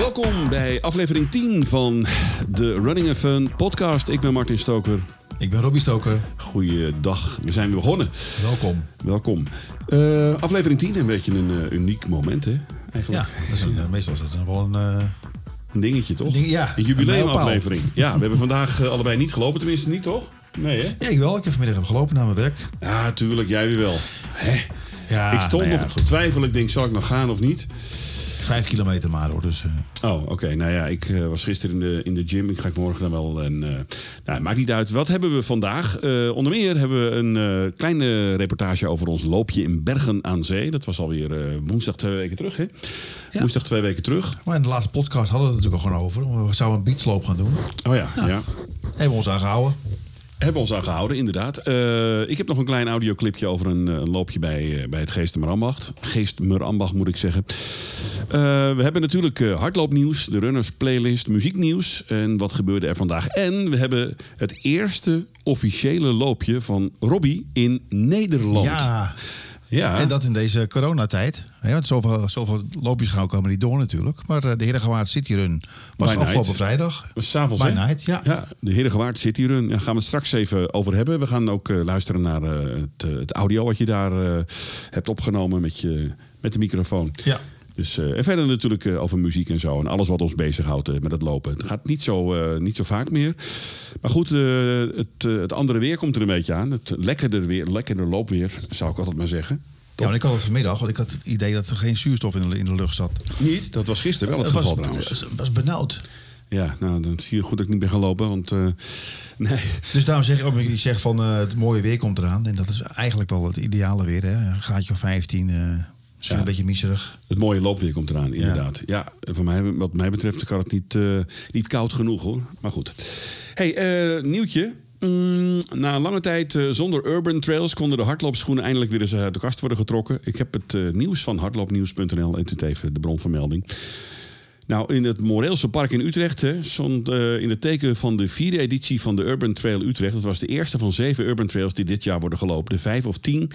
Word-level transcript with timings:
Welkom 0.00 0.48
bij 0.48 0.80
aflevering 0.80 1.30
10 1.30 1.66
van 1.66 2.06
de 2.48 2.72
Running 2.72 3.08
and 3.08 3.16
Fun 3.16 3.54
podcast. 3.56 4.08
Ik 4.08 4.20
ben 4.20 4.32
Martin 4.32 4.58
Stoker. 4.58 4.98
Ik 5.38 5.50
ben 5.50 5.60
Robbie 5.60 5.80
Stoker. 5.80 6.18
Goeiedag, 6.36 7.38
we 7.42 7.52
zijn 7.52 7.66
weer 7.66 7.76
begonnen. 7.76 8.10
Welkom. 8.42 8.84
Welkom. 9.04 9.46
Uh, 9.88 10.34
aflevering 10.34 10.78
10, 10.78 10.98
een 10.98 11.06
beetje 11.06 11.32
een 11.32 11.50
uh, 11.50 11.70
uniek 11.70 12.08
moment, 12.08 12.44
hè? 12.44 12.60
Eigenlijk. 12.92 13.24
Ja, 13.24 13.46
dat 13.48 13.56
is 13.56 13.62
een, 13.62 13.72
uh, 13.72 13.86
meestal 13.90 14.12
is 14.14 14.20
het 14.20 14.44
wel 14.46 14.68
een... 14.72 15.02
Een 15.72 15.80
dingetje, 15.80 16.14
toch? 16.14 16.26
Een 16.26 16.32
ding, 16.32 16.46
ja, 16.46 16.72
een 16.76 16.84
jubileumaflevering. 16.84 17.82
Ja, 17.94 18.14
we 18.14 18.20
hebben 18.20 18.38
vandaag 18.38 18.86
allebei 18.86 19.16
niet 19.16 19.32
gelopen, 19.32 19.58
tenminste 19.58 19.88
niet, 19.88 20.02
toch? 20.02 20.30
Nee, 20.58 20.82
hè? 20.82 20.94
Ja, 20.98 21.08
ik 21.08 21.18
wel. 21.18 21.36
Ik 21.36 21.44
heb 21.44 21.52
vanmiddag 21.52 21.86
gelopen 21.86 22.14
naar 22.14 22.24
mijn 22.24 22.36
werk. 22.36 22.56
Ja, 22.80 23.12
tuurlijk. 23.12 23.48
Jij 23.48 23.66
weer 23.66 23.78
wel. 23.78 23.96
Hè? 24.28 24.60
Ja, 25.14 25.32
ik 25.32 25.40
stond 25.40 25.62
nou 25.62 25.74
ja, 25.74 25.80
nog 25.80 25.92
te 25.92 26.00
twijfelen. 26.00 26.48
Ik 26.48 26.54
denk, 26.54 26.70
zal 26.70 26.84
ik 26.84 26.92
nog 26.92 27.06
gaan 27.06 27.30
of 27.30 27.40
niet? 27.40 27.66
Vijf 28.42 28.66
kilometer 28.66 29.10
maar 29.10 29.30
hoor. 29.30 29.40
Dus, 29.40 29.64
uh, 29.64 30.12
Oh, 30.12 30.22
oké. 30.26 30.54
Nou 30.54 30.70
ja, 30.72 30.86
ik 30.86 31.08
uh, 31.08 31.26
was 31.26 31.44
gisteren 31.44 31.74
in 31.74 31.80
de, 31.80 32.00
in 32.04 32.14
de 32.14 32.22
gym. 32.26 32.50
Ik 32.50 32.58
ga 32.58 32.68
ik 32.68 32.76
morgen 32.76 33.00
dan 33.00 33.10
wel. 33.10 33.42
En, 33.42 33.62
uh, 33.62 33.68
nou, 34.24 34.40
maakt 34.40 34.56
niet 34.56 34.70
uit. 34.70 34.90
Wat 34.90 35.08
hebben 35.08 35.34
we 35.34 35.42
vandaag? 35.42 35.98
onder 36.34 36.52
meer 36.52 36.76
hebben 36.78 37.10
we 37.10 37.16
een 37.16 37.74
kleine 37.76 38.34
reportage 38.34 38.88
over 38.88 39.06
ons 39.06 39.22
loopje 39.24 39.62
in 39.62 39.82
Bergen 39.82 40.24
aan 40.24 40.44
Zee. 40.44 40.70
Dat 40.70 40.84
was 40.84 40.98
alweer 40.98 41.30
woensdag 41.64 41.96
twee 41.96 42.14
weken 42.16 42.36
terug, 42.36 42.56
hè? 42.56 42.62
Ja. 43.32 43.40
Woensdag 43.40 43.62
twee 43.62 43.80
weken 43.80 44.02
terug. 44.02 44.38
Maar 44.44 44.56
in 44.56 44.62
de 44.62 44.68
laatste 44.68 44.90
podcast 44.90 45.30
hadden 45.30 45.48
we 45.48 45.54
het 45.54 45.64
natuurlijk 45.64 45.82
al 45.82 45.90
gewoon 45.90 46.06
over. 46.06 46.46
We 46.46 46.54
zouden 46.54 46.78
een 46.78 46.84
beachloop 46.84 47.24
gaan 47.24 47.36
doen. 47.36 47.52
Oh 47.88 47.94
ja, 47.94 48.08
ja. 48.16 48.26
ja. 48.26 48.42
Hebben 48.82 49.08
we 49.08 49.14
ons 49.14 49.28
aangehouden. 49.28 49.74
Hebben 50.40 50.62
we 50.62 50.68
ons 50.68 50.78
aan 50.78 50.84
gehouden, 50.84 51.16
inderdaad. 51.16 51.68
Uh, 51.68 52.28
ik 52.28 52.38
heb 52.38 52.48
nog 52.48 52.58
een 52.58 52.64
klein 52.64 52.88
audioclipje 52.88 53.46
over 53.46 53.66
een, 53.66 53.86
een 53.86 54.10
loopje 54.10 54.38
bij, 54.38 54.64
uh, 54.64 54.88
bij 54.88 55.00
het 55.00 55.10
Geestmerambacht. 55.10 55.92
Geestmerambacht 56.00 56.94
moet 56.94 57.08
ik 57.08 57.16
zeggen. 57.16 57.44
We 58.76 58.82
hebben 58.82 59.00
natuurlijk 59.00 59.38
hardloopnieuws, 59.38 60.24
de 60.24 60.38
runners 60.38 60.72
playlist, 60.72 61.28
muzieknieuws. 61.28 62.04
En 62.06 62.36
wat 62.36 62.52
gebeurde 62.52 62.86
er 62.86 62.96
vandaag? 62.96 63.26
En 63.26 63.70
we 63.70 63.76
hebben 63.76 64.16
het 64.36 64.58
eerste 64.62 65.26
officiële 65.42 66.12
loopje 66.12 66.60
van 66.60 66.90
Robbie 67.00 67.46
in 67.52 67.82
Nederland. 67.88 68.64
Ja. 68.64 69.14
Ja. 69.70 69.98
En 69.98 70.08
dat 70.08 70.24
in 70.24 70.32
deze 70.32 70.66
coronatijd. 70.68 71.44
Ja, 71.62 71.72
want 71.72 71.86
zoveel, 71.86 72.28
zoveel 72.28 72.62
loopjes 72.80 73.08
gaan 73.08 73.26
komen 73.26 73.50
niet 73.50 73.60
door 73.60 73.78
natuurlijk. 73.78 74.26
Maar 74.26 74.40
de 74.58 74.64
Herengewaard 74.64 75.08
City 75.08 75.34
Run 75.34 75.62
was 75.96 76.08
By 76.08 76.14
afgelopen 76.14 76.40
night. 76.40 76.56
vrijdag. 76.56 77.10
S'avonds, 77.14 77.62
hè? 77.62 77.72
night, 77.72 78.02
ja. 78.02 78.20
ja. 78.24 78.48
De 78.60 78.72
Herengewaard 78.72 79.18
City 79.18 79.46
Run. 79.46 79.68
Daar 79.68 79.80
gaan 79.80 79.92
we 79.92 79.98
het 79.98 80.08
straks 80.08 80.32
even 80.32 80.74
over 80.74 80.94
hebben. 80.94 81.20
We 81.20 81.26
gaan 81.26 81.50
ook 81.50 81.68
uh, 81.68 81.84
luisteren 81.84 82.20
naar 82.20 82.42
uh, 82.42 82.50
het, 82.50 83.10
het, 83.18 83.32
audio 83.32 83.64
wat 83.64 83.78
je 83.78 83.84
daar 83.84 84.12
hebt 84.90 85.08
opgenomen 85.08 85.60
met, 85.60 85.80
je, 85.80 86.10
met 86.40 86.52
de 86.52 86.58
microfoon. 86.58 87.14
Ja. 87.24 87.40
Dus, 87.74 87.98
uh, 87.98 88.16
en 88.16 88.24
verder 88.24 88.46
natuurlijk 88.46 88.84
uh, 88.84 89.02
over 89.02 89.18
muziek 89.18 89.48
en 89.48 89.60
zo. 89.60 89.80
En 89.80 89.86
alles 89.86 90.08
wat 90.08 90.20
ons 90.20 90.34
bezighoudt 90.34 90.88
uh, 90.88 90.98
met 90.98 91.12
het 91.12 91.22
lopen. 91.22 91.52
Het 91.52 91.62
gaat 91.62 91.86
niet 91.86 92.02
zo, 92.02 92.34
niet 92.58 92.76
zo 92.76 92.84
vaak 92.84 93.10
meer. 93.10 93.34
Maar 94.00 94.10
goed, 94.10 94.28
het, 94.28 95.22
het 95.22 95.52
andere 95.52 95.78
weer 95.78 95.96
komt 95.96 96.16
er 96.16 96.22
een 96.22 96.28
beetje 96.28 96.54
aan. 96.54 96.70
Het 96.70 96.94
lekkerder, 96.96 97.46
weer, 97.46 97.66
lekkerder 97.66 98.06
loopweer, 98.06 98.60
zou 98.70 98.90
ik 98.90 98.98
altijd 98.98 99.16
maar 99.16 99.28
zeggen. 99.28 99.60
Ja, 99.96 100.06
maar 100.06 100.14
ik 100.14 100.22
had 100.22 100.32
het 100.32 100.42
vanmiddag, 100.42 100.78
want 100.78 100.90
ik 100.90 100.96
had 100.96 101.10
het 101.10 101.26
idee 101.26 101.54
dat 101.54 101.68
er 101.68 101.76
geen 101.76 101.96
zuurstof 101.96 102.34
in 102.34 102.50
de, 102.50 102.58
in 102.58 102.64
de 102.64 102.74
lucht 102.74 102.94
zat. 102.94 103.10
Niet? 103.38 103.72
Dat 103.72 103.86
was 103.86 104.00
gisteren 104.00 104.34
wel 104.34 104.44
het, 104.44 104.52
het 104.52 104.56
geval 104.56 104.76
was, 104.76 104.84
trouwens. 104.84 105.20
Het 105.20 105.28
was 105.36 105.52
benauwd. 105.52 106.00
Ja, 106.48 106.76
nou, 106.80 107.00
dan 107.00 107.20
zie 107.20 107.36
je 107.36 107.42
goed 107.42 107.56
dat 107.56 107.66
ik 107.66 107.72
niet 107.72 107.80
ben 107.80 107.90
gaan 107.90 108.00
lopen. 108.00 108.28
Want, 108.28 108.52
uh, 108.52 108.66
nee. 109.36 109.60
Dus 109.92 110.04
daarom 110.04 110.24
zeg 110.24 110.38
ik 110.38 110.44
ook, 110.44 110.60
je 110.60 110.76
zegt 110.76 111.00
van 111.00 111.20
uh, 111.20 111.36
het 111.36 111.56
mooie 111.56 111.82
weer 111.82 111.98
komt 111.98 112.18
eraan. 112.18 112.46
En 112.46 112.54
dat 112.54 112.68
is 112.68 112.80
eigenlijk 112.80 113.30
wel 113.30 113.46
het 113.46 113.56
ideale 113.56 114.04
weer. 114.04 114.22
Hè? 114.22 114.32
Een 114.32 114.60
graadje 114.60 114.92
of 114.92 114.98
15, 114.98 115.48
uh, 115.48 115.56
misschien 116.20 116.38
ja. 116.38 116.42
een 116.42 116.48
beetje 116.48 116.64
miserig. 116.64 117.18
Het 117.26 117.38
mooie 117.38 117.60
loopweer 117.60 117.92
komt 117.92 118.10
eraan, 118.10 118.34
inderdaad. 118.34 118.82
Ja, 118.86 119.12
ja 119.20 119.34
voor 119.34 119.44
mij, 119.44 119.72
wat 119.72 119.96
mij 119.96 120.10
betreft 120.10 120.44
kan 120.44 120.58
het 120.58 120.72
niet, 120.72 120.94
uh, 120.94 121.18
niet 121.50 121.66
koud 121.66 121.92
genoeg 121.92 122.22
hoor. 122.22 122.40
Maar 122.60 122.70
goed. 122.70 122.94
hey, 123.54 124.16
uh, 124.16 124.22
nieuwtje. 124.22 124.72
Mm, 124.98 125.58
na 125.74 125.94
een 125.94 126.02
lange 126.02 126.20
tijd 126.20 126.54
uh, 126.54 126.70
zonder 126.70 127.06
urban 127.06 127.40
trails 127.40 127.74
konden 127.74 127.98
de 127.98 128.04
hardloopschoenen 128.04 128.64
eindelijk 128.64 128.90
weer 128.90 129.00
eens 129.00 129.14
uit 129.14 129.34
de 129.34 129.40
kast 129.40 129.60
worden 129.60 129.78
getrokken. 129.78 130.18
Ik 130.24 130.36
heb 130.36 130.52
het 130.52 130.94
nieuws 130.94 131.22
van 131.22 131.38
hardloopnieuws.nl 131.38 132.36
en 132.36 132.44
dit 132.44 132.62
even 132.62 132.94
de 132.94 133.00
bronvermelding. 133.00 133.64
Nou, 134.70 134.94
in 134.94 135.04
het 135.04 135.20
Moreelse 135.20 135.68
Park 135.68 135.90
in 135.90 136.00
Utrecht 136.00 136.40
hè, 136.40 136.62
stond 136.62 137.08
uh, 137.08 137.40
in 137.40 137.50
het 137.50 137.60
teken 137.60 137.96
van 137.96 138.16
de 138.16 138.28
vierde 138.28 138.58
editie 138.58 139.00
van 139.00 139.16
de 139.16 139.24
Urban 139.24 139.52
Trail 139.52 139.82
Utrecht. 139.82 140.12
Dat 140.12 140.22
was 140.22 140.38
de 140.38 140.46
eerste 140.46 140.78
van 140.78 140.92
zeven 140.92 141.24
Urban 141.24 141.46
Trails 141.46 141.74
die 141.74 141.84
dit 141.84 142.04
jaar 142.04 142.20
worden 142.20 142.38
gelopen. 142.38 142.74
De 142.76 142.82
vijf 142.82 143.06
of 143.06 143.18
tien 143.18 143.50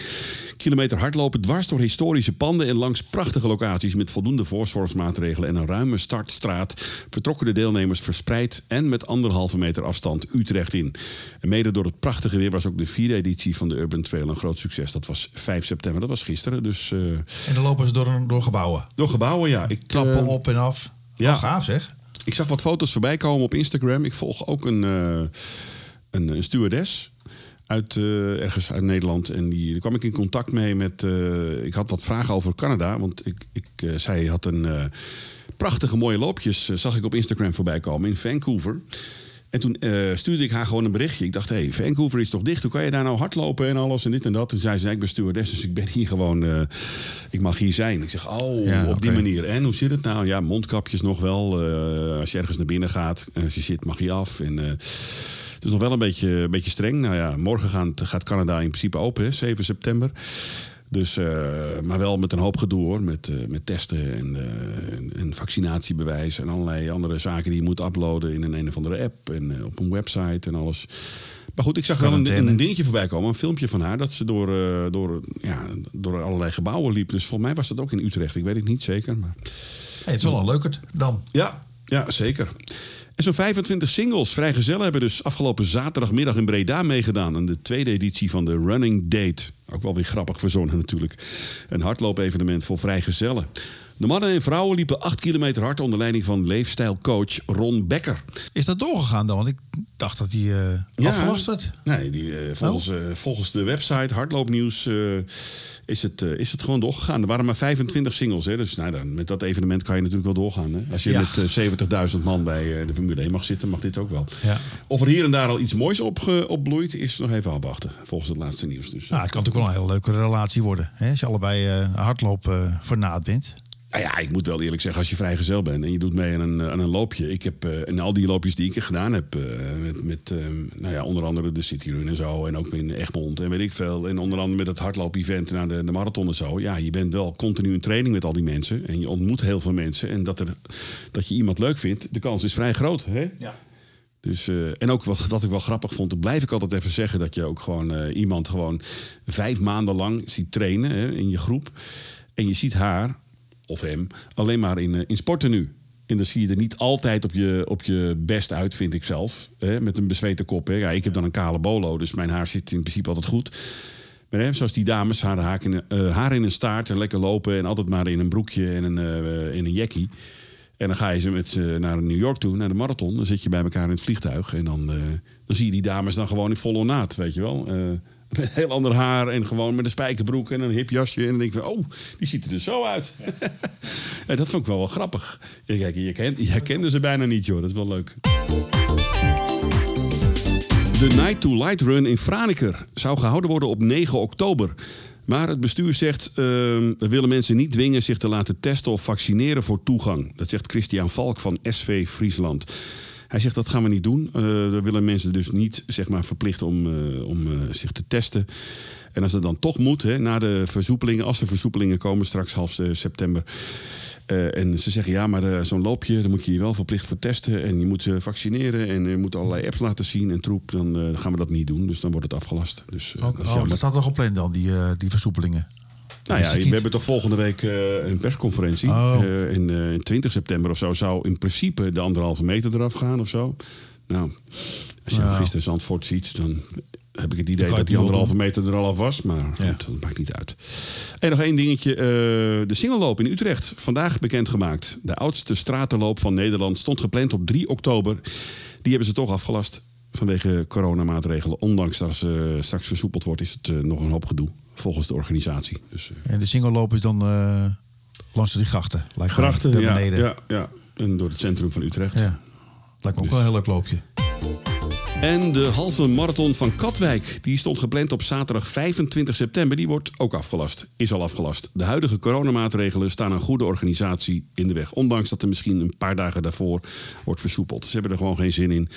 kilometer 0.58 0.98
hardlopen 0.98 1.42
dwars 1.42 1.68
door 1.68 1.80
historische 1.80 2.34
panden 2.34 2.68
en 2.68 2.76
langs 2.76 3.04
prachtige 3.04 3.48
locaties 3.48 3.96
met 3.96 4.12
voldoende 4.12 4.46
voorzorgsmaatregelen 4.46 5.50
en 5.50 5.56
een 5.56 5.66
ruime 5.66 5.98
startstraat 5.98 6.74
vertrokken 7.10 7.46
de 7.46 7.52
deelnemers 7.52 8.00
verspreid 8.00 8.66
en 8.68 8.90
met 8.90 9.08
anderhalve 9.08 9.58
meter 9.58 9.84
afstand 9.84 10.28
Utrecht 10.34 10.74
in. 10.74 10.94
En 11.40 11.50
mede 11.50 11.72
door 11.72 11.86
het 11.86 12.00
prachtige 12.00 12.38
weer 12.38 12.52
was 12.52 12.66
ook 12.66 12.78
de 12.78 12.86
vierde 12.86 13.16
editie 13.16 13.58
van 13.58 13.70
de 13.70 13.76
Urban 13.76 14.02
Trail 14.02 14.30
een 14.30 14.36
groot 14.36 14.60
succes. 14.60 14.92
Dat 14.92 15.06
was 15.06 15.30
5 15.34 15.66
september, 15.66 16.02
dat 16.02 16.10
was 16.10 16.24
gisteren. 16.24 16.64
Dus, 16.64 16.92
uh, 16.92 17.00
en 17.10 17.54
dan 17.54 17.64
lopen 17.64 17.88
ze 17.88 17.94
door, 17.94 18.24
door 18.28 18.42
gebouwen? 18.42 18.88
Door 18.96 19.10
gebouwen, 19.10 19.50
ja. 19.50 19.66
Ik, 19.68 19.80
Klappen 19.88 20.24
uh, 20.24 20.28
op 20.28 20.48
en 20.48 20.58
af. 20.58 20.94
Ja, 21.16 21.34
oh, 21.34 21.40
gaaf 21.40 21.64
zeg. 21.64 21.96
Ik 22.26 22.34
zag 22.34 22.48
wat 22.48 22.62
foto's 22.62 22.92
voorbij 22.92 23.18
komen 23.18 23.44
op 23.44 23.54
Instagram. 23.54 24.06
Ik 24.06 24.14
volg 24.14 24.48
ook 24.48 24.66
een, 24.66 24.84
uh, 24.84 25.20
een, 26.10 26.28
een, 26.30 26.44
stewardess 26.44 27.12
uit 27.68 27.96
uh, 27.96 28.42
ergens 28.42 28.72
uit 28.72 28.84
Nederland. 28.84 29.30
En 29.30 29.50
die, 29.50 29.72
daar 29.72 29.80
kwam 29.80 29.96
ik 29.96 30.04
in 30.04 30.12
contact 30.12 30.52
mee 30.52 30.76
met. 30.76 31.04
Uh, 31.04 31.66
ik 31.66 31.74
had 31.74 31.90
wat 31.90 32.04
vragen 32.04 32.34
over 32.34 32.56
Canada. 32.56 33.00
Want 33.00 33.28
ik, 33.28 33.46
ik, 33.52 33.68
zij 33.96 34.26
had 34.26 34.46
een 34.46 34.92
prachtige 35.58 35.98
mooie 35.98 36.18
loopjes. 36.18 36.66
zag 36.66 36.98
ik 36.98 37.06
op 37.06 37.16
Instagram 37.16 37.54
voorbij 37.54 37.80
komen 37.80 38.10
in 38.10 38.18
Vancouver. 38.18 38.82
En 39.56 39.62
toen 39.62 39.78
uh, 39.80 40.16
stuurde 40.16 40.44
ik 40.44 40.52
haar 40.52 40.66
gewoon 40.66 40.86
een 40.86 40.92
berichtje. 40.92 41.26
Ik 41.26 41.32
dacht, 41.32 41.50
hé, 41.50 41.56
hey, 41.56 41.72
Vancouver 41.72 42.20
is 42.20 42.30
toch 42.30 42.42
dicht? 42.42 42.62
Hoe 42.62 42.72
kan 42.72 42.84
je 42.84 42.92
daar 42.92 43.04
nou 43.04 43.18
hardlopen 43.18 43.68
en 43.68 43.78
alles 43.78 44.06
en 44.06 44.12
dit 44.12 44.26
en 44.26 44.34
dat? 44.34 44.50
Toen 44.50 44.60
zei 44.60 44.78
ze, 44.78 44.90
ik 44.90 45.00
ben 45.00 45.08
stewardess, 45.08 45.52
dus 45.52 45.64
ik 45.64 45.74
ben 45.74 45.88
hier 45.88 46.08
gewoon... 46.08 46.44
Uh, 46.44 46.62
ik 47.30 47.42
mag 47.42 47.58
hier 47.58 47.74
zijn. 47.74 48.02
Ik 48.02 48.10
zeg, 48.10 48.40
oh, 48.40 48.66
Ja, 48.66 48.86
op 48.88 49.02
die 49.02 49.12
manier. 49.12 49.46
En 49.46 49.64
hoe 49.64 49.76
zit 49.76 49.92
het 49.92 50.02
nou? 50.02 50.26
Ja, 50.26 50.42
mondkapjes 50.42 51.02
nog 51.02 51.20
wel. 51.20 51.68
Uh, 51.70 52.20
als 52.20 52.32
je 52.32 52.38
ergens 52.38 52.58
naar 52.58 52.66
binnen 52.66 52.90
gaat, 52.90 53.26
als 53.44 53.56
je 53.56 53.62
zit, 53.62 53.86
mag 53.86 54.00
je 54.00 54.12
af. 54.12 54.40
En, 54.40 54.58
het 54.58 55.64
is 55.64 55.72
nog 55.72 55.80
wel 55.80 55.92
een 55.92 56.00
beetje, 56.00 56.30
een 56.30 56.52
beetje 56.52 56.70
streng. 56.70 57.02
Nou 57.02 57.16
ja, 57.16 57.38
morgen 57.38 57.70
gaan, 57.70 57.92
gaat 57.96 58.24
Canada 58.24 58.62
in 58.62 58.70
principe 58.70 58.98
open, 58.98 59.24
hè, 59.24 59.32
7 59.32 59.66
september. 59.66 60.12
Dus, 60.90 61.18
uh, 61.18 61.26
maar 61.84 61.98
wel 61.98 62.18
met 62.18 62.34
een 62.34 62.40
hoop 62.40 62.58
gedoe 62.58 62.86
hoor. 62.86 63.02
Met, 63.02 63.28
uh, 63.28 63.48
met 63.48 63.66
testen 63.66 64.14
en, 64.14 64.36
uh, 64.36 65.22
en 65.22 65.34
vaccinatiebewijs 65.34 66.40
en 66.40 66.50
allerlei 66.50 66.90
andere 66.90 67.18
zaken 67.18 67.52
die 67.52 67.60
je 67.60 67.66
moet 67.66 67.80
uploaden 67.80 68.34
in 68.34 68.44
een 68.44 68.54
een 68.54 68.68
of 68.68 68.76
andere 68.76 69.04
app 69.04 69.30
en 69.30 69.66
op 69.66 69.80
een 69.80 69.90
website 69.90 70.50
en 70.50 70.56
alles. 70.56 70.86
Maar 71.56 71.66
goed, 71.66 71.78
ik 71.78 71.86
zag 71.86 72.00
wel 72.00 72.14
een, 72.14 72.48
een, 72.48 72.58
dingetje 72.58 72.84
voorbij 72.84 73.08
komen, 73.08 73.30
een 73.30 73.36
filmpje 73.36 73.68
van 73.68 73.82
haar, 73.82 73.98
dat 73.98 74.12
ze 74.12 74.26
door, 74.26 74.48
door, 74.92 75.20
ja, 75.42 75.66
door 75.92 76.24
allerlei 76.24 76.52
gebouwen 76.52 76.94
liep. 76.94 77.10
Dus 77.10 77.26
volgens 77.26 77.42
mij 77.42 77.56
was 77.56 77.68
dat 77.68 77.80
ook 77.80 77.92
in 77.92 78.06
Utrecht. 78.06 78.36
Ik 78.36 78.44
weet 78.44 78.56
het 78.56 78.68
niet 78.68 78.84
zeker. 78.84 79.18
Maar... 79.18 79.34
Hey, 80.06 80.14
het 80.14 80.16
is 80.16 80.24
wel 80.24 80.40
een 80.40 80.46
leuker 80.46 80.80
dan. 80.92 81.24
Ja, 81.32 81.62
ja 81.86 82.12
zeker. 82.12 82.48
En 83.16 83.24
zo'n 83.24 83.34
25 83.34 83.90
singles, 83.90 84.34
vrijgezellen, 84.34 84.84
hebben 84.84 85.02
dus 85.02 85.24
afgelopen 85.24 85.66
zaterdagmiddag 85.66 86.36
in 86.36 86.46
Breda 86.46 86.84
meegedaan 86.84 87.36
aan 87.36 87.46
de 87.46 87.62
tweede 87.62 87.92
editie 87.92 88.30
van 88.30 88.46
de 88.46 88.58
Running 88.58 89.04
Date. 89.08 89.44
Ook 89.72 89.82
wel 89.82 89.96
weer 89.96 90.04
grappig 90.04 90.40
verzonnen 90.40 90.78
natuurlijk. 90.78 91.16
Een 91.70 91.82
hardloopevenement 91.82 92.64
voor 92.64 92.78
vrijgezellen. 92.78 93.48
De 93.98 94.08
mannen 94.08 94.30
en 94.30 94.42
vrouwen 94.42 94.76
liepen 94.76 95.00
8 95.00 95.20
kilometer 95.20 95.64
hard 95.64 95.80
onder 95.80 96.00
leiding 96.00 96.26
van 96.26 96.48
leefstijlcoach 96.48 97.40
Ron 97.46 97.88
Becker. 97.88 98.24
Is 98.54 98.66
dat 98.66 98.80
doorgegaan 98.80 99.28
dan? 99.28 99.38
Want 99.38 99.50
ik 99.50 99.58
dacht 100.06 100.18
dat 100.18 100.32
die 100.32 100.48
uh, 100.50 100.56
Ja. 100.96 101.10
afgelast. 101.10 101.70
Nee, 101.84 102.10
die, 102.10 102.24
uh, 102.24 102.38
volgens, 102.54 102.88
uh, 102.88 102.96
volgens 103.14 103.52
de 103.52 103.64
website 103.64 104.14
Hardloopnieuws 104.14 104.90
is, 105.86 106.02
het, 106.02 106.22
is 106.22 106.52
het 106.52 106.64
gewoon 106.64 106.80
doorgegaan. 106.80 107.22
Er 107.22 107.28
waren 107.28 107.46
maar 107.46 107.56
25 107.56 108.14
singles. 108.14 108.46
Hè? 108.46 108.58
Dus 108.58 108.76
nou, 108.76 108.92
dan, 108.92 109.14
met 109.14 109.28
dat 109.28 109.42
evenement 109.42 109.84
kan 109.84 109.96
je 109.96 110.02
natuurlijk 110.02 110.26
wel 110.34 110.44
doorgaan. 110.44 110.74
Hè? 110.74 110.80
Als 110.92 111.04
je 111.04 111.12
Ja. 111.12 111.20
met 111.38 111.58
uh, 111.58 112.08
70.000 112.18 112.24
man 112.24 112.44
bij 112.44 112.86
de 112.86 112.94
Formule 112.94 113.22
1 113.22 113.32
mag 113.32 113.46
zitten, 113.46 113.70
mag 113.70 113.80
dit 113.80 113.98
ook 113.98 114.10
wel. 114.10 114.26
Ja. 114.44 114.58
Of 114.88 115.02
er 115.02 115.08
hier 115.08 115.24
en 115.24 115.32
daar 115.32 115.48
al 115.48 115.60
iets 115.60 115.74
moois 115.74 116.00
op, 116.00 116.20
ge- 116.20 116.46
op 116.48 116.64
bloeit, 116.64 116.94
is 116.96 117.18
nog 117.18 117.32
even 117.32 117.52
afwachten. 117.52 117.92
Volgens 118.04 118.30
het 118.30 118.38
laatste 118.40 118.68
nieuws. 118.68 118.90
Dus. 118.90 119.10
Nou, 119.10 119.22
het 119.22 119.32
kan 119.32 119.44
natuurlijk 119.44 119.66
wel 119.72 119.76
een 119.76 119.82
hele 119.82 119.92
leuke 119.94 120.22
relatie 120.22 120.64
worden. 120.64 120.92
Hè? 120.94 121.10
Als 121.10 121.20
je 121.20 121.26
allebei 121.26 121.70
hardloop 121.96 122.70
vernaad 122.82 123.24
bent. 123.24 123.54
Nou 123.96 124.08
ja, 124.08 124.18
ik 124.18 124.32
moet 124.32 124.48
wel 124.48 124.62
eerlijk 124.62 124.82
zeggen, 124.82 125.02
als 125.02 125.10
je 125.10 125.16
vrijgezel 125.16 125.62
bent 125.62 125.84
en 125.84 125.92
je 125.92 126.00
doet 126.00 126.14
mee 126.14 126.34
aan 126.34 126.40
een, 126.40 126.62
aan 126.62 126.80
een 126.80 126.90
loopje. 126.90 127.32
Ik 127.32 127.44
heb 127.44 127.66
uh, 127.66 127.72
in 127.86 128.00
al 128.00 128.14
die 128.14 128.28
loopjes 128.28 128.56
die 128.56 128.70
ik 128.74 128.84
gedaan 128.84 129.14
heb, 129.14 129.36
uh, 129.36 129.44
met, 129.84 130.04
met 130.04 130.30
uh, 130.34 130.40
nou 130.74 130.94
ja, 130.94 131.04
onder 131.04 131.24
andere 131.24 131.52
de 131.52 131.62
City 131.62 131.90
Run 131.90 132.08
en 132.08 132.16
zo. 132.16 132.46
En 132.46 132.58
ook 132.58 132.68
in 132.68 132.92
Egmond 132.92 133.40
en 133.40 133.50
weet 133.50 133.60
ik 133.60 133.72
veel. 133.72 134.08
En 134.08 134.18
onder 134.18 134.40
andere 134.40 134.58
met 134.58 134.68
het 134.68 134.80
hardloop-event 134.80 135.52
naar 135.52 135.68
de, 135.68 135.84
de 135.84 135.92
marathon 135.92 136.28
en 136.28 136.36
zo. 136.36 136.60
Ja, 136.60 136.78
je 136.78 136.90
bent 136.90 137.14
wel 137.14 137.36
continu 137.36 137.74
in 137.74 137.80
training 137.80 138.14
met 138.14 138.26
al 138.26 138.34
die 138.34 138.44
mensen. 138.44 138.88
En 138.88 139.00
je 139.00 139.10
ontmoet 139.10 139.42
heel 139.42 139.62
veel 139.62 139.74
mensen. 139.74 140.10
En 140.10 140.24
dat, 140.24 140.40
er, 140.40 140.56
dat 141.12 141.28
je 141.28 141.36
iemand 141.36 141.60
leuk 141.60 141.78
vindt, 141.78 142.14
de 142.14 142.20
kans 142.20 142.44
is 142.44 142.54
vrij 142.54 142.74
groot. 142.74 143.06
Hè? 143.06 143.30
Ja. 143.40 143.56
Dus, 144.20 144.48
uh, 144.48 144.68
en 144.78 144.90
ook 144.90 145.04
wat, 145.04 145.28
wat 145.28 145.44
ik 145.44 145.50
wel 145.50 145.60
grappig 145.60 145.94
vond, 145.94 146.10
dat 146.10 146.20
blijf 146.20 146.44
ik 146.44 146.52
altijd 146.52 146.74
even 146.74 146.92
zeggen... 146.92 147.20
dat 147.20 147.36
je 147.36 147.44
ook 147.44 147.60
gewoon 147.60 147.94
uh, 147.94 148.16
iemand 148.16 148.48
gewoon 148.48 148.82
vijf 149.28 149.60
maanden 149.60 149.96
lang 149.96 150.24
ziet 150.26 150.52
trainen 150.52 150.92
hè, 150.92 151.12
in 151.12 151.30
je 151.30 151.38
groep. 151.38 151.72
En 152.34 152.48
je 152.48 152.54
ziet 152.54 152.74
haar, 152.74 153.16
of 153.68 153.82
hem, 153.82 154.08
alleen 154.34 154.60
maar 154.60 154.80
in, 154.80 154.94
uh, 154.94 155.02
in 155.08 155.18
sporten 155.18 155.52
nu. 155.52 155.70
En 156.06 156.18
dan 156.18 156.26
zie 156.26 156.42
je 156.42 156.48
er 156.48 156.58
niet 156.58 156.78
altijd 156.78 157.24
op 157.24 157.34
je, 157.34 157.66
op 157.68 157.84
je 157.84 158.16
best 158.18 158.52
uit, 158.52 158.76
vind 158.76 158.94
ik 158.94 159.04
zelf. 159.04 159.50
Hè? 159.60 159.82
Met 159.82 159.98
een 159.98 160.08
bezweten 160.08 160.46
kop. 160.46 160.68
Hè? 160.68 160.74
Ja, 160.74 160.92
ik 160.92 161.04
heb 161.04 161.14
dan 161.14 161.24
een 161.24 161.32
kale 161.32 161.60
bolo, 161.60 161.98
dus 161.98 162.14
mijn 162.14 162.30
haar 162.30 162.48
zit 162.48 162.72
in 162.72 162.82
principe 162.82 163.08
altijd 163.08 163.26
goed. 163.26 163.58
Maar 164.30 164.40
hè, 164.40 164.54
zoals 164.54 164.74
die 164.74 164.84
dames, 164.84 165.22
haar, 165.22 165.64
in, 165.64 165.82
eh, 165.88 166.16
haar 166.16 166.34
in 166.34 166.44
een 166.44 166.52
staart 166.52 166.90
en 166.90 166.98
lekker 166.98 167.20
lopen... 167.20 167.58
en 167.58 167.66
altijd 167.66 167.90
maar 167.90 168.08
in 168.08 168.20
een 168.20 168.30
broekje 168.30 168.72
en 168.72 168.84
een, 168.84 168.98
eh, 168.98 169.56
in 169.56 169.66
een 169.66 169.74
jackie. 169.74 170.10
En 170.78 170.88
dan 170.88 170.96
ga 170.96 171.10
je 171.10 171.20
ze 171.20 171.32
met 171.32 171.48
ze 171.48 171.78
naar 171.80 172.02
New 172.02 172.18
York 172.18 172.38
toe, 172.38 172.56
naar 172.56 172.68
de 172.68 172.74
marathon. 172.74 173.16
Dan 173.16 173.26
zit 173.26 173.44
je 173.44 173.50
bij 173.50 173.62
elkaar 173.62 173.84
in 173.84 173.90
het 173.90 174.02
vliegtuig. 174.02 174.54
En 174.54 174.66
dan, 174.66 174.92
eh, 174.92 174.96
dan 175.46 175.56
zie 175.56 175.66
je 175.66 175.72
die 175.72 175.82
dames 175.82 176.16
dan 176.16 176.28
gewoon 176.28 176.50
in 176.50 176.58
volle 176.58 176.84
naad, 176.84 177.16
weet 177.16 177.34
je 177.34 177.42
wel. 177.42 177.68
Met 178.40 178.54
heel 178.54 178.70
ander 178.70 178.94
haar 178.94 179.28
en 179.28 179.46
gewoon 179.46 179.76
met 179.76 179.86
een 179.86 179.92
spijkerbroek 179.92 180.52
en 180.52 180.62
een 180.62 180.72
hip 180.72 180.90
jasje. 180.90 181.22
En 181.22 181.28
dan 181.28 181.38
denk 181.38 181.54
je, 181.54 181.60
van, 181.60 181.68
oh, 181.68 181.86
die 182.18 182.28
ziet 182.28 182.44
er 182.44 182.50
dus 182.50 182.64
zo 182.64 182.84
uit. 182.84 183.14
en 184.28 184.36
dat 184.36 184.48
vond 184.48 184.62
ik 184.62 184.68
wel 184.68 184.78
wel 184.78 184.88
grappig. 184.88 185.40
Ja, 185.66 185.78
Kijk, 185.78 185.96
je, 185.96 186.12
kent, 186.12 186.38
je 186.38 186.50
herkende 186.50 186.90
ze 186.90 187.00
bijna 187.00 187.26
niet, 187.26 187.46
joh. 187.46 187.62
Dat 187.62 187.70
is 187.70 187.76
wel 187.76 187.88
leuk. 187.88 188.16
De 191.00 191.08
Night 191.16 191.42
to 191.42 191.56
Light 191.56 191.82
Run 191.82 192.06
in 192.06 192.18
Franeker 192.18 192.86
zou 192.94 193.18
gehouden 193.18 193.50
worden 193.50 193.70
op 193.70 193.82
9 193.82 194.20
oktober. 194.20 194.74
Maar 195.26 195.48
het 195.48 195.60
bestuur 195.60 195.94
zegt, 195.94 196.28
eh, 196.28 196.36
we 196.36 197.08
willen 197.10 197.30
mensen 197.30 197.56
niet 197.56 197.72
dwingen 197.72 198.04
zich 198.04 198.18
te 198.18 198.28
laten 198.28 198.60
testen 198.60 198.92
of 198.92 199.04
vaccineren 199.04 199.64
voor 199.64 199.84
toegang. 199.84 200.36
Dat 200.36 200.50
zegt 200.50 200.72
Christian 200.72 201.10
Valk 201.10 201.40
van 201.40 201.58
SV 201.64 202.08
Friesland. 202.08 202.66
Hij 203.28 203.40
zegt 203.40 203.56
dat 203.56 203.70
gaan 203.70 203.84
we 203.84 203.90
niet 203.90 204.04
doen. 204.04 204.30
Eh, 204.34 204.42
we 204.42 204.80
willen 204.84 205.06
mensen 205.06 205.34
dus 205.34 205.52
niet 205.52 205.84
zeg 205.88 206.10
maar, 206.10 206.26
verplichten 206.26 206.68
om, 206.68 206.86
eh, 206.86 207.24
om 207.26 207.48
eh, 207.48 207.58
zich 207.72 207.92
te 207.92 208.04
testen. 208.08 208.46
En 209.14 209.24
als 209.24 209.32
het 209.32 209.42
dan 209.42 209.60
toch 209.60 209.78
moet, 209.78 210.02
hè, 210.04 210.20
na 210.20 210.40
de 210.40 210.64
versoepelingen, 210.66 211.26
als 211.26 211.42
er 211.42 211.48
versoepelingen 211.48 211.98
komen 211.98 212.26
straks 212.26 212.54
half 212.54 212.80
eh, 212.80 212.88
september. 212.92 213.44
eh, 214.26 214.58
en 214.58 214.80
ze 214.80 214.90
zeggen 214.92 215.14
ja, 215.14 215.28
maar 215.28 215.44
eh, 215.44 215.62
zo'n 215.64 215.82
loopje, 215.82 216.22
daar 216.22 216.30
moet 216.30 216.46
je 216.46 216.54
je 216.54 216.60
wel 216.60 216.74
verplicht 216.74 217.06
voor 217.06 217.20
testen. 217.20 217.64
En 217.64 217.80
je 217.80 217.86
moet 217.86 218.06
eh, 218.08 218.16
vaccineren 218.20 218.88
en 218.88 219.06
je 219.06 219.18
moet 219.18 219.36
allerlei 219.36 219.66
apps 219.66 219.80
laten 219.80 220.06
zien 220.06 220.32
en 220.32 220.40
troep. 220.40 220.72
Dan 220.72 220.96
eh, 221.00 221.20
gaan 221.20 221.32
we 221.32 221.38
dat 221.38 221.50
niet 221.50 221.68
doen. 221.68 221.88
Dus 221.88 222.00
dan 222.00 222.12
wordt 222.12 222.32
het 222.32 222.42
afgelast. 222.42 222.84
Dus, 222.90 223.16
eh, 223.16 223.22
dat 223.22 223.40
oh, 223.48 223.70
dat 223.70 223.78
staat 223.78 223.94
nog 223.94 224.04
gepland 224.04 224.36
dan, 224.36 224.52
die, 224.52 224.72
eh, 224.72 224.92
die 224.98 225.10
versoepelingen. 225.10 225.68
Nou 226.26 226.40
ja, 226.42 226.54
we 226.54 226.70
hebben 226.74 226.92
toch 226.92 227.04
volgende 227.04 227.36
week 227.36 227.62
eh, 227.64 228.08
een 228.08 228.18
persconferentie. 228.20 228.90
Oh. 228.90 229.18
Eh, 229.22 229.52
in, 229.54 229.70
eh, 229.70 229.92
in 229.94 230.04
20 230.04 230.32
september 230.32 230.72
of 230.72 230.78
zo 230.78 230.94
zou 230.94 231.28
in 231.28 231.38
principe 231.38 231.92
de 231.92 232.00
anderhalve 232.00 232.44
meter 232.44 232.74
eraf 232.76 232.94
gaan 232.94 233.20
of 233.20 233.28
zo. 233.28 233.56
Nou, 234.08 234.32
als 235.04 235.14
je 235.16 235.18
Nou. 235.22 235.36
gisteren 235.36 235.62
Zandvoort 235.62 236.06
ziet, 236.06 236.36
dan 236.38 236.62
heb 237.12 237.32
ik 237.32 237.38
het 237.38 237.50
idee 237.50 237.70
dat 237.70 237.88
die 237.88 237.98
anderhalve 237.98 238.36
meter 238.36 238.68
er 238.68 238.74
al 238.76 238.88
af 238.88 238.98
was. 238.98 239.22
Maar 239.22 239.38
Ja. 239.58 239.68
goed, 239.70 239.86
dat 239.86 240.02
maakt 240.02 240.18
niet 240.18 240.34
uit. 240.34 240.56
En 241.20 241.30
nog 241.30 241.42
één 241.42 241.56
dingetje. 241.56 241.96
eh, 241.96 242.02
de 242.68 242.74
singelloop 242.74 243.20
in 243.20 243.26
Utrecht, 243.26 243.74
vandaag 243.76 244.20
bekendgemaakt. 244.20 245.00
De 245.04 245.16
oudste 245.16 245.56
stratenloop 245.56 246.20
van 246.20 246.34
Nederland 246.34 246.78
stond 246.78 247.00
gepland 247.02 247.34
op 247.34 247.46
3 247.46 247.68
oktober. 247.70 248.16
Die 248.82 248.90
hebben 248.92 249.06
ze 249.06 249.14
toch 249.14 249.32
afgelast 249.32 249.82
vanwege 250.12 250.66
coronamaatregelen. 250.68 251.62
Ondanks 251.62 251.98
dat 251.98 252.16
ze 252.16 252.58
straks 252.60 252.88
versoepeld 252.88 253.24
wordt, 253.24 253.42
is 253.42 253.52
het 253.62 253.70
eh, 253.70 253.76
nog 253.84 254.00
een 254.00 254.10
hoop 254.12 254.26
gedoe. 254.26 254.48
Volgens 254.76 255.08
de 255.08 255.14
organisatie. 255.14 255.78
Dus, 255.90 256.12
eh, 256.24 256.34
En 256.34 256.40
de 256.40 256.46
singelloop 256.46 256.94
is 256.94 257.02
dan 257.02 257.22
eh, 257.22 257.66
langs 258.34 258.54
die 258.54 258.66
grachten. 258.66 259.06
Lijkt 259.16 259.34
Grachten, 259.34 259.72
daar 259.72 259.82
ja, 259.82 259.94
beneden. 259.94 260.20
ja, 260.20 260.36
ja. 260.48 260.70
En 260.96 261.18
door 261.18 261.30
het 261.30 261.40
centrum 261.40 261.72
van 261.72 261.82
Utrecht. 261.82 262.14
Ja. 262.20 262.40
Lijkt 263.02 263.02
me 263.02 263.10
ook 263.12 263.22
Dus- 263.24 263.30
wel 263.30 263.38
een 263.40 263.46
heel 263.46 263.54
leuk 263.54 263.66
loopje. 263.66 263.98
En 265.22 265.52
de 265.54 265.66
halve 265.66 266.08
marathon 266.08 266.56
van 266.56 266.76
Katwijk, 266.76 267.38
die 267.42 267.58
stond 267.58 267.80
gepland 267.80 268.12
op 268.12 268.22
zaterdag 268.22 268.68
25 268.68 269.36
september, 269.36 269.78
die 269.78 269.88
wordt 269.88 270.12
ook 270.18 270.34
afgelast. 270.34 270.88
Is 270.96 271.14
al 271.14 271.22
afgelast. 271.24 271.70
De 271.74 271.84
huidige 271.84 272.20
coronamaatregelen 272.20 273.12
staan 273.12 273.32
een 273.32 273.40
goede 273.40 273.64
organisatie 273.64 274.46
in 274.54 274.68
de 274.68 274.74
weg. 274.74 274.92
Ondanks 274.94 275.30
dat 275.30 275.42
er 275.42 275.48
misschien 275.48 275.80
een 275.80 275.94
paar 275.98 276.16
dagen 276.16 276.42
daarvoor 276.42 276.82
wordt 277.24 277.42
versoepeld. 277.42 277.86
Ze 277.86 277.92
hebben 277.94 278.12
er 278.12 278.18
gewoon 278.18 278.36
geen 278.36 278.54
zin 278.54 278.72
in 278.72 278.90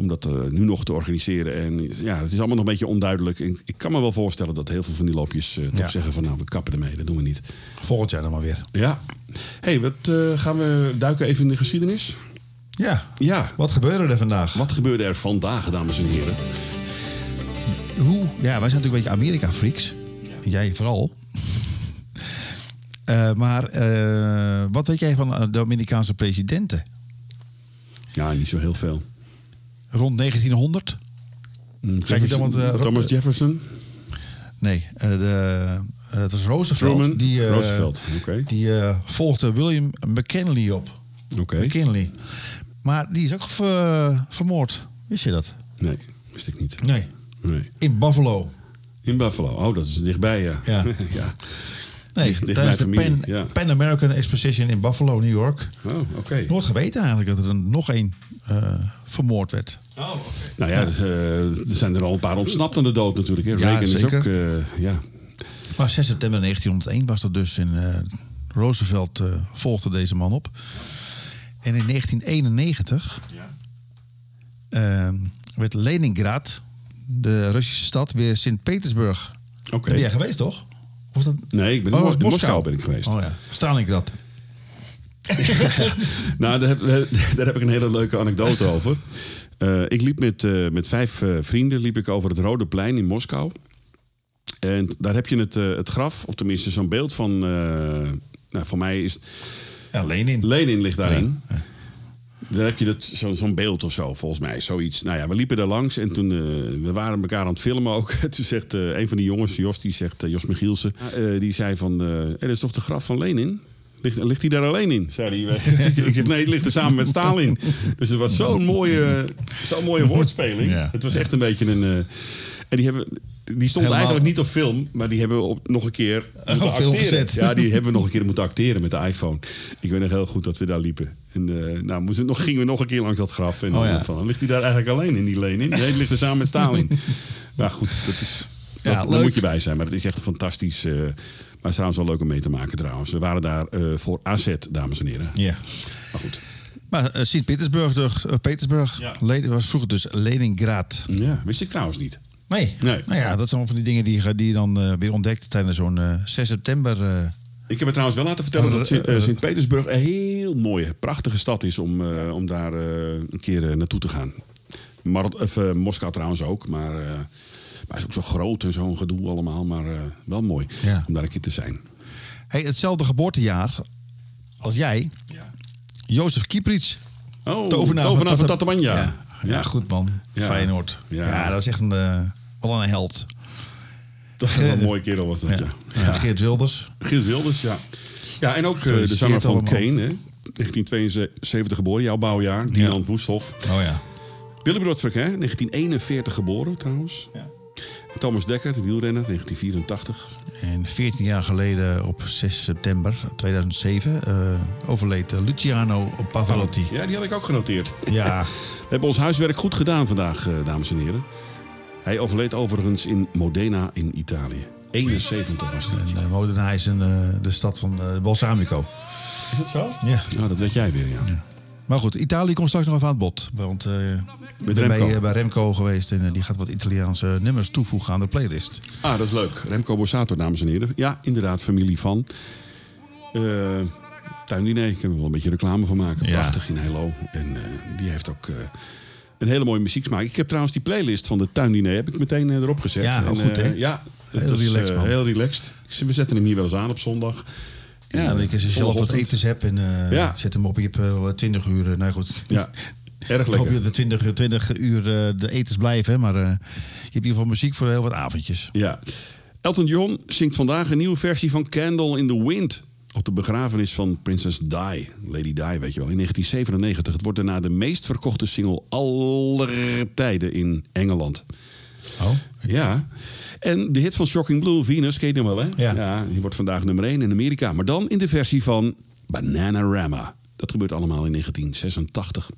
om 0.00 0.08
dat 0.08 0.24
eh, 0.26 0.32
nu 0.50 0.60
nog 0.64 0.84
te 0.84 0.92
organiseren. 0.92 1.54
En 1.54 1.90
ja, 2.04 2.16
het 2.18 2.32
is 2.32 2.38
allemaal 2.38 2.56
nog 2.56 2.64
een 2.66 2.70
beetje 2.70 2.86
onduidelijk. 2.86 3.40
En 3.40 3.58
ik 3.64 3.74
kan 3.76 3.92
me 3.92 4.00
wel 4.00 4.12
voorstellen 4.12 4.54
dat 4.54 4.68
heel 4.68 4.82
veel 4.82 4.94
van 4.94 5.06
die 5.06 5.14
loopjes 5.14 5.56
eh, 5.58 5.66
toch 5.66 5.78
Ja. 5.78 5.88
zeggen 5.88 6.12
van 6.12 6.22
nou, 6.22 6.36
we 6.38 6.44
kappen 6.44 6.72
ermee, 6.72 6.96
dat 6.96 7.06
doen 7.06 7.16
we 7.16 7.22
niet. 7.22 7.40
Volgend 7.80 8.10
jaar 8.10 8.22
dan 8.22 8.30
maar 8.30 8.40
weer. 8.40 8.58
Ja. 8.72 9.00
hey, 9.60 9.80
wat 9.80 9.92
eh, 10.08 10.38
gaan 10.38 10.58
we 10.58 10.94
duiken 10.98 11.26
even 11.26 11.42
in 11.42 11.48
de 11.48 11.56
geschiedenis? 11.56 12.16
Ja. 12.70 13.06
Ja, 13.16 13.52
Wat 13.56 13.70
gebeurde 13.70 14.04
er 14.06 14.16
vandaag? 14.18 14.52
Wat 14.52 14.72
gebeurde 14.72 15.04
er 15.04 15.14
vandaag, 15.14 15.70
dames 15.70 15.98
en 15.98 16.04
heren? 16.08 16.34
Hoe? 18.06 18.22
Ja, 18.40 18.40
wij 18.40 18.50
zijn 18.50 18.60
natuurlijk 18.60 18.84
een 18.84 18.90
beetje 18.90 19.10
Amerika-freaks. 19.10 19.94
Jij 20.42 20.74
vooral. 20.74 21.10
Maar 23.36 23.62
wat 24.72 24.86
weet 24.86 25.00
jij 25.00 25.14
van 25.14 25.48
de 25.52 25.58
Amerikaanse 25.58 26.14
presidenten? 26.14 26.82
Ja, 28.12 28.32
niet 28.32 28.48
zo 28.48 28.58
heel 28.58 28.74
veel. 28.74 29.02
Rond 29.90 30.18
1900? 30.18 30.98
Hm, 31.80 31.98
Krijg 31.98 32.22
je 32.22 32.28
dan 32.28 32.40
wat, 32.40 32.56
eh, 32.56 32.74
Thomas 32.74 33.04
Jefferson? 33.10 33.60
Nee, 34.58 34.86
eh, 34.94 35.08
de, 35.10 35.78
eh, 36.10 36.20
het 36.20 36.32
was 36.32 36.44
Roosevelt. 36.44 36.94
Truman? 36.98 37.16
Die, 37.16 37.42
eh, 37.46 37.50
Roosevelt. 37.52 38.02
Die 38.46 38.78
eh, 38.80 38.96
volgde 39.04 39.52
William 39.52 39.90
McKinley 40.08 40.70
op. 40.70 41.00
Oké. 41.38 41.64
McKinley. 41.64 42.10
Maar 42.82 43.12
die 43.12 43.24
is 43.24 43.32
ook 43.32 43.42
ver- 43.48 44.24
vermoord. 44.28 44.82
Wist 45.06 45.24
je 45.24 45.30
dat? 45.30 45.54
Nee, 45.78 45.98
wist 46.32 46.46
ik 46.48 46.60
niet. 46.60 46.82
Nee. 46.82 47.06
Nee. 47.42 47.70
In 47.78 47.98
Buffalo. 47.98 48.50
In 49.02 49.16
Buffalo. 49.16 49.48
Oh, 49.48 49.74
dat 49.74 49.86
is 49.86 50.02
dichtbij, 50.02 50.42
ja. 50.42 50.60
Ja. 50.66 50.84
ja. 51.20 51.34
Nee, 52.14 52.34
tijdens 52.38 52.76
de 52.76 52.82
familie, 52.82 53.10
Pan, 53.10 53.22
ja. 53.26 53.42
Pan 53.52 53.70
American 53.70 54.10
Exposition 54.10 54.68
in 54.68 54.80
Buffalo, 54.80 55.20
New 55.20 55.30
York. 55.30 55.68
Oh, 55.82 55.92
oké. 56.16 56.44
Nooit 56.48 56.64
geweten 56.64 57.00
eigenlijk 57.00 57.30
dat 57.36 57.44
er 57.44 57.50
een, 57.50 57.70
nog 57.70 57.90
één 57.90 58.14
eh, 58.44 58.72
vermoord 59.04 59.50
werd. 59.50 59.78
Nou 60.56 60.70
ja, 60.70 60.84
dus, 60.84 60.98
eh, 60.98 61.38
er 61.70 61.76
zijn 61.76 61.94
er 61.94 62.04
al 62.04 62.12
een 62.12 62.18
paar 62.20 62.36
ontsnapt 62.36 62.76
aan 62.76 62.82
de 62.84 62.92
dood 62.92 63.16
natuurlijk. 63.16 63.46
Hè. 63.46 63.52
Ja, 63.52 63.58
Reagan 63.58 63.82
is 63.82 64.04
ook... 64.04 64.12
eh, 64.24 64.78
ja. 64.80 65.00
Maar 65.76 65.90
6 65.90 66.06
september 66.06 66.40
1901 66.40 67.06
was 67.06 67.20
dat 67.20 67.34
dus. 67.34 67.58
En 67.58 67.94
eh, 67.94 68.00
Roosevelt 68.54 69.22
volgde 69.52 69.90
deze 69.90 70.14
man 70.14 70.32
op. 70.32 70.50
En 71.62 71.74
in 71.74 71.86
1991 71.86 73.20
eh, 74.68 75.08
werd 75.54 75.74
Leningrad, 75.74 76.60
de 77.06 77.50
Russische 77.50 77.84
stad, 77.84 78.12
weer 78.12 78.36
Sint-Petersburg. 78.36 79.32
Oké. 79.70 79.90
Ben 79.90 79.98
jij 80.00 80.10
geweest, 80.10 80.38
toch? 80.38 80.64
Of 81.12 81.22
dat... 81.22 81.34
Nee, 81.48 81.76
ik 81.76 81.84
ben 81.84 81.92
Oh, 81.94 82.06
in, 82.06 82.18
in 82.18 82.18
Moskou 82.18 82.62
ben 82.62 82.72
ik 82.72 82.82
geweest. 82.82 83.08
Oh 83.08 83.20
ja, 83.20 83.36
Stalingrad. 83.50 84.10
Nou, 86.38 86.58
daar 86.58 86.68
heb, 86.68 86.80
daar 87.36 87.46
heb 87.46 87.56
ik 87.56 87.62
een 87.62 87.68
hele 87.68 87.90
leuke 87.90 88.18
anekdote 88.18 88.64
over. 88.64 88.96
Eh, 89.58 89.82
ik 89.88 90.02
liep 90.02 90.18
met, 90.18 90.44
eh, 90.44 90.68
met 90.68 90.86
vijf 90.86 91.22
eh, 91.22 91.36
vrienden 91.40 91.80
liep 91.80 91.96
ik 91.96 92.08
over 92.08 92.30
het 92.30 92.38
Rode 92.38 92.66
Plein 92.66 92.98
in 92.98 93.06
Moskou. 93.06 93.50
En 94.60 94.90
daar 94.98 95.14
heb 95.14 95.26
je 95.26 95.36
het, 95.36 95.54
het 95.54 95.88
graf, 95.88 96.24
of 96.24 96.34
tenminste 96.34 96.70
zo'n 96.70 96.88
beeld 96.88 97.14
van... 97.14 97.38
nou, 97.38 98.66
voor 98.66 98.78
mij 98.78 99.02
is... 99.02 99.20
Ja, 99.92 100.04
Lenin. 100.04 100.46
Lenin 100.46 100.80
ligt 100.80 100.96
daarin. 100.96 101.40
Daar 102.48 102.64
heb 102.64 102.78
je 102.78 102.84
dat, 102.84 103.04
zo, 103.04 103.32
zo'n 103.32 103.54
beeld 103.54 103.84
of 103.84 103.92
zo, 103.92 104.14
volgens 104.14 104.40
mij. 104.40 104.60
Zoiets. 104.60 105.02
Nou 105.02 105.18
ja, 105.18 105.28
we 105.28 105.34
liepen 105.34 105.56
daar 105.56 105.66
langs 105.66 105.96
en 105.96 106.08
toen... 106.08 106.32
eh, 106.32 106.38
we 106.82 106.92
waren 106.92 107.20
elkaar 107.20 107.40
aan 107.40 107.46
het 107.52 107.60
filmen 107.60 107.92
ook. 107.92 108.10
toen 108.36 108.44
zegt 108.44 108.74
eh, 108.74 108.98
een 108.98 109.08
van 109.08 109.16
die 109.16 109.26
jongens, 109.26 109.56
Jos, 109.56 109.80
die 109.80 109.92
zegt... 109.92 110.22
eh, 110.22 110.30
Jos 110.30 110.46
Michielsen, 110.46 110.92
die 111.38 111.52
zei 111.52 111.76
van... 111.76 111.98
hey, 112.00 112.36
dat 112.38 112.50
is 112.50 112.60
toch 112.60 112.72
de 112.72 112.80
graf 112.80 113.04
van 113.04 113.18
Lenin? 113.18 113.60
Ligt, 114.02 114.24
ligt 114.24 114.40
hij 114.40 114.50
daar 114.50 114.64
alleen 114.64 114.90
in? 114.90 115.08
Zei 115.12 115.46
hij. 115.46 115.56
ik 116.06 116.14
zeg, 116.14 116.24
nee, 116.26 116.38
het 116.40 116.48
ligt 116.48 116.64
er 116.64 116.72
samen 116.72 116.94
met 116.94 117.08
Stalin. 117.08 117.58
Dus 117.96 118.08
het 118.08 118.18
was 118.18 118.36
zo'n 118.36 118.64
mooie, 118.64 119.24
zo'n 119.62 119.84
mooie 119.84 120.06
woordspeling. 120.06 120.70
Ja. 120.70 120.88
Het 120.92 121.02
was 121.02 121.14
echt 121.14 121.32
een 121.32 121.38
beetje 121.38 121.66
een... 121.66 121.82
en 122.68 122.76
die 122.76 122.84
hebben... 122.84 123.06
Die 123.44 123.68
stond 123.68 123.84
Helemaal- 123.84 123.94
eigenlijk 123.94 124.24
niet 124.24 124.38
op 124.38 124.46
film, 124.46 124.86
maar 124.92 125.08
die 125.08 125.18
hebben 125.18 125.36
we 125.36 125.42
op, 125.42 125.68
nog 125.68 125.84
een 125.84 125.90
keer 125.90 126.24
moeten 126.46 126.68
acteren. 126.68 127.26
Ja, 127.34 127.54
die 127.54 127.72
hebben 127.72 127.92
we 127.92 127.96
nog 127.98 128.04
een 128.04 128.10
keer 128.10 128.24
moeten 128.24 128.42
acteren 128.42 128.80
met 128.80 128.90
de 128.90 128.96
iPhone. 129.06 129.38
Ik 129.80 129.90
weet 129.90 130.00
nog 130.00 130.10
heel 130.10 130.26
goed 130.26 130.44
dat 130.44 130.58
we 130.58 130.66
daar 130.66 130.78
liepen. 130.78 131.12
En 131.32 131.74
eh, 131.74 131.82
nou, 131.82 132.02
moesten, 132.02 132.26
nog, 132.26 132.44
gingen 132.44 132.60
we 132.60 132.66
nog 132.66 132.80
een 132.80 132.86
keer 132.86 133.00
langs 133.02 133.18
dat 133.18 133.30
graf. 133.30 133.62
En 133.62 133.74
Oh, 133.76 133.84
ja. 133.84 134.04
van, 134.04 134.26
ligt 134.26 134.38
hij 134.38 134.48
daar 134.48 134.62
eigenlijk 134.62 134.88
alleen 134.90 135.16
in 135.16 135.24
die 135.24 135.38
Lenin? 135.38 135.68
Nee, 135.68 135.96
ligt 135.96 136.10
er 136.10 136.18
samen 136.18 136.38
met 136.38 136.48
Stalin. 136.48 136.90
nou 137.56 137.70
goed, 137.70 137.88
dat 138.06 138.14
is, 138.20 138.44
dat, 138.82 138.92
Ja, 138.92 138.92
daar 139.02 139.08
leuk. 139.08 139.22
moet 139.22 139.34
je 139.34 139.40
bij 139.40 139.60
zijn. 139.60 139.76
Maar 139.76 139.86
het 139.86 139.94
is 139.94 140.04
echt 140.04 140.20
fantastisch. 140.20 140.84
eh, 140.84 140.92
maar 140.92 141.02
het 141.02 141.64
is 141.64 141.70
trouwens 141.72 141.96
wel 141.98 142.06
leuk 142.06 142.20
om 142.20 142.26
mee 142.26 142.40
te 142.40 142.50
maken 142.50 142.76
trouwens. 142.78 143.10
We 143.10 143.18
waren 143.18 143.42
daar 143.42 143.64
eh, 143.66 143.82
voor 143.96 144.20
AZ, 144.22 144.54
dames 144.70 145.00
en 145.00 145.06
heren. 145.06 145.30
Ja. 145.34 145.56
Maar 146.12 146.20
goed. 146.20 146.40
Maar 146.88 147.10
Sint-Petersburg, 147.22 147.92
dus, 147.92 148.12
Petersburg, 148.40 148.98
Ja. 149.00 149.12
Lenin 149.20 149.50
was 149.50 149.66
vroeger 149.66 149.88
dus 149.88 150.06
Leningrad. 150.10 151.04
Ja, 151.06 151.42
wist 151.44 151.60
ik 151.60 151.68
trouwens 151.68 151.98
niet. 151.98 152.18
Nee. 152.48 152.76
Nee. 152.80 153.00
Nou 153.06 153.20
ja, 153.20 153.36
dat 153.36 153.48
zijn 153.48 153.60
allemaal 153.60 153.66
van 153.66 153.74
die 153.74 153.84
dingen 153.84 154.04
die, 154.04 154.22
je- 154.22 154.34
die 154.34 154.46
je 154.46 154.52
dan 154.52 154.80
eh, 154.80 154.92
weer 154.98 155.12
ontdekt 155.12 155.50
tijdens 155.50 155.76
zo'n 155.76 155.98
eh, 155.98 156.14
6 156.24 156.48
september. 156.48 156.96
Ik 157.70 157.76
heb 157.78 157.84
me 157.86 157.90
trouwens 157.90 158.16
wel 158.16 158.24
laten 158.26 158.44
vertellen 158.44 158.70
dat 158.70 158.90
eh, 158.90 159.16
eh, 159.16 159.22
Sint-Petersburg 159.22 159.86
een 159.86 160.00
heel 160.00 160.54
mooie, 160.54 160.94
prachtige 160.94 161.38
stad 161.38 161.62
is 161.62 161.78
om, 161.78 162.00
eh, 162.00 162.34
om 162.34 162.46
daar 162.46 162.72
eh, 162.74 163.12
een 163.12 163.40
keer 163.40 163.76
naartoe 163.76 163.98
te 164.00 164.08
gaan. 164.08 164.32
Mar 165.02 165.24
of, 165.24 165.74
Moskou 165.74 166.12
trouwens 166.12 166.42
ook, 166.42 166.68
maar, 166.68 166.90
maar 166.90 167.18
het 167.88 167.98
is 167.98 168.04
ook 168.04 168.12
zo 168.12 168.20
groot 168.22 168.62
en 168.64 168.72
zo'n 168.72 168.96
gedoe 168.96 169.28
allemaal. 169.28 169.64
Maar 169.64 169.84
wel 170.24 170.42
mooi 170.42 170.66
Ja. 170.82 171.04
om 171.08 171.14
daar 171.14 171.22
een 171.22 171.28
keer 171.28 171.40
te 171.40 171.50
zijn. 171.50 171.80
hey, 172.48 172.60
hetzelfde 172.62 173.04
geboortejaar 173.04 173.80
als 174.58 174.76
jij 174.76 175.10
Ja. 175.26 175.52
Jozef 176.06 176.46
Kieprits. 176.46 176.96
Oh, 177.44 177.66
Tovenaar 177.66 178.04
van 178.04 178.16
van 178.16 178.26
Tata- 178.26 178.44
Tatabanya. 178.44 178.96
Ja, 178.96 179.16
ja, 179.42 179.62
goed 179.62 179.88
man. 179.88 180.10
Feyenoord. 180.32 180.98
Ja. 181.08 181.48
Dat 181.50 181.58
is 181.60 181.66
echt 181.66 181.80
een, 181.80 181.88
wel 182.60 182.82
een 182.82 182.88
held. 182.88 183.26
Dat 184.40 184.50
een 184.58 184.82
mooie 184.84 185.00
kerel 185.00 185.26
was 185.26 185.40
dat, 185.40 185.58
Ja. 185.58 185.66
ja. 185.94 186.12
Geert 186.12 186.40
Wilders. 186.40 186.90
Giel 186.98 187.22
Wilders, 187.22 187.60
ja. 187.62 187.78
Ja, 188.40 188.54
en 188.54 188.66
ook 188.66 188.76
eh, 188.76 188.82
de 188.82 189.14
zanger 189.14 189.40
van 189.40 189.50
allemaal. 189.50 189.72
Kane, 189.72 190.00
hè. 190.00 190.16
1972 190.54 191.76
geboren, 191.76 192.02
jouw 192.02 192.16
bouwjaar. 192.16 192.72
Dylan 192.72 193.04
Woesthof. 193.04 193.54
Oh 193.70 193.82
ja. 193.82 194.00
Willem 194.62 194.82
Brodfrek, 194.82 195.14
hè. 195.14 195.20
1941 195.20 196.34
geboren, 196.34 196.76
trouwens. 196.76 197.28
Ja. 197.34 197.46
Thomas 198.18 198.46
Dekker, 198.46 198.72
de 198.72 198.80
wielrenner, 198.80 199.22
1984. 199.24 200.28
En 200.60 200.86
14 200.86 201.24
jaar 201.24 201.42
geleden 201.44 202.06
op 202.06 202.22
6 202.26 202.64
september 202.64 203.14
2007 203.36 204.22
eh, 204.24 204.34
overleed 204.86 205.32
eh, 205.32 205.40
Luciano 205.40 206.10
Pavarotti. 206.32 206.84
Ja, 206.92 207.06
die 207.06 207.16
had 207.16 207.24
ik 207.24 207.32
ook 207.32 207.44
genoteerd. 207.44 207.92
Ja, 208.10 208.42
We 208.80 208.86
hebben 208.88 209.08
ons 209.08 209.18
huiswerk 209.18 209.56
goed 209.56 209.74
gedaan 209.74 210.06
vandaag, 210.06 210.48
dames 210.64 210.90
en 210.90 210.98
heren. 210.98 211.22
Hij 212.02 212.18
overleed 212.18 212.54
overigens 212.54 213.06
in 213.06 213.28
Modena 213.32 213.90
in 213.92 214.18
Italië. 214.18 214.66
71 214.90 215.72
was 215.72 215.90
hij. 215.90 216.00
en 216.00 216.22
uh, 216.22 216.30
Modena 216.30 216.70
is 216.70 216.86
een, 216.86 217.02
eh, 217.02 217.42
de 217.42 217.50
stad 217.50 217.78
van 217.78 218.00
eh, 218.00 218.18
Balsamico. 218.22 218.84
Is 219.52 219.58
dat 219.58 219.68
zo? 219.68 219.88
Ja. 220.04 220.22
Nou, 220.36 220.48
dat 220.48 220.58
weet 220.58 220.72
jij 220.72 220.92
weer, 220.92 221.08
ja. 221.08 221.44
Maar 221.86 222.00
goed, 222.00 222.14
Italië 222.14 222.52
komt 222.52 222.68
straks 222.68 222.86
nog 222.86 222.94
even 222.94 223.06
aan 223.06 223.14
het 223.14 223.22
bod. 223.22 223.50
Want 223.54 223.84
eh 223.84 224.12
ik 224.12 224.20
ben 224.58 224.74
Remco. 224.74 224.88
bij, 224.98 225.14
eh, 225.14 225.20
bij 225.20 225.32
Remco 225.32 225.74
geweest 225.74 226.12
en 226.12 226.26
eh, 226.26 226.32
die 226.32 226.42
gaat 226.42 226.56
wat 226.56 226.68
Italiaanse 226.68 227.38
nummers 227.40 227.70
toevoegen 227.70 228.12
aan 228.12 228.20
de 228.20 228.26
playlist. 228.26 228.80
Ah, 229.00 229.18
dat 229.18 229.26
is 229.26 229.32
leuk. 229.32 229.62
Remco 229.68 229.96
Borsato, 229.96 230.34
dames 230.34 230.60
en 230.60 230.68
heren. 230.68 230.92
Ja, 230.96 231.18
inderdaad, 231.22 231.62
familie 231.62 231.98
van. 231.98 232.26
Eh 233.32 233.42
tuindiner, 234.50 234.88
ik 234.88 234.98
kan 235.00 235.10
er 235.10 235.16
wel 235.16 235.24
een 235.24 235.30
beetje 235.30 235.50
reclame 235.50 235.86
van 235.86 235.96
maken. 235.96 236.26
Ja. 236.26 236.32
Prachtig 236.32 236.68
in 236.68 236.76
Hello. 236.76 237.12
En 237.32 237.56
eh, 237.56 237.62
die 237.96 238.10
heeft 238.10 238.30
ook 238.30 238.46
eh, 238.48 238.54
een 239.40 239.48
hele 239.48 239.64
mooie 239.64 239.80
muzieksmaak. 239.80 240.22
Ik 240.22 240.36
heb 240.36 240.46
trouwens 240.46 240.72
die 240.72 240.82
playlist 240.82 241.26
van 241.26 241.38
de 241.38 241.48
tuindiner 241.52 241.94
heb 241.94 242.08
ik 242.08 242.18
meteen 242.18 242.50
eh, 242.50 242.56
erop 242.56 242.80
gezet. 242.80 243.02
Ja, 243.02 243.24
En, 243.26 243.36
goed, 243.36 243.58
eh, 243.58 243.64
hè? 243.64 243.72
Ja, 243.72 244.02
Heel 244.30 244.40
het 244.40 244.50
is, 244.60 244.66
relaxed, 244.66 244.90
eh, 244.90 244.96
man. 244.96 245.06
heel 245.06 245.24
relaxed. 245.24 245.72
Ik- 245.88 246.06
We 246.06 246.12
zetten 246.12 246.36
hem 246.36 246.44
hier 246.44 246.54
wel 246.54 246.64
eens 246.64 246.74
aan 246.74 246.90
op 246.90 246.98
zondag. 246.98 247.44
Ja, 248.08 248.32
dat 248.32 248.40
ik 248.40 248.52
als 248.52 248.62
je 248.62 248.68
zelf 248.68 248.94
wat 248.94 249.12
etens 249.12 249.42
hebt 249.42 249.64
en 249.64 249.78
eh, 249.78 250.12
Ja. 250.12 250.32
zet 250.36 250.52
hem 250.54 250.66
op. 250.66 250.76
Je 250.76 250.82
hebt 250.82 250.98
eh, 250.98 251.18
wat 251.20 251.36
20 251.38 251.66
uur. 251.66 251.90
eh, 251.92 251.96
nou 251.98 252.12
goed. 252.12 252.44
Ja, 252.46 252.70
erg 253.28 253.40
Ik 253.46 253.46
hoop 253.46 253.48
lekker. 253.56 253.72
dat 253.72 253.82
de 253.84 253.90
20, 253.90 254.32
20 254.32 254.76
uur 254.76 254.98
eh, 254.98 255.32
de 255.38 255.50
etens 255.50 255.76
blijven. 255.76 256.20
Maar 256.20 256.34
eh, 256.34 256.40
je 256.40 256.46
hebt 256.48 257.04
in 257.04 257.14
ieder 257.14 257.30
geval 257.30 257.44
muziek 257.44 257.74
voor 257.74 257.88
heel 257.88 258.02
wat 258.02 258.12
avondjes. 258.12 258.68
Ja. 258.72 259.00
Elton 259.60 259.86
John 259.86 260.20
zingt 260.26 260.56
vandaag 260.56 260.90
een 260.90 260.98
nieuwe 260.98 261.16
versie 261.16 261.50
van 261.50 261.68
Candle 261.68 262.18
in 262.18 262.26
the 262.26 262.42
Wind. 262.46 262.82
Op 263.12 263.24
de 263.24 263.32
begrafenis 263.32 263.92
van 263.92 264.18
Princess 264.22 264.58
Di. 264.58 265.08
Lady 265.24 265.52
Di, 265.52 265.78
weet 265.78 265.94
je 265.94 266.00
wel. 266.00 266.08
In 266.08 266.16
1997. 266.16 267.12
Het 267.12 267.22
wordt 267.22 267.38
daarna 267.38 267.60
de 267.60 267.70
meest 267.70 268.06
verkochte 268.06 268.46
single 268.46 268.82
aller 268.88 269.70
tijden 270.14 270.52
in 270.52 270.84
Engeland. 270.92 271.44
Oh. 272.20 272.30
Ja. 272.68 273.08
En 273.58 273.92
de 273.92 274.00
hit 274.00 274.14
van 274.14 274.26
Shocking 274.26 274.60
Blue, 274.60 274.84
Venus, 274.84 275.18
ken 275.18 275.28
je 275.28 275.34
hem 275.34 275.44
wel, 275.44 275.58
hè? 275.58 275.68
Ja. 275.76 276.24
die 276.30 276.40
wordt 276.40 276.56
vandaag 276.56 276.84
nummer 276.84 277.04
1 277.04 277.22
in 277.22 277.30
Amerika. 277.30 277.72
Maar 277.72 277.84
dan 277.84 278.08
in 278.08 278.18
de 278.18 278.28
versie 278.28 278.62
van 278.62 278.94
Bananarama. 279.26 280.34
Dat 280.56 280.70
gebeurt 280.70 280.92
allemaal 280.92 281.24
in 281.24 281.32
1986. 281.32 282.50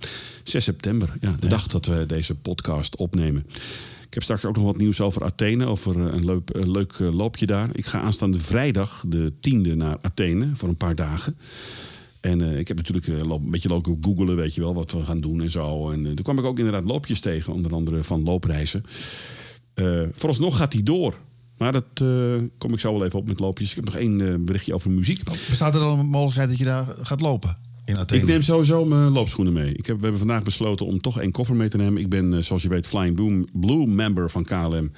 6 0.43 0.65
september, 0.65 1.13
ja, 1.21 1.35
de 1.41 1.49
dag 1.49 1.67
dat 1.67 1.87
we 1.87 2.07
deze 2.07 2.35
podcast 2.35 2.97
opnemen. 2.97 3.47
Ik 4.13 4.19
heb 4.19 4.27
straks 4.27 4.45
ook 4.45 4.57
nog 4.57 4.65
wat 4.65 4.77
nieuws 4.77 5.01
over 5.01 5.25
Athene, 5.25 5.67
over 5.67 6.07
eh, 6.07 6.15
een 6.15 6.25
leuk, 6.25 6.51
leuk 6.53 6.93
eh, 6.93 7.15
loopje 7.15 7.47
daar. 7.47 7.69
Ik 7.73 7.87
ga 7.87 8.01
aanstaande 8.01 8.39
vrijdag, 8.39 9.05
de 9.09 9.33
10e, 9.33 9.77
naar 9.77 9.97
Athene 10.01 10.51
voor 10.55 10.69
een 10.69 10.77
paar 10.77 10.95
dagen. 10.95 11.37
En 12.21 12.41
eh, 12.41 12.59
ik 12.59 12.69
heb 12.69 12.77
natuurlijk 12.77 13.07
een 13.07 13.51
beetje 13.51 13.69
lopen 13.69 13.99
googelen, 14.01 14.37
weet 14.37 14.55
je 14.55 14.61
wel, 14.61 14.75
wat 14.75 14.93
we 14.93 15.03
gaan 15.03 15.21
doen 15.21 15.43
en 15.43 15.51
zo. 15.51 15.91
En 15.91 16.03
toen 16.03 16.23
kwam 16.23 16.39
ik 16.39 16.45
ook 16.45 16.59
inderdaad 16.59 16.85
loopjes 16.85 17.21
tegen, 17.21 17.53
onder 17.53 17.73
andere 17.73 18.05
van 18.05 18.23
loopreizen. 18.23 18.85
Vooralsnog 20.13 20.57
gaat 20.57 20.73
die 20.73 20.83
door. 20.83 21.19
Maar 21.57 21.73
dat 21.73 22.05
kom 22.59 22.73
ik 22.73 22.79
zo 22.79 22.93
wel 22.93 23.05
even 23.05 23.19
op 23.19 23.27
met 23.27 23.41
loopjes. 23.41 23.71
Ik 23.71 23.77
heb 23.77 23.85
nog 23.85 23.97
één 23.97 24.45
berichtje 24.45 24.75
over 24.75 24.91
muziek. 24.91 25.25
Bestaat 25.25 25.75
er 25.75 25.81
dan 25.81 25.99
een 25.99 26.07
mogelijkheid 26.07 26.49
dat 26.49 26.59
je 26.59 26.65
daar 26.65 26.95
gaat 27.03 27.21
lopen? 27.21 27.57
In 27.85 27.99
Athene? 27.99 28.21
Ik 28.21 28.27
neem 28.27 28.43
sowieso 28.43 28.85
mijn 28.85 29.13
loopschoenen 29.13 29.53
mee. 29.53 29.73
Ik 29.75 29.87
heb, 29.87 29.97
we 29.97 30.03
hebben 30.03 30.19
vandaag 30.19 30.43
besloten 30.43 30.87
om 30.87 31.01
toch 31.01 31.21
één 31.21 31.31
koffer 31.31 31.57
mee 31.57 31.69
te 31.69 31.77
nemen. 31.77 32.01
Ik 32.03 32.09
ben, 32.09 32.35
eh, 32.35 32.43
zoals 32.43 32.63
je 32.63 32.69
weet, 32.69 32.87
Flying 32.87 33.15
Blue, 33.15 33.45
Blue 33.53 33.87
member 33.87 34.31
van 34.31 34.45
KLM. 34.45 34.93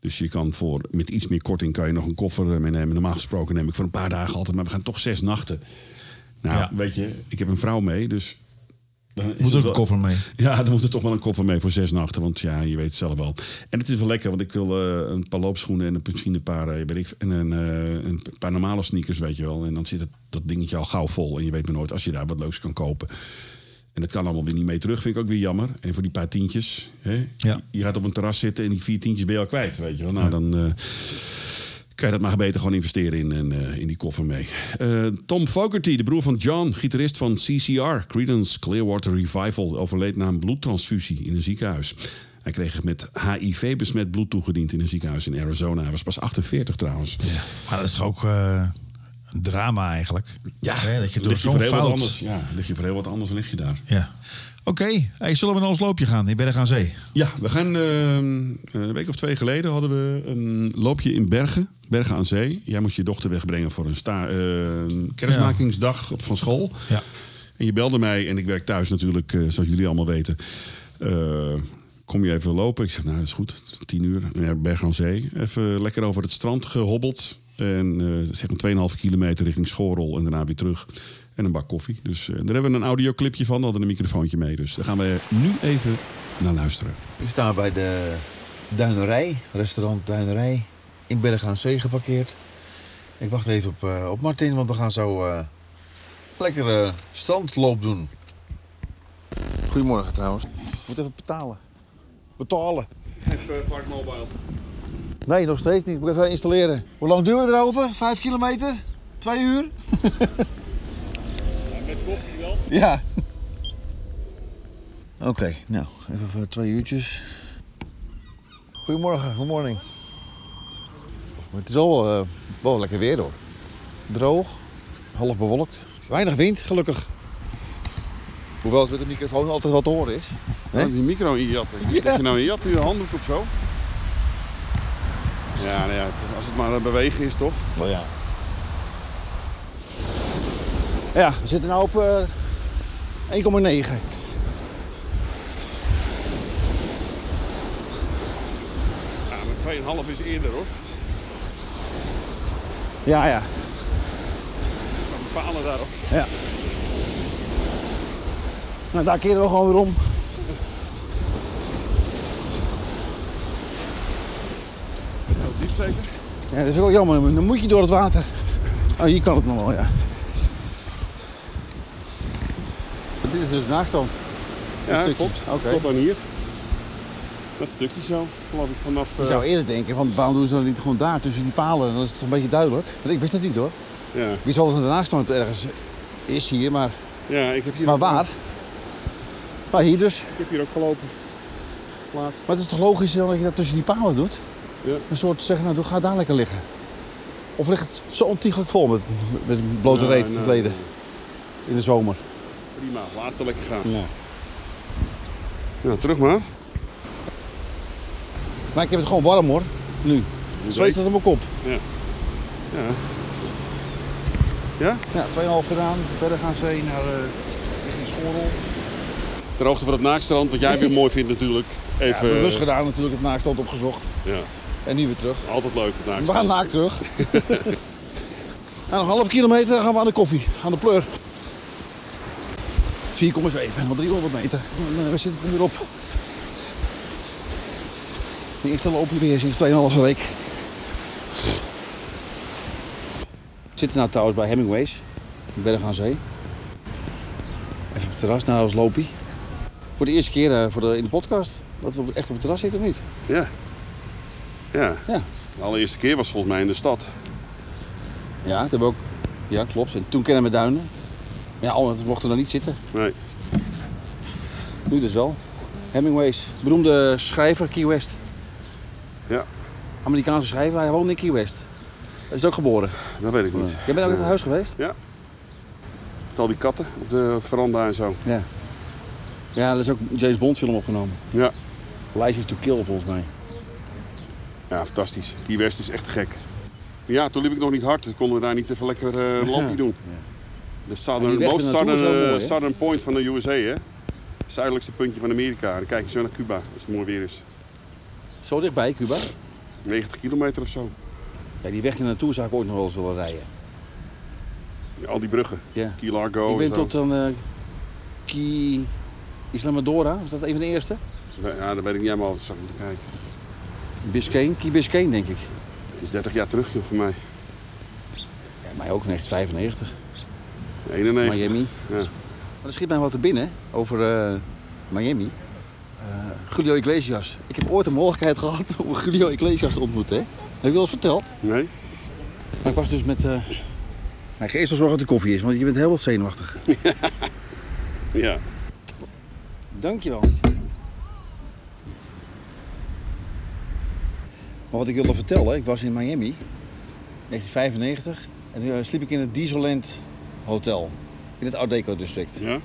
Dus 0.00 0.18
je 0.18 0.28
kan 0.28 0.52
voor, 0.52 0.80
met 0.90 1.08
iets 1.10 1.26
meer 1.26 1.42
korting 1.42 1.72
kan 1.72 1.86
je 1.86 1.92
nog 1.92 2.06
een 2.06 2.14
koffer 2.14 2.54
eh, 2.54 2.60
meenemen. 2.60 2.92
Normaal 2.94 3.12
gesproken 3.12 3.54
neem 3.54 3.68
ik 3.68 3.74
voor 3.74 3.84
een 3.84 3.90
paar 3.90 4.08
dagen 4.08 4.34
altijd, 4.34 4.56
maar 4.56 4.64
we 4.64 4.70
gaan 4.70 4.82
toch 4.82 4.98
zes 4.98 5.20
nachten. 5.20 5.60
Nou, 6.40 6.56
Ja. 6.58 6.70
weet 6.74 6.94
je, 6.94 7.14
ik 7.28 7.38
heb 7.38 7.48
een 7.48 7.58
vrouw 7.58 7.80
mee, 7.80 8.08
dus... 8.08 8.36
Dan 9.14 9.26
Moet 9.26 9.52
er 9.52 9.52
wel- 9.62 9.64
een 9.66 9.72
koffer 9.72 9.98
mee? 9.98 10.16
Ja, 10.36 10.62
dan 10.62 10.72
moet 10.72 10.82
er 10.82 10.90
toch 10.90 11.02
wel 11.02 11.12
een 11.12 11.18
koffer 11.18 11.44
mee 11.44 11.60
voor 11.60 11.70
zes 11.70 11.92
nachten. 11.92 12.22
Want 12.22 12.40
ja, 12.40 12.60
je 12.60 12.76
weet 12.76 12.86
het 12.86 12.94
zelf 12.94 13.18
wel. 13.18 13.34
En 13.70 13.78
het 13.78 13.88
is 13.88 13.98
wel 13.98 14.08
lekker, 14.08 14.28
want 14.28 14.40
ik 14.40 14.52
wil 14.52 14.80
eh, 14.80 15.10
een 15.12 15.28
paar 15.28 15.40
loopschoenen 15.40 15.86
en 15.86 15.94
een- 15.94 16.02
misschien 16.12 16.34
een 16.34 16.42
paar, 16.42 16.66
weet 16.66 16.96
ik, 16.96 17.12
en 17.18 17.30
een, 17.30 17.52
eh, 17.52 18.08
een 18.08 18.22
paar 18.38 18.52
normale 18.52 18.82
sneakers, 18.82 19.18
weet 19.18 19.36
je 19.36 19.42
wel. 19.44 19.64
En 19.64 19.74
dan 19.74 19.86
zit 19.86 20.00
het, 20.00 20.08
dat 20.30 20.42
dingetje 20.44 20.76
al 20.76 20.84
gauw 20.84 21.08
vol. 21.08 21.38
En 21.38 21.44
je 21.44 21.50
weet 21.50 21.66
maar 21.66 21.74
nooit 21.74 21.92
als 21.92 22.04
je 22.04 22.10
daar 22.12 22.26
wat 22.26 22.38
leuks 22.38 22.58
kan 22.60 22.72
kopen. 22.72 23.08
En 23.92 24.00
dat 24.02 24.10
kan 24.12 24.24
allemaal 24.24 24.44
weer 24.44 24.54
niet 24.54 24.64
mee 24.64 24.78
terug, 24.78 25.02
vind 25.02 25.14
ik 25.16 25.20
ook 25.22 25.28
weer 25.28 25.38
jammer. 25.38 25.68
En 25.80 25.92
voor 25.94 26.02
die 26.02 26.10
paar 26.10 26.28
tientjes, 26.28 26.90
hè? 27.00 27.26
Ja. 27.36 27.60
je 27.70 27.82
gaat 27.82 27.96
op 27.96 28.04
een 28.04 28.12
terras 28.12 28.38
zitten 28.38 28.64
en 28.64 28.70
die 28.70 28.82
vier 28.82 29.00
tientjes 29.00 29.24
ben 29.24 29.34
je 29.34 29.40
al 29.40 29.46
kwijt, 29.46 29.78
weet 29.78 29.98
je 29.98 30.04
wel. 30.04 30.12
Nou, 30.12 30.30
dan... 30.30 30.74
kan 31.94 32.06
je 32.06 32.18
dat 32.18 32.22
maar 32.22 32.36
beter 32.36 32.60
gewoon 32.60 32.74
investeren 32.74 33.18
in, 33.18 33.32
in, 33.32 33.52
eh, 33.52 33.86
die 33.86 33.96
koffer 33.96 34.24
mee. 34.24 34.46
Eh, 34.78 35.06
Tom 35.26 35.46
Fogerty, 35.46 35.96
de 35.96 36.02
broer 36.02 36.22
van 36.22 36.34
John, 36.34 36.72
gitarist 36.72 37.16
van 37.16 37.34
CCR, 37.34 38.06
Creedence 38.06 38.58
Clearwater 38.58 39.14
Revival, 39.14 39.78
overleed 39.78 40.16
na 40.16 40.26
een 40.26 40.38
bloedtransfusie 40.38 41.22
in 41.22 41.34
een 41.34 41.42
ziekenhuis. 41.42 41.94
Hij 42.42 42.52
kreeg 42.52 42.82
met 42.82 43.10
HIV 43.38 43.76
besmet 43.76 44.10
bloed 44.10 44.30
toegediend 44.30 44.72
in 44.72 44.80
een 44.80 44.88
ziekenhuis 44.88 45.26
in 45.26 45.40
Arizona. 45.40 45.82
Hij 45.82 45.90
was 45.90 46.02
pas 46.02 46.20
48 46.20 46.76
trouwens. 46.76 47.16
Maar 47.68 47.78
dat 47.78 47.86
is 47.86 47.94
toch 47.94 48.06
ook 48.06 48.24
eh, 48.24 48.68
drama 49.42 49.92
eigenlijk? 49.92 50.26
Hè, 50.60 51.00
dat 51.00 51.12
je 51.12 51.20
door 51.20 51.36
zo'n 51.36 51.50
voor 51.50 51.60
heel 51.60 51.70
wat 51.70 51.80
fout... 51.80 51.92
anders. 51.92 52.18
Ja, 52.18 52.40
lig 52.54 52.66
je 52.66 52.74
voor 52.74 52.84
heel 52.84 52.94
wat 52.94 53.06
anders 53.06 53.30
lig 53.30 53.50
je 53.50 53.56
daar. 53.56 53.80
Ja. 53.84 54.10
Oké, 54.64 55.08
hey, 55.18 55.34
zullen 55.34 55.54
we 55.54 55.60
naar 55.60 55.68
ons 55.68 55.80
loopje 55.80 56.06
gaan 56.06 56.28
in 56.28 56.36
Berg 56.36 56.56
aan 56.56 56.66
Zee? 56.66 56.94
Ja, 57.12 57.30
we 57.40 57.48
gaan 57.48 57.76
eh, 57.76 58.16
een 58.16 58.92
week 58.92 59.08
of 59.08 59.16
twee 59.16 59.36
geleden 59.36 59.70
hadden 59.70 59.90
we 59.90 60.22
een 60.26 60.72
loopje 60.76 61.12
in 61.12 61.28
Bergen, 61.28 61.68
Bergen 61.88 62.16
aan 62.16 62.26
Zee. 62.26 62.62
Jij 62.64 62.80
moest 62.80 62.96
je 62.96 63.02
dochter 63.02 63.30
wegbrengen 63.30 63.70
voor 63.70 63.86
een, 63.86 63.96
sta, 63.96 64.28
eh, 64.28 64.36
een 64.36 65.12
kerstmakingsdag 65.14 66.12
van 66.16 66.36
school. 66.36 66.72
Ja. 66.88 67.02
En 67.56 67.64
je 67.64 67.72
belde 67.72 67.98
mij 67.98 68.28
en 68.28 68.38
ik 68.38 68.46
werk 68.46 68.64
thuis 68.64 68.88
natuurlijk, 68.88 69.32
eh, 69.32 69.40
zoals 69.48 69.68
jullie 69.68 69.86
allemaal 69.86 70.06
weten. 70.06 70.36
Eh, 70.98 71.54
kom 72.04 72.24
je 72.24 72.32
even 72.32 72.52
lopen? 72.52 72.84
Ik 72.84 72.90
zeg, 72.90 73.04
nou, 73.04 73.16
dat 73.16 73.26
is 73.26 73.32
goed. 73.32 73.54
Tien 73.86 74.04
uur, 74.04 74.22
naar 74.32 74.60
Bergen 74.60 74.86
aan 74.86 74.94
Zee. 74.94 75.30
Even 75.36 75.82
lekker 75.82 76.02
over 76.02 76.22
het 76.22 76.32
strand 76.32 76.66
gehobbeld. 76.66 77.38
En 77.56 78.00
eh 78.00 78.34
zeg 78.34 78.50
een 78.50 78.90
2,5 78.90 79.00
kilometer 79.00 79.44
richting 79.44 79.66
Schorel 79.66 80.16
en 80.16 80.22
daarna 80.22 80.44
weer 80.44 80.56
terug. 80.56 80.86
En 81.34 81.44
een 81.44 81.52
bak 81.52 81.68
koffie. 81.68 82.00
Dus 82.02 82.28
eh, 82.28 82.34
daar 82.34 82.54
hebben 82.54 82.70
we 82.70 82.76
een 82.76 82.84
audioclipje 82.84 83.44
van. 83.44 83.58
We 83.58 83.64
hadden 83.64 83.82
een 83.82 83.88
microfoontje 83.88 84.36
mee. 84.36 84.56
Dus 84.56 84.74
daar 84.74 84.84
gaan 84.84 84.98
we 84.98 85.18
nu 85.28 85.52
even 85.60 85.96
naar 86.38 86.52
luisteren. 86.52 86.94
Ik 87.16 87.28
sta 87.28 87.52
bij 87.52 87.72
de 87.72 88.16
Duinerij, 88.68 89.36
restaurant 89.52 90.06
Duinerij, 90.06 90.62
in 91.06 91.20
Berg 91.20 91.44
aan 91.44 91.56
Zee 91.56 91.80
geparkeerd. 91.80 92.34
Ik 93.18 93.30
wacht 93.30 93.46
even 93.46 93.70
op, 93.70 93.84
eh, 93.84 94.08
op 94.10 94.20
Martin, 94.20 94.54
want 94.54 94.68
we 94.68 94.74
gaan 94.74 94.92
zo 94.92 95.26
eh, 95.26 95.46
lekker 96.36 96.94
strandloop 97.12 97.82
doen. 97.82 98.08
Goedemorgen 99.68 100.12
trouwens. 100.12 100.44
Ik 100.44 100.50
moet 100.86 100.98
even 100.98 101.12
betalen. 101.16 101.58
Betalen. 102.36 102.86
Park 103.68 103.88
Mobile. 103.88 104.26
Nee, 105.26 105.46
nog 105.46 105.58
steeds 105.58 105.84
niet. 105.84 105.94
Ik 105.94 106.00
moet 106.00 106.10
even 106.10 106.30
installeren. 106.30 106.84
Hoe 106.98 107.08
lang 107.08 107.24
duren 107.24 107.46
we 107.46 107.52
erover? 107.52 107.88
Vijf 107.92 108.20
kilometer? 108.20 108.74
Twee 109.18 109.40
uur? 109.40 109.68
Met 111.86 111.96
koffie 112.06 112.38
wel. 112.40 112.56
Ja. 112.80 113.02
Oké, 115.20 115.54
nou, 115.66 115.86
even 116.12 116.28
voor 116.28 116.48
twee 116.48 116.70
uurtjes. 116.70 117.22
Goedemorgen, 118.72 119.34
good 119.34 119.46
morning. 119.46 119.78
Het 121.56 121.68
is 121.68 121.76
al 121.76 122.18
eh, 122.18 122.26
wel 122.60 122.78
lekker 122.78 122.98
weer 122.98 123.18
hoor. 123.18 123.30
Droog, 124.06 124.48
half 125.16 125.38
bewolkt. 125.38 125.86
Weinig 126.08 126.34
wind, 126.34 126.60
gelukkig. 126.60 127.08
Hoewel 128.62 128.80
het 128.80 128.90
met 128.90 129.00
de 129.00 129.06
microfoon 129.06 129.50
altijd 129.50 129.72
wat 129.72 129.84
te 129.84 129.90
horen 129.90 130.14
is. 130.14 130.30
Hè? 130.70 130.92
Die 130.92 131.02
micro 131.02 131.34
in 131.34 131.42
je 131.42 131.50
jatten. 131.50 131.78
Ja. 131.80 132.02
Heb 132.02 132.16
je 132.16 132.22
nou 132.22 132.38
een 132.38 132.44
jat 132.44 132.64
in 132.64 132.70
je 132.70 132.80
handdoek 132.80 133.12
of 133.12 133.24
zo? 133.24 133.44
Ja, 135.62 135.78
nou 135.78 135.92
ja, 135.92 136.06
als 136.36 136.44
het 136.44 136.56
maar 136.56 136.72
een 136.72 136.82
bewegen 136.82 137.24
is 137.24 137.34
toch? 137.34 137.52
Wel 137.74 137.88
ja. 137.88 138.02
Ja, 141.14 141.30
we 141.42 141.48
zitten 141.48 141.68
nu 141.70 141.76
op 141.76 141.96
eh 141.98 142.22
1,9. 143.30 143.40
Ja, 149.30 149.36
maar 149.64 149.74
2,5 150.04 150.10
is 150.18 150.26
eerder 150.26 150.50
hoor. 150.50 150.64
Ja, 153.04 153.26
ja. 153.26 153.42
Van 155.10 155.42
palen 155.42 155.64
daarop. 155.64 155.88
Ja. 156.10 156.26
Nou, 158.90 159.04
daar 159.04 159.18
keren 159.18 159.40
we 159.40 159.46
gewoon 159.46 159.66
weer 159.66 159.80
om. 159.80 159.94
Diep 165.58 165.70
zeker? 165.76 165.94
Ja, 166.52 166.58
dat 166.58 166.66
is 166.66 166.76
wel 166.76 166.92
jammer. 166.92 167.34
Dan 167.34 167.44
moet 167.44 167.60
je 167.60 167.68
door 167.68 167.80
het 167.80 167.90
water. 167.90 168.24
Oh, 169.00 169.06
hier 169.06 169.22
kan 169.22 169.36
het 169.36 169.46
nog 169.46 169.56
wel, 169.56 169.72
ja. 169.72 169.90
Dit 173.20 173.40
is 173.40 173.48
dus 173.48 173.66
naakstand. 173.66 174.10
Ja, 174.88 175.02
stuk 175.02 175.16
klopt. 175.16 175.38
Oké. 175.48 175.70
Tot 175.70 175.82
dan 175.82 175.94
hier. 175.94 176.14
Dat 177.58 177.68
stukje 177.68 178.02
zo, 178.02 178.26
geloof 178.50 178.68
ik, 178.68 178.76
vanaf... 178.82 179.08
Je 179.16 179.22
eh, 179.22 179.28
zou 179.28 179.44
eerder 179.44 179.66
denken, 179.66 179.94
van 179.94 180.12
waarom 180.14 180.34
doen 180.34 180.46
ze 180.46 180.54
dat 180.54 180.64
niet 180.64 180.78
gewoon 180.78 180.96
daar 180.96 181.20
tussen 181.20 181.42
die 181.42 181.52
palen? 181.52 181.94
Dan 181.94 182.02
is 182.02 182.08
het 182.08 182.18
toch 182.18 182.28
een 182.28 182.34
beetje 182.34 182.48
duidelijk. 182.48 182.86
Want 183.02 183.14
ik 183.14 183.20
wist 183.20 183.32
het 183.32 183.42
niet 183.42 183.56
hoor. 183.56 183.70
ja. 184.12 184.28
Wel 184.42 184.66
dat 184.66 184.76
het 184.76 184.84
naakstand 184.84 185.30
ergens 185.30 185.64
is 186.24 186.48
hier, 186.48 186.72
maar, 186.72 186.90
ja, 187.26 187.50
ik 187.50 187.64
heb 187.64 187.76
hier... 187.76 187.86
maar 187.86 187.98
waar? 187.98 188.26
Maar 189.70 189.82
hier 189.82 189.98
dus. 189.98 190.20
Ik 190.20 190.36
heb 190.36 190.48
hier 190.48 190.60
ook 190.60 190.72
gelopen. 190.72 191.08
Laatst. 192.10 192.40
Maar 192.46 192.56
het 192.56 192.64
is 192.64 192.70
toch 192.70 192.78
logisch 192.78 193.12
dan 193.12 193.28
dat 193.28 193.36
je 193.36 193.42
dat 193.42 193.54
tussen 193.54 193.74
die 193.74 193.84
palen 193.84 194.14
doet? 194.14 194.38
Ja. 194.84 194.94
Een 195.10 195.16
soort 195.16 195.42
zeggen, 195.42 195.66
nou, 195.66 195.84
ga 195.84 196.00
daar 196.00 196.16
lekker 196.16 196.34
liggen. 196.34 196.58
Of 197.56 197.68
ligt 197.68 197.80
het 197.80 198.16
zo 198.16 198.24
ontiegelijk 198.24 198.70
vol 198.70 198.86
met, 198.86 199.00
met 199.46 199.82
blote 199.82 200.04
Nee, 200.04 200.12
reet 200.12 200.28
nee, 200.28 200.36
het 200.36 200.46
leden 200.46 200.70
nee. 200.70 201.68
in 201.68 201.74
de 201.74 201.82
zomer? 201.82 202.14
Prima, 202.78 203.00
laat 203.16 203.36
ze 203.36 203.44
lekker 203.44 203.64
gaan. 203.68 203.92
Ja. 203.92 204.02
Ja, 205.80 205.96
terug 205.96 206.18
maar. 206.18 206.40
Maar 208.72 208.84
ik 208.84 208.90
heb 208.90 208.98
het 208.98 209.08
gewoon 209.08 209.22
warm 209.22 209.46
hoor, 209.46 209.62
nu. 210.02 210.22
Zweet 210.68 210.86
weet. 210.86 210.94
dat 210.94 211.04
op 211.04 211.10
mijn 211.10 211.22
kop. 211.22 211.38
Ja. 211.64 211.76
Ja? 214.78 214.96
Ja, 215.12 215.24
2,5 215.62 215.66
gedaan, 215.68 215.96
verder 216.18 216.38
gaan 216.38 216.54
zee 216.54 216.82
naar 216.82 217.04
uh, 217.04 217.24
richting 217.84 218.06
Schorel. 218.06 218.48
Ter 219.56 219.66
hoogte 219.66 219.84
van 219.84 219.92
het 219.92 220.02
naakstrand, 220.02 220.50
wat 220.50 220.60
jij 220.60 220.78
weer 220.78 220.90
mooi 221.00 221.10
vindt 221.10 221.28
natuurlijk. 221.28 221.66
Ja, 221.98 222.04
Even, 222.04 222.28
bewust 222.28 222.56
gedaan 222.56 222.84
natuurlijk, 222.84 223.14
het 223.14 223.22
naakstand 223.22 223.58
opgezocht. 223.58 224.02
Ja, 224.22 224.38
En 224.84 224.96
nu 224.96 225.06
weer 225.06 225.16
terug. 225.16 225.48
altijd 225.48 225.74
leuk 225.74 225.92
het 226.04 226.26
We 226.26 226.32
gaan 226.32 226.46
naakt 226.46 226.70
terug. 226.70 227.00
nou, 228.90 228.90
nog 228.90 229.00
een 229.00 229.06
half 229.06 229.28
kilometer 229.28 229.80
gaan 229.80 229.92
we 229.92 229.98
aan 229.98 230.06
de 230.06 230.12
koffie, 230.12 230.46
aan 230.64 230.70
de 230.70 230.76
pleur. 230.76 231.04
4,7, 233.14 233.18
nog 233.88 233.96
300 233.96 234.32
meter. 234.32 234.58
Eh, 234.58 235.10
We 235.10 235.16
zitten 235.16 235.40
er 235.44 235.50
weer 235.50 235.62
op. 235.62 235.72
De 238.62 238.70
eerste 238.70 238.90
lopen 238.90 239.18
weer 239.18 239.38
sinds 239.38 239.56
2,5 239.94 240.00
week. 240.00 240.18
We 243.62 243.80
zitten 243.80 243.98
nou 243.98 244.10
trouwens 244.10 244.38
bij 244.38 244.48
Hemingways, 244.48 245.00
in 245.54 245.62
Berg 245.62 245.82
aan 245.82 245.94
Zee. 245.94 246.16
Even 247.96 248.04
op 248.04 248.10
het 248.10 248.18
terras, 248.18 248.44
nou 248.44 248.62
als 248.62 248.74
lopie. 248.74 249.08
Voor 249.96 250.06
de 250.06 250.12
eerste 250.12 250.30
keer 250.30 250.62
eh, 250.62 250.70
voor 250.70 250.80
de, 250.80 250.96
in 250.96 251.02
de 251.02 251.08
podcast 251.08 251.50
dat 251.80 251.94
we 251.94 252.02
echt 252.14 252.26
op 252.26 252.32
het 252.32 252.40
terras 252.40 252.60
zitten 252.60 252.80
of 252.80 252.86
niet? 252.86 253.00
Ja. 253.26 253.48
Ja. 254.74 254.96
Ja. 255.06 255.22
De 255.56 255.62
allereerste 255.62 255.98
keer 255.98 256.16
was 256.16 256.30
volgens 256.30 256.52
mij 256.52 256.60
in 256.60 256.66
de 256.66 256.74
stad. 256.74 257.08
Ja, 258.42 258.60
dat 258.60 258.70
hebben 258.70 258.88
we 258.88 258.94
ook. 258.94 259.00
Ja, 259.48 259.64
klopt. 259.64 259.94
En 259.94 260.04
toen 260.08 260.22
kennen 260.22 260.42
we 260.42 260.50
Duinen. 260.50 260.88
Ja, 261.60 261.70
al 261.70 261.86
dat 261.86 262.04
mochten 262.04 262.22
we 262.22 262.28
daar 262.28 262.36
niet 262.36 262.50
zitten. 262.50 262.74
Nee. 262.90 263.12
Nu 264.84 265.00
dus 265.00 265.12
wel. 265.12 265.34
Hemingways, 265.90 266.46
beroemde 266.62 267.18
schrijver 267.18 267.68
Key 267.68 267.86
West. 267.86 268.16
Ja, 269.26 269.44
Amerikaanse 270.02 270.48
schrijver, 270.48 270.78
hij 270.78 270.90
woonde 270.90 271.10
in 271.10 271.16
Key 271.16 271.32
West. 271.32 271.66
Hij 272.28 272.36
is 272.36 272.44
ook 272.44 272.54
geboren. 272.54 272.90
dat 273.20 273.32
weet 273.32 273.44
ik 273.44 273.54
niet. 273.54 273.76
Jij 273.86 273.94
bent 273.94 274.06
ook 274.06 274.12
in 274.12 274.18
het 274.18 274.26
huis 274.26 274.42
geweest? 274.42 274.76
Met 276.28 276.38
al 276.38 276.46
die 276.46 276.56
katten 276.56 276.86
op 277.02 277.10
de 277.10 277.36
veranda 277.40 277.86
en 277.86 277.94
zo. 277.94 278.14
Ja. 278.22 278.42
Ja, 279.52 279.72
er 279.72 279.78
is 279.78 279.90
ook 279.90 279.98
een 280.10 280.16
James 280.16 280.38
Bond 280.38 280.58
film 280.58 280.74
opgenomen. 280.74 281.16
Ja. 281.30 281.50
License 282.12 282.46
to 282.46 282.56
Kill 282.60 282.84
volgens 282.84 283.04
mij. 283.04 283.24
Ja, 284.68 284.84
fantastisch. 284.84 285.34
Key 285.46 285.56
West 285.56 285.78
is 285.78 285.90
echt 285.90 286.06
gek. 286.06 286.28
Ja, 287.06 287.28
toen 287.28 287.42
liep 287.42 287.52
ik 287.52 287.58
nog 287.58 287.70
niet 287.70 287.82
hard. 287.82 288.02
Toen 288.02 288.14
konden 288.14 288.36
we 288.36 288.42
daar 288.42 288.54
niet 288.54 288.70
even 288.70 288.86
lekker 288.86 289.18
eh, 289.18 289.38
een 289.38 289.50
lampje 289.50 289.76
doen. 289.76 289.94
De 290.88 290.94
southern, 290.94 291.38
die 291.38 291.48
most 291.48 291.68
southern, 291.68 291.98
eh, 291.98 292.28
mooi, 292.30 292.40
southern 292.40 292.76
point 292.76 293.00
van 293.00 293.12
de 293.12 293.24
USA, 293.24 293.52
hè? 293.52 293.72
Zuidelijkste 294.46 294.92
puntje 294.92 295.20
van 295.20 295.30
Amerika. 295.30 295.74
Dan 295.76 295.86
kijk 295.86 296.04
je 296.04 296.10
zo 296.10 296.20
naar 296.20 296.30
Cuba, 296.30 296.54
als 296.54 296.82
het 296.86 296.94
mooi 296.94 297.04
weer 297.04 297.22
is. 297.22 297.42
Zo 298.40 298.60
dichtbij, 298.60 298.92
Cuba. 298.92 299.16
90 299.82 300.20
kilometer 300.20 300.62
of 300.62 300.68
zo. 300.68 300.90
Ja, 301.60 301.70
die 301.70 301.82
weg 301.82 301.98
naartoe 301.98 302.34
zou 302.34 302.46
ik 302.46 302.52
ooit 302.52 302.66
nog 302.66 302.76
wel 302.76 302.84
eens 302.84 302.94
willen 302.94 303.14
rijden. 303.14 303.42
Ja, 304.98 305.08
al 305.08 305.18
die 305.20 305.28
bruggen. 305.28 305.60
Ja. 305.72 305.94
Key 306.00 306.10
Largo 306.10 306.52
ik 306.52 306.58
ben 306.58 306.72
tot 306.72 306.94
aan 306.94 307.14
eh 307.14 307.34
Key 308.24 308.80
Islamadora, 309.50 310.18
was 310.20 310.30
dat 310.30 310.42
een 310.42 310.50
van 310.50 310.60
de 310.60 310.66
eerste? 310.66 310.96
Ja, 311.42 311.74
dat 311.74 311.84
weet 311.84 311.94
ik 311.94 312.00
niet 312.00 312.08
helemaal. 312.10 312.32
Dat 312.32 312.42
zou 312.42 312.58
ik 312.58 312.64
moeten 312.64 312.84
kijken. 312.84 313.02
Biscayne, 314.10 314.54
Key 314.56 314.70
Biscayne 314.70 315.10
denk 315.10 315.26
ik. 315.28 315.36
Het 315.90 316.02
is 316.02 316.10
30 316.10 316.32
jaar 316.32 316.46
terug, 316.46 316.72
joh, 316.72 316.82
voor 316.84 316.96
mij. 316.96 317.14
Ja, 318.62 318.68
mij 318.76 318.90
ook 318.90 319.04
1995. 319.04 319.92
91. 320.92 321.34
Miami. 321.34 321.66
Ja. 321.86 321.94
Maar 321.96 322.06
er 322.66 322.72
schiet 322.72 322.88
mij 322.88 322.98
wat 322.98 323.10
te 323.10 323.18
binnen 323.18 323.50
over 323.70 324.10
eh, 324.32 324.34
Miami. 324.88 325.30
Eh, 326.00 326.26
Julio 326.56 326.74
Iglesias. 326.74 327.36
Ik 327.46 327.56
heb 327.56 327.70
ooit 327.70 327.84
de 327.84 327.90
mogelijkheid 327.90 328.38
gehad 328.38 328.76
om 328.78 328.96
Julio 329.04 329.28
Iglesias 329.28 329.72
te 329.74 329.80
ontmoeten. 329.80 330.16
Hè? 330.16 330.22
Heb 330.60 330.62
je 330.62 330.70
wel 330.70 330.80
eens 330.80 330.90
verteld? 330.90 331.24
Nee? 331.40 331.68
Maar 332.62 332.72
ik 332.72 332.78
was 332.78 332.88
dus 332.90 333.02
met... 333.04 333.24
eh 333.24 333.48
Ik 334.40 334.50
ga 334.50 334.58
eerst 334.58 334.68
wel 334.68 334.78
zorgen 334.78 334.88
dat 334.88 334.98
de 334.98 335.04
koffie 335.04 335.34
is, 335.34 335.42
want 335.42 335.58
je 335.58 335.64
bent 335.64 335.76
heel 335.76 335.90
wat 335.90 336.00
zenuwachtig. 336.00 336.56
Ja. 338.12 338.38
Dankjewel. 339.80 340.20
Maar 344.74 344.82
wat 344.82 344.92
ik 344.92 344.98
wilde 344.98 345.14
vertellen, 345.14 345.56
ik 345.56 345.64
was 345.64 345.82
in 345.82 345.92
Miami, 345.92 346.34
1995. 347.28 348.26
En 348.52 348.60
toen 348.60 348.70
eh, 348.70 348.76
sliep 348.80 349.02
ik 349.02 349.10
in 349.10 349.20
het 349.20 349.34
Dieselland 349.34 350.02
Hotel. 350.44 350.90
In 351.38 351.46
het 351.46 351.54
Art 351.54 351.70
Deco 351.70 351.96
district. 351.96 352.38
Ja? 352.38 352.58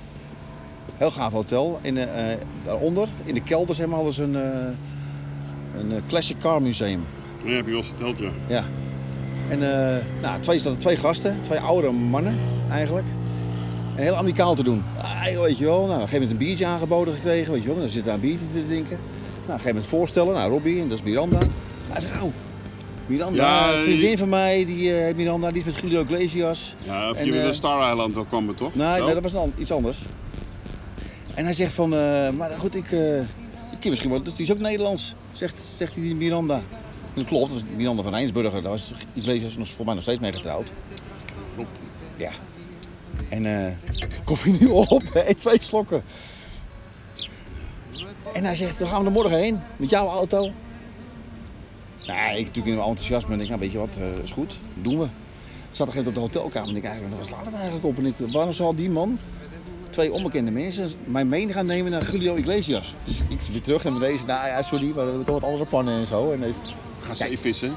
Heel 0.94 1.10
gaaf 1.10 1.32
hotel. 1.32 1.78
In 1.82 1.94
de, 1.94 2.00
eh, 2.00 2.36
daaronder, 2.64 3.08
in 3.24 3.34
de 3.34 3.42
kelder, 3.42 3.74
zeg 3.74 3.86
maar, 3.86 3.94
hadden 3.94 4.14
ze 4.14 4.22
een, 4.22 4.36
eh, 4.36 5.80
een 5.80 5.92
eh, 5.92 6.02
classic 6.08 6.38
car 6.38 6.62
museum. 6.62 7.04
Ja, 7.44 7.50
heb 7.52 7.64
je 7.64 7.70
wel 7.70 7.80
eens 7.80 7.88
verteld, 7.88 8.18
ja. 8.18 8.30
Ja. 8.46 8.64
En 9.48 9.92
eh, 9.96 10.04
nou, 10.22 10.40
twee, 10.40 10.76
twee 10.76 10.96
gasten, 10.96 11.40
twee 11.40 11.58
oude 11.58 11.90
mannen 11.90 12.38
eigenlijk. 12.70 13.06
En 13.94 14.02
heel 14.02 14.16
amicaal 14.16 14.54
te 14.54 14.62
doen. 14.62 14.82
Ah, 15.02 15.24
weet 15.24 15.58
je 15.58 15.64
wel, 15.64 15.86
nou, 15.86 15.86
op 15.86 15.94
een 15.94 16.08
gegeven 16.08 16.20
moment 16.20 16.30
een 16.40 16.46
biertje 16.46 16.66
aangeboden 16.66 17.14
gekregen, 17.14 17.52
weet 17.52 17.62
je 17.62 17.66
wel. 17.66 17.76
En 17.76 17.82
dan 17.82 17.90
zitten 17.90 18.12
daar 18.12 18.22
een 18.22 18.28
biertje 18.28 18.46
te 18.46 18.66
drinken. 18.66 18.98
Nou, 18.98 19.02
op 19.02 19.46
een 19.46 19.52
gegeven 19.52 19.66
moment 19.66 19.86
voorstellen, 19.86 20.34
nou, 20.34 20.50
Robbie, 20.50 20.80
en 20.80 20.88
dat 20.88 20.98
is 20.98 21.04
Miranda. 21.04 21.38
Hij 21.90 22.00
zegt, 22.00 22.22
oh, 22.22 22.32
Miranda, 23.06 23.36
Ja, 23.42 23.72
een 23.74 23.82
vriendin 23.82 24.06
die- 24.08 24.18
van 24.18 24.28
mij, 24.28 24.64
die 24.64 24.96
eh, 24.96 25.14
Miranda, 25.14 25.50
die 25.50 25.58
is 25.58 25.64
met 25.72 25.78
Julio 25.80 26.02
Iglesias. 26.02 26.74
Ja, 26.84 27.10
of 27.10 27.16
En, 27.16 27.24
je 27.24 27.30
met 27.30 27.40
eh, 27.40 27.46
de 27.46 27.52
Star 27.52 27.90
Island 27.92 28.14
wil 28.14 28.24
komen, 28.24 28.54
toch? 28.54 28.74
Nee, 28.74 28.98
Zo? 28.98 29.04
nee, 29.04 29.14
dat 29.14 29.22
was 29.22 29.32
een 29.32 29.38
an- 29.38 29.52
iets 29.58 29.72
anders. 29.72 29.98
En 31.34 31.44
hij 31.44 31.54
zegt 31.54 31.72
van, 31.72 31.94
eh, 31.94 32.30
maar 32.30 32.50
goed, 32.58 32.74
ik, 32.74 32.92
eh 32.92 33.18
ik 33.72 33.80
ken 33.80 33.90
misschien 33.90 34.10
wel, 34.10 34.22
dus 34.22 34.34
die 34.34 34.44
is 34.46 34.52
ook 34.52 34.58
Nederlands, 34.58 35.14
zegt, 35.32 35.62
zegt 35.76 35.94
hij 35.94 36.02
die 36.02 36.14
Miranda. 36.14 36.54
En 36.54 36.62
dat 37.14 37.24
klopt, 37.24 37.50
dat 37.52 37.60
was 37.62 37.70
Miranda 37.76 38.02
van 38.02 38.12
Rijnsburger, 38.12 38.62
daar 38.62 38.70
was 38.70 38.92
Iglesias 39.14 39.56
nog, 39.56 39.68
voor 39.68 39.84
mij 39.84 39.94
nog 39.94 40.02
steeds 40.02 40.20
mee 40.20 40.32
getrouwd. 40.32 40.72
Ja. 42.16 42.30
En 43.28 43.66
eh 43.66 43.72
koffie 44.24 44.56
nu 44.60 44.66
op, 44.66 45.02
hè, 45.12 45.34
twee 45.34 45.56
slokken. 45.62 46.02
En 48.32 48.44
hij 48.44 48.56
zegt, 48.56 48.78
dan 48.78 48.88
gaan 48.88 49.00
we 49.00 49.06
er 49.06 49.12
morgen 49.12 49.38
heen, 49.38 49.60
met 49.76 49.90
jouw 49.90 50.08
auto. 50.08 50.50
Nou, 52.06 52.30
ik 52.30 52.38
natuurlijk 52.46 52.66
in 52.66 52.74
mijn 52.74 52.88
enthousiasme 52.88 53.34
en 53.34 53.40
ik, 53.40 53.48
nou 53.48 53.60
weet 53.60 53.72
je 53.72 53.78
wat, 53.78 53.96
eh, 53.96 54.22
is 54.22 54.30
goed, 54.30 54.56
doen 54.74 54.98
we. 54.98 55.04
Ik 55.04 55.76
zat 55.76 55.88
er 55.88 55.94
even 55.94 56.06
op 56.08 56.14
de 56.14 56.20
hotelkamer 56.20 56.68
en 56.68 56.76
ik 56.76 56.84
eigenlijk, 56.84 57.16
wat 57.16 57.26
slaat 57.26 57.44
het 57.44 57.54
eigenlijk 57.54 57.84
op? 57.84 57.98
En 57.98 58.06
ik, 58.06 58.14
waarom 58.32 58.52
zal 58.52 58.74
die 58.74 58.90
man, 58.90 59.18
twee 59.90 60.12
onbekende 60.12 60.50
mensen, 60.50 60.90
mij 61.04 61.24
mee 61.24 61.52
gaan 61.52 61.66
nemen 61.66 61.90
naar 61.90 62.10
Julio 62.10 62.34
Iglesias? 62.34 62.94
Dus 63.04 63.20
ik 63.28 63.40
weer 63.52 63.60
terug 63.62 63.84
naar 63.84 63.92
beneden, 63.92 64.26
nou 64.26 64.46
ja, 64.48 64.62
sorry, 64.62 64.86
maar 64.86 64.94
we 64.94 65.00
hebben 65.08 65.24
toch 65.24 65.34
wat 65.40 65.44
andere 65.44 65.66
plannen 65.66 65.98
en 66.00 66.06
zo. 66.06 66.32
En, 66.32 66.40
hij- 66.40 66.54
Ga 67.00 67.14
zeevissen. 67.14 67.76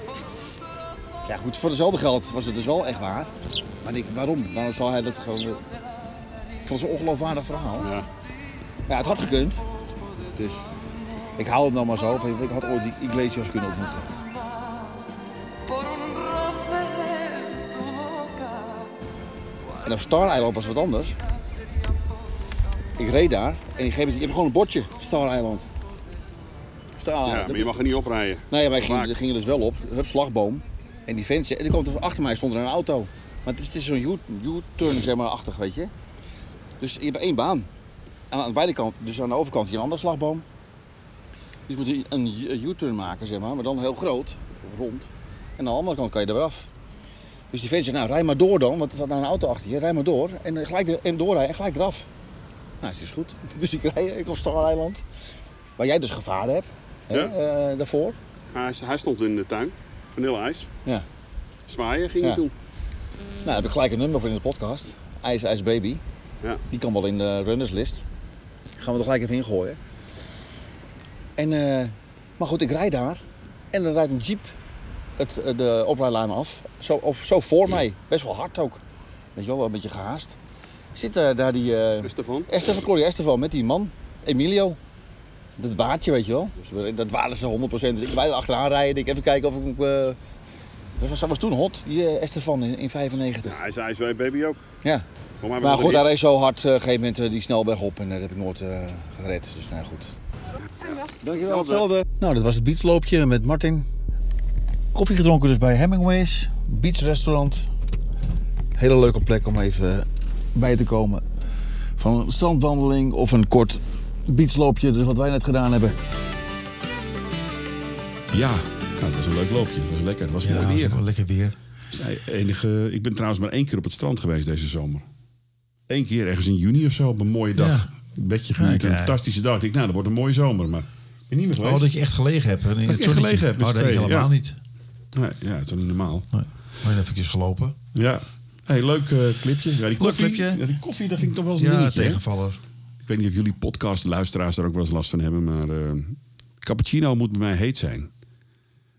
ja 1.28 1.38
goed, 1.38 1.58
voor 1.58 1.70
dezelfde 1.70 1.98
geld 1.98 2.32
was 2.34 2.46
het 2.46 2.56
dus 2.56 2.66
wel 2.66 2.88
echt 2.88 3.00
waar. 3.00 3.26
Maar 3.84 3.96
ik, 3.96 4.06
waarom? 4.14 4.54
Waarom 4.54 4.74
zou 4.74 4.92
hij 4.92 5.02
dat 5.02 5.18
gewoon... 5.18 5.40
Ik 5.40 6.70
vond 6.70 6.80
het 6.82 6.90
zo'n 6.90 6.90
ongeloofwaardig 6.90 7.46
verhaal. 7.46 7.86
Ja. 7.86 8.04
Ja, 8.90 8.98
het 8.98 9.06
had 9.06 9.20
gekund. 9.20 9.62
Dus 10.36 10.52
ik 11.36 11.48
hou 11.48 11.66
het 11.66 11.74
dan 11.74 11.88
maar 11.88 11.98
zo. 11.98 12.16
Ik 12.42 12.50
had 12.50 12.66
ooit 12.66 12.84
die 12.84 12.94
Iglesias 13.02 13.52
kunnen 13.52 13.70
ontmoeten. 13.70 14.00
En 19.86 19.92
op 19.92 20.00
Star 20.00 20.36
Island 20.36 20.56
was 20.56 20.68
wat 20.68 20.78
anders. 20.78 21.14
Ik 22.98 23.10
reed 23.10 23.30
daar 23.30 23.56
en 23.76 23.86
ik 23.86 23.94
geef 23.94 24.06
het, 24.06 24.14
je 24.14 24.20
hebt 24.20 24.32
gewoon 24.32 24.46
een 24.46 24.52
bordje, 24.52 24.84
Star 24.98 25.36
Island. 25.36 25.66
Star 26.96 27.14
ja, 27.14 27.26
Island. 27.26 27.48
maar 27.48 27.58
je 27.58 27.66
mag 27.66 27.78
er 27.78 27.84
niet 27.84 27.96
oprijden. 27.96 28.38
Nee, 28.50 28.70
maar 28.70 28.78
ik 28.78 28.84
ging, 28.84 28.98
Vaak. 28.98 29.08
er 29.08 29.16
gingen 29.16 29.34
dus 29.34 29.46
wel 29.46 29.60
op. 29.60 29.74
Hup, 29.90 30.06
slagboom. 30.06 30.62
En 31.06 31.16
die 31.16 31.26
ventje, 31.26 31.58
en 31.58 31.64
die 31.64 31.72
komt 31.72 31.88
er 31.88 32.00
achter 32.00 32.24
mij 32.24 32.36
stond 32.36 32.54
er 32.54 32.60
een 32.60 32.68
auto. 32.68 33.06
Maar 33.44 33.54
het 33.54 33.60
is, 33.60 33.66
het 33.66 33.76
is 33.76 33.86
zo'n 33.86 34.20
U-turn, 34.44 35.02
zeg 35.02 35.16
maar, 35.16 35.28
achtig, 35.28 35.56
weet 35.56 35.74
je. 35.74 35.88
Dus 36.80 36.98
je 37.00 37.06
hebt 37.06 37.18
één 37.18 37.36
baan. 37.36 37.66
En 38.30 38.40
aan 38.40 38.48
de 38.48 38.54
beide 38.54 38.74
kanten, 38.74 39.06
dus 39.06 39.22
aan 39.22 39.30
de 39.30 39.36
overkant 39.36 39.68
hier 39.68 39.78
een 39.78 39.84
andere 39.84 40.02
slagboom. 40.02 40.44
Dus 41.68 41.76
je 41.86 41.96
moet 41.96 42.06
een 42.10 42.68
U-turn 42.70 42.96
maken, 42.96 43.28
zeg 43.28 43.40
maar, 43.40 43.56
maar 43.56 43.64
dan 43.64 43.80
heel 43.80 43.94
groot, 43.94 44.36
rond. 44.78 45.08
En 45.56 45.60
aan 45.60 45.66
de 45.66 45.72
andere 45.72 45.96
kant 45.98 46.10
kan 46.10 46.22
je 46.22 46.28
er 46.28 46.34
weer 46.34 46.44
af. 46.44 46.68
Dus 47.50 47.60
die 47.60 47.70
vent 47.70 47.86
zegt, 47.86 47.98
nou 47.98 48.10
rij 48.10 48.24
maar 48.24 48.38
door 48.38 48.60
dan, 48.60 48.78
want 48.78 48.92
er 48.92 48.98
staat 48.98 49.10
nou 49.10 49.22
een 49.22 49.28
auto 49.28 49.48
achter 49.48 49.70
je, 49.70 49.80
rij 49.80 49.94
maar 49.94 50.04
door. 50.04 50.30
En 50.42 50.58
eh, 50.58 50.66
gelijk 50.66 50.88
er, 50.88 51.00
en 51.02 51.18
doorrijden 51.18 51.50
en 51.50 51.56
gelijk 51.56 51.76
eraf. 51.76 52.06
Nou, 52.80 52.94
het 52.94 53.02
is 53.04 53.12
goed. 53.12 53.36
Dus 53.60 53.74
ik 53.74 53.82
rij 53.84 54.06
ik 54.06 54.28
op 54.30 54.38
Stareiland, 54.38 55.04
waar 55.76 55.88
jij 55.88 56.00
dus 56.00 56.10
gevaren 56.10 56.54
hebt, 56.54 56.68
hè, 57.08 57.16
Ja. 57.20 57.26
eh, 57.72 57.78
daarvoor. 57.78 58.14
Hij, 58.52 58.74
hij 58.86 58.98
stond 58.98 59.22
in 59.22 59.36
de 59.36 59.46
tuin. 59.46 59.72
Vanille-ijs. 60.10 60.68
Ja. 60.84 61.04
Zwaaien 61.66 62.10
ging 62.10 62.24
Ja. 62.24 62.30
hij 62.30 62.38
toen. 62.38 62.52
Nou, 63.34 63.46
daar 63.46 63.56
heb 63.56 63.64
ik 63.66 63.72
gelijk 63.72 63.92
een 63.92 64.00
nummer 64.00 64.20
voor 64.20 64.30
in 64.30 64.36
de 64.36 64.42
podcast. 64.42 64.96
IJs, 65.22 65.44
IJs 65.44 65.64
Baby. 65.64 65.98
Ja. 66.42 66.58
Die 66.70 66.80
kan 66.80 66.94
wel 66.94 67.06
in 67.06 67.18
de 67.18 67.42
runnerslist. 67.44 68.02
Gaan 68.78 68.94
we 68.94 69.00
er 69.00 69.06
gelijk 69.06 69.24
even 69.24 69.36
in 69.36 69.44
gooien. 69.44 69.78
En, 71.36 71.54
eh, 71.54 71.88
maar 72.38 72.48
goed, 72.48 72.62
ik 72.62 72.72
rijd 72.72 72.92
daar. 72.92 73.22
En 73.70 73.84
dan 73.84 73.94
rijdt 73.94 74.12
een 74.12 74.18
jeep 74.18 74.40
het, 75.16 75.44
eh, 75.44 75.58
de 75.58 75.84
oprijlaan 75.88 76.32
af. 76.32 76.62
Zo, 76.78 76.94
of, 76.94 77.24
zo 77.24 77.40
voor 77.40 77.70
mij. 77.70 77.94
Best 78.08 78.24
wel 78.24 78.36
hard 78.36 78.60
ook. 78.60 78.80
Weet 79.34 79.44
je 79.44 79.50
wel, 79.50 79.58
wel 79.58 79.66
een 79.66 79.72
beetje 79.72 79.90
gehaast. 79.90 80.38
Zit 80.92 81.16
eh, 81.16 81.36
daar 81.36 81.52
die 81.52 81.78
eh 81.78 82.04
Stefan? 82.06 82.46
Estefan, 82.50 82.84
Gloria 82.84 83.06
Estefan 83.06 83.40
met 83.40 83.52
die 83.52 83.64
man. 83.64 83.92
Emilio. 84.24 84.76
Dat 85.56 85.76
baardje, 85.76 86.12
weet 86.12 86.26
je 86.26 86.32
wel. 86.32 86.50
Dus 86.60 86.96
dat 86.96 87.12
waren 87.12 87.36
ze 87.36 87.46
100%. 87.46 87.70
Dus 87.70 88.08
ik 88.08 88.14
wij 88.14 88.28
er 88.28 88.34
achteraan 88.34 88.70
rijden. 88.70 89.04
Ik 89.04 89.08
even 89.08 89.22
kijken 89.22 89.50
of 89.50 89.56
ik... 89.56 89.78
dat, 91.00 91.20
was, 91.28 91.38
toen 91.38 91.52
hot, 91.52 91.84
die 91.88 92.08
eh, 92.08 92.22
Estefan 92.22 92.64
in, 92.64 92.78
in 92.78 92.90
95. 92.90 93.52
Ja, 93.52 93.58
hij 93.60 93.68
is 93.68 93.78
IJs 93.78 94.16
baby 94.16 94.44
ook. 94.44 94.56
Ja. 94.82 95.04
Maar 95.42 95.78
goed, 95.78 95.86
een 95.86 95.92
hij 95.92 96.00
hit. 96.00 96.08
reed 96.08 96.20
zo 96.20 96.38
hard 96.38 96.58
op 96.60 96.72
een 96.72 96.82
gegeven 96.82 97.00
moment 97.00 97.32
die 97.32 97.42
snelweg 97.42 97.82
op 97.82 98.00
en 98.00 98.10
dat 98.10 98.22
heb 98.22 98.32
ik 98.32 98.38
nooit 98.38 98.64
gered. 99.20 99.54
Dus 99.56 99.70
nou 99.70 99.86
goed. 99.86 100.06
Dankjewel, 101.24 101.58
hetzelfde. 101.58 102.06
Nou, 102.20 102.34
dit 102.34 102.44
was 102.44 102.56
het 102.56 102.64
beachloopje 102.64 103.26
met 103.26 103.46
Martin. 103.46 103.86
Koffie 104.92 105.16
gedronken 105.16 105.50
dus 105.50 105.58
bij 105.58 105.76
Hemingway's, 105.76 106.50
Beach 106.70 107.00
Restaurant. 107.00 107.68
Hele 108.76 109.00
leuke 109.00 109.20
plek 109.20 109.48
om 109.48 109.60
even 109.60 110.04
bij 110.54 110.76
te 110.76 110.84
komen. 110.84 111.24
Van 111.96 112.20
een 112.20 112.32
strandwandeling 112.32 113.12
of 113.12 113.32
een 113.32 113.48
kort 113.48 113.80
beachloopje, 114.26 114.92
dus 114.92 115.06
wat 115.06 115.18
wij 115.18 115.30
net 115.30 115.44
gedaan 115.44 115.72
hebben. 115.72 115.92
Ja, 118.34 118.50
nou, 119.00 119.00
dat 119.00 119.16
was 119.16 119.26
een 119.26 119.34
leuk 119.34 119.50
loopje. 119.50 119.80
Het 119.82 119.90
was 119.90 120.02
lekker. 120.02 120.24
Het 120.26 120.34
was 120.34 120.44
Ja, 120.44 120.54
mooi 120.54 120.82
dat 120.82 120.92
weer. 120.92 121.02
lekker 121.02 121.26
weer. 121.26 121.54
Enige, 122.32 122.90
ik 122.92 123.02
ben 123.02 123.14
trouwens 123.14 123.40
maar 123.42 123.50
één 123.50 123.66
keer 123.66 123.78
op 123.78 123.84
het 123.84 123.94
strand 123.94 124.20
geweest 124.20 124.46
deze 124.46 124.68
zomer. 124.68 125.02
Eén 125.88 126.06
keer 126.06 126.28
ergens 126.28 126.48
in 126.48 126.56
juni 126.56 126.86
of 126.86 126.92
zo 126.92 127.08
op 127.10 127.20
een 127.20 127.28
mooie 127.28 127.54
dag. 127.54 127.68
Ja. 127.68 127.90
Bedje 128.16 128.54
Kijk, 128.54 128.84
een 128.84 128.90
ja. 128.90 128.98
fantastische 128.98 129.42
dag. 129.42 129.56
Ik 129.56 129.62
dacht, 129.62 129.74
nou, 129.74 129.86
dat 129.86 129.94
wordt 129.94 130.08
een 130.10 130.14
mooie 130.16 130.34
zomer. 130.34 130.70
Maar 130.70 130.80
ik 130.80 130.86
ben 131.30 131.38
niet 131.38 131.48
meer 131.48 131.56
geweest. 131.56 131.74
Oh, 131.76 131.80
dat 131.82 131.94
je 131.94 132.00
echt 132.00 132.14
gelegen 132.14 132.50
hebt. 132.50 132.64
hè, 132.64 132.72
in 132.72 132.80
ik 132.80 132.88
het 132.90 133.00
echt 133.00 133.12
gelegen 133.14 133.46
heb 133.48 133.56
Oh, 133.62 133.66
dat 133.66 133.80
ik 133.80 133.86
helemaal 133.86 134.10
ja. 134.10 134.28
niet. 134.28 134.54
Nee, 135.20 135.30
ja, 135.42 135.52
het 135.56 135.72
is 135.72 135.78
niet 135.78 135.86
normaal. 135.88 136.24
Nee. 136.32 136.42
Maar 136.84 136.98
eventjes 137.00 137.28
gelopen. 137.28 137.74
Ja. 137.92 138.20
Hey, 138.64 138.86
leuk 138.86 139.10
eh, 139.12 139.18
clipje. 139.42 139.76
Ja, 139.78 139.88
die 139.88 139.98
koffie, 139.98 140.26
clipje. 140.26 140.56
Ja, 140.58 140.66
die 140.66 140.80
koffie, 140.80 141.08
dat 141.08 141.18
vind 141.20 141.30
ik 141.30 141.36
toch 141.36 141.46
wel 141.46 141.54
eens 141.54 141.64
een 141.64 141.72
Ja, 141.72 141.78
dingetje. 141.78 142.02
hè? 142.02 142.08
tegenvaller. 142.08 142.60
Ik 143.02 143.08
weet 143.08 143.18
niet 143.18 143.28
of 143.28 143.34
jullie 143.34 143.54
podcastluisteraars 143.54 144.56
daar 144.56 144.66
ook 144.66 144.74
wel 144.74 144.84
eens 144.84 144.92
last 144.92 145.10
van 145.10 145.20
hebben, 145.20 145.44
maar 145.44 145.70
eh, 145.70 145.92
cappuccino 146.60 147.16
moet 147.16 147.30
bij 147.30 147.40
mij 147.40 147.56
heet 147.56 147.78
zijn. 147.78 148.00
Het 148.00 148.10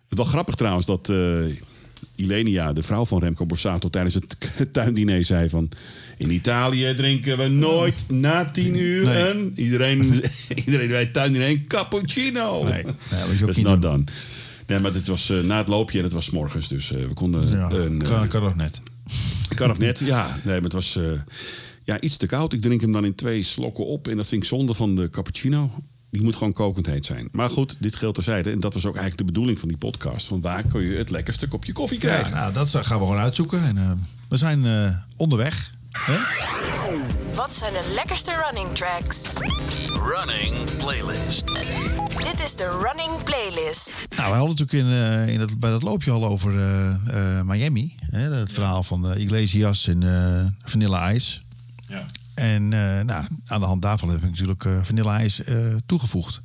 is 0.08 0.16
wel 0.16 0.26
grappig 0.26 0.54
trouwens 0.54 0.86
dat 0.86 1.08
Ilenia, 2.14 2.72
de 2.72 2.82
vrouw 2.82 3.06
van 3.06 3.20
Remco 3.20 3.46
Borsato, 3.46 3.88
tijdens 3.90 4.14
het 4.14 4.36
tuindiner 4.72 5.24
zei 5.24 5.48
van... 5.48 5.68
In 6.16 6.30
Italië 6.30 6.94
drinken 6.96 7.38
we 7.38 7.48
nooit 7.48 8.04
na 8.08 8.50
tien 8.50 8.78
uur 8.78 9.04
Nee. 9.04 9.30
een... 9.30 9.52
Iedereen, 9.56 10.22
iedereen 10.64 10.88
bij 10.88 11.00
het 11.00 11.12
tuindiner 11.12 11.48
een 11.48 11.66
cappuccino. 11.66 12.64
Nee, 12.64 12.82
dat 13.40 13.48
is 13.48 13.56
not 13.56 13.82
done. 13.82 14.04
Nee, 14.66 14.78
maar 14.78 14.92
het 14.94 15.06
was 15.06 15.30
eh, 15.30 15.40
na 15.40 15.58
het 15.58 15.68
loopje 15.68 15.98
en 15.98 16.04
het 16.04 16.12
was 16.12 16.30
morgens. 16.30 16.68
Dus 16.68 16.92
eh, 16.92 16.98
we 17.06 17.14
konden 17.14 17.48
Ja, 17.50 17.70
een... 17.70 18.02
eh, 18.02 18.08
kan, 18.08 18.28
kan 18.28 18.42
nog 18.42 18.56
net. 18.56 18.80
ik 19.50 19.56
kan 19.60 19.68
nog 19.68 19.78
net, 19.78 19.98
ja. 19.98 20.36
Nee, 20.44 20.54
maar 20.54 20.62
het 20.62 20.72
was 20.72 20.98
ja, 21.84 22.00
iets 22.00 22.16
te 22.16 22.26
koud. 22.26 22.52
Ik 22.52 22.60
drink 22.62 22.80
hem 22.80 22.92
dan 22.92 23.04
in 23.04 23.14
twee 23.14 23.42
slokken 23.42 23.86
op. 23.86 24.08
En 24.08 24.16
dat 24.16 24.28
vind 24.28 24.42
ik 24.42 24.48
zonde 24.48 24.74
van 24.74 24.94
de 24.94 25.08
cappuccino. 25.10 25.70
Die 26.14 26.22
moet 26.22 26.36
gewoon 26.36 26.52
kokend 26.52 26.86
heet 26.86 27.06
zijn. 27.06 27.28
Maar 27.32 27.50
goed, 27.50 27.76
dit 27.78 27.96
geldt 27.96 28.14
terzijde. 28.14 28.50
En 28.50 28.58
dat 28.58 28.74
was 28.74 28.86
ook 28.86 28.96
eigenlijk 28.96 29.26
de 29.26 29.32
bedoeling 29.32 29.58
van 29.58 29.68
die 29.68 29.76
podcast. 29.78 30.28
Want 30.28 30.42
waar 30.42 30.62
kun 30.62 30.82
je 30.82 30.96
het 30.96 31.10
lekkerste 31.10 31.48
kopje 31.48 31.72
koffie 31.72 32.00
Ja, 32.00 32.06
krijgen? 32.08 32.32
nou, 32.34 32.52
dat 32.52 32.70
gaan 32.70 32.98
we 32.98 33.04
gewoon 33.04 33.18
uitzoeken. 33.18 33.62
En, 33.64 33.76
eh, 33.78 33.90
we 34.28 34.36
zijn 34.36 34.66
eh, 34.66 34.94
onderweg. 35.16 35.72
Hè? 35.92 36.16
Wat 37.34 37.54
zijn 37.54 37.72
de 37.72 37.92
lekkerste 37.94 38.30
running 38.44 38.74
tracks? 38.76 39.28
Running 40.14 40.54
playlist. 40.78 41.46
Dit 42.22 42.42
is 42.44 42.56
de 42.56 42.80
Running 42.82 43.22
Playlist. 43.24 43.92
Nou, 44.16 44.30
we 44.30 44.36
hadden 44.36 44.56
natuurlijk 44.56 44.72
in, 44.72 44.90
eh, 45.26 45.32
in 45.32 45.38
dat, 45.38 45.58
bij 45.58 45.70
dat 45.70 45.82
loopje 45.82 46.10
al 46.10 46.24
over 46.24 46.56
eh, 46.58 47.38
eh, 47.38 47.44
Miami. 47.46 47.94
Hè? 48.10 48.32
Het 48.32 48.52
verhaal 48.52 48.82
van 48.82 49.14
Iglesias 49.16 49.88
en 49.88 50.02
eh, 50.02 50.46
Vanilla 50.64 51.12
Ice. 51.12 51.40
Ja. 51.88 52.04
En 52.34 52.72
eh, 52.72 53.04
nou, 53.04 53.24
aan 53.46 53.60
de 53.60 53.66
hand 53.66 53.82
daarvan 53.82 54.08
heb 54.08 54.18
ik 54.18 54.30
natuurlijk 54.30 54.64
eh, 54.64 54.82
Vanilla 54.82 55.22
Ice 55.22 55.44
eh, 55.44 55.56
toegevoegd. 55.86 56.42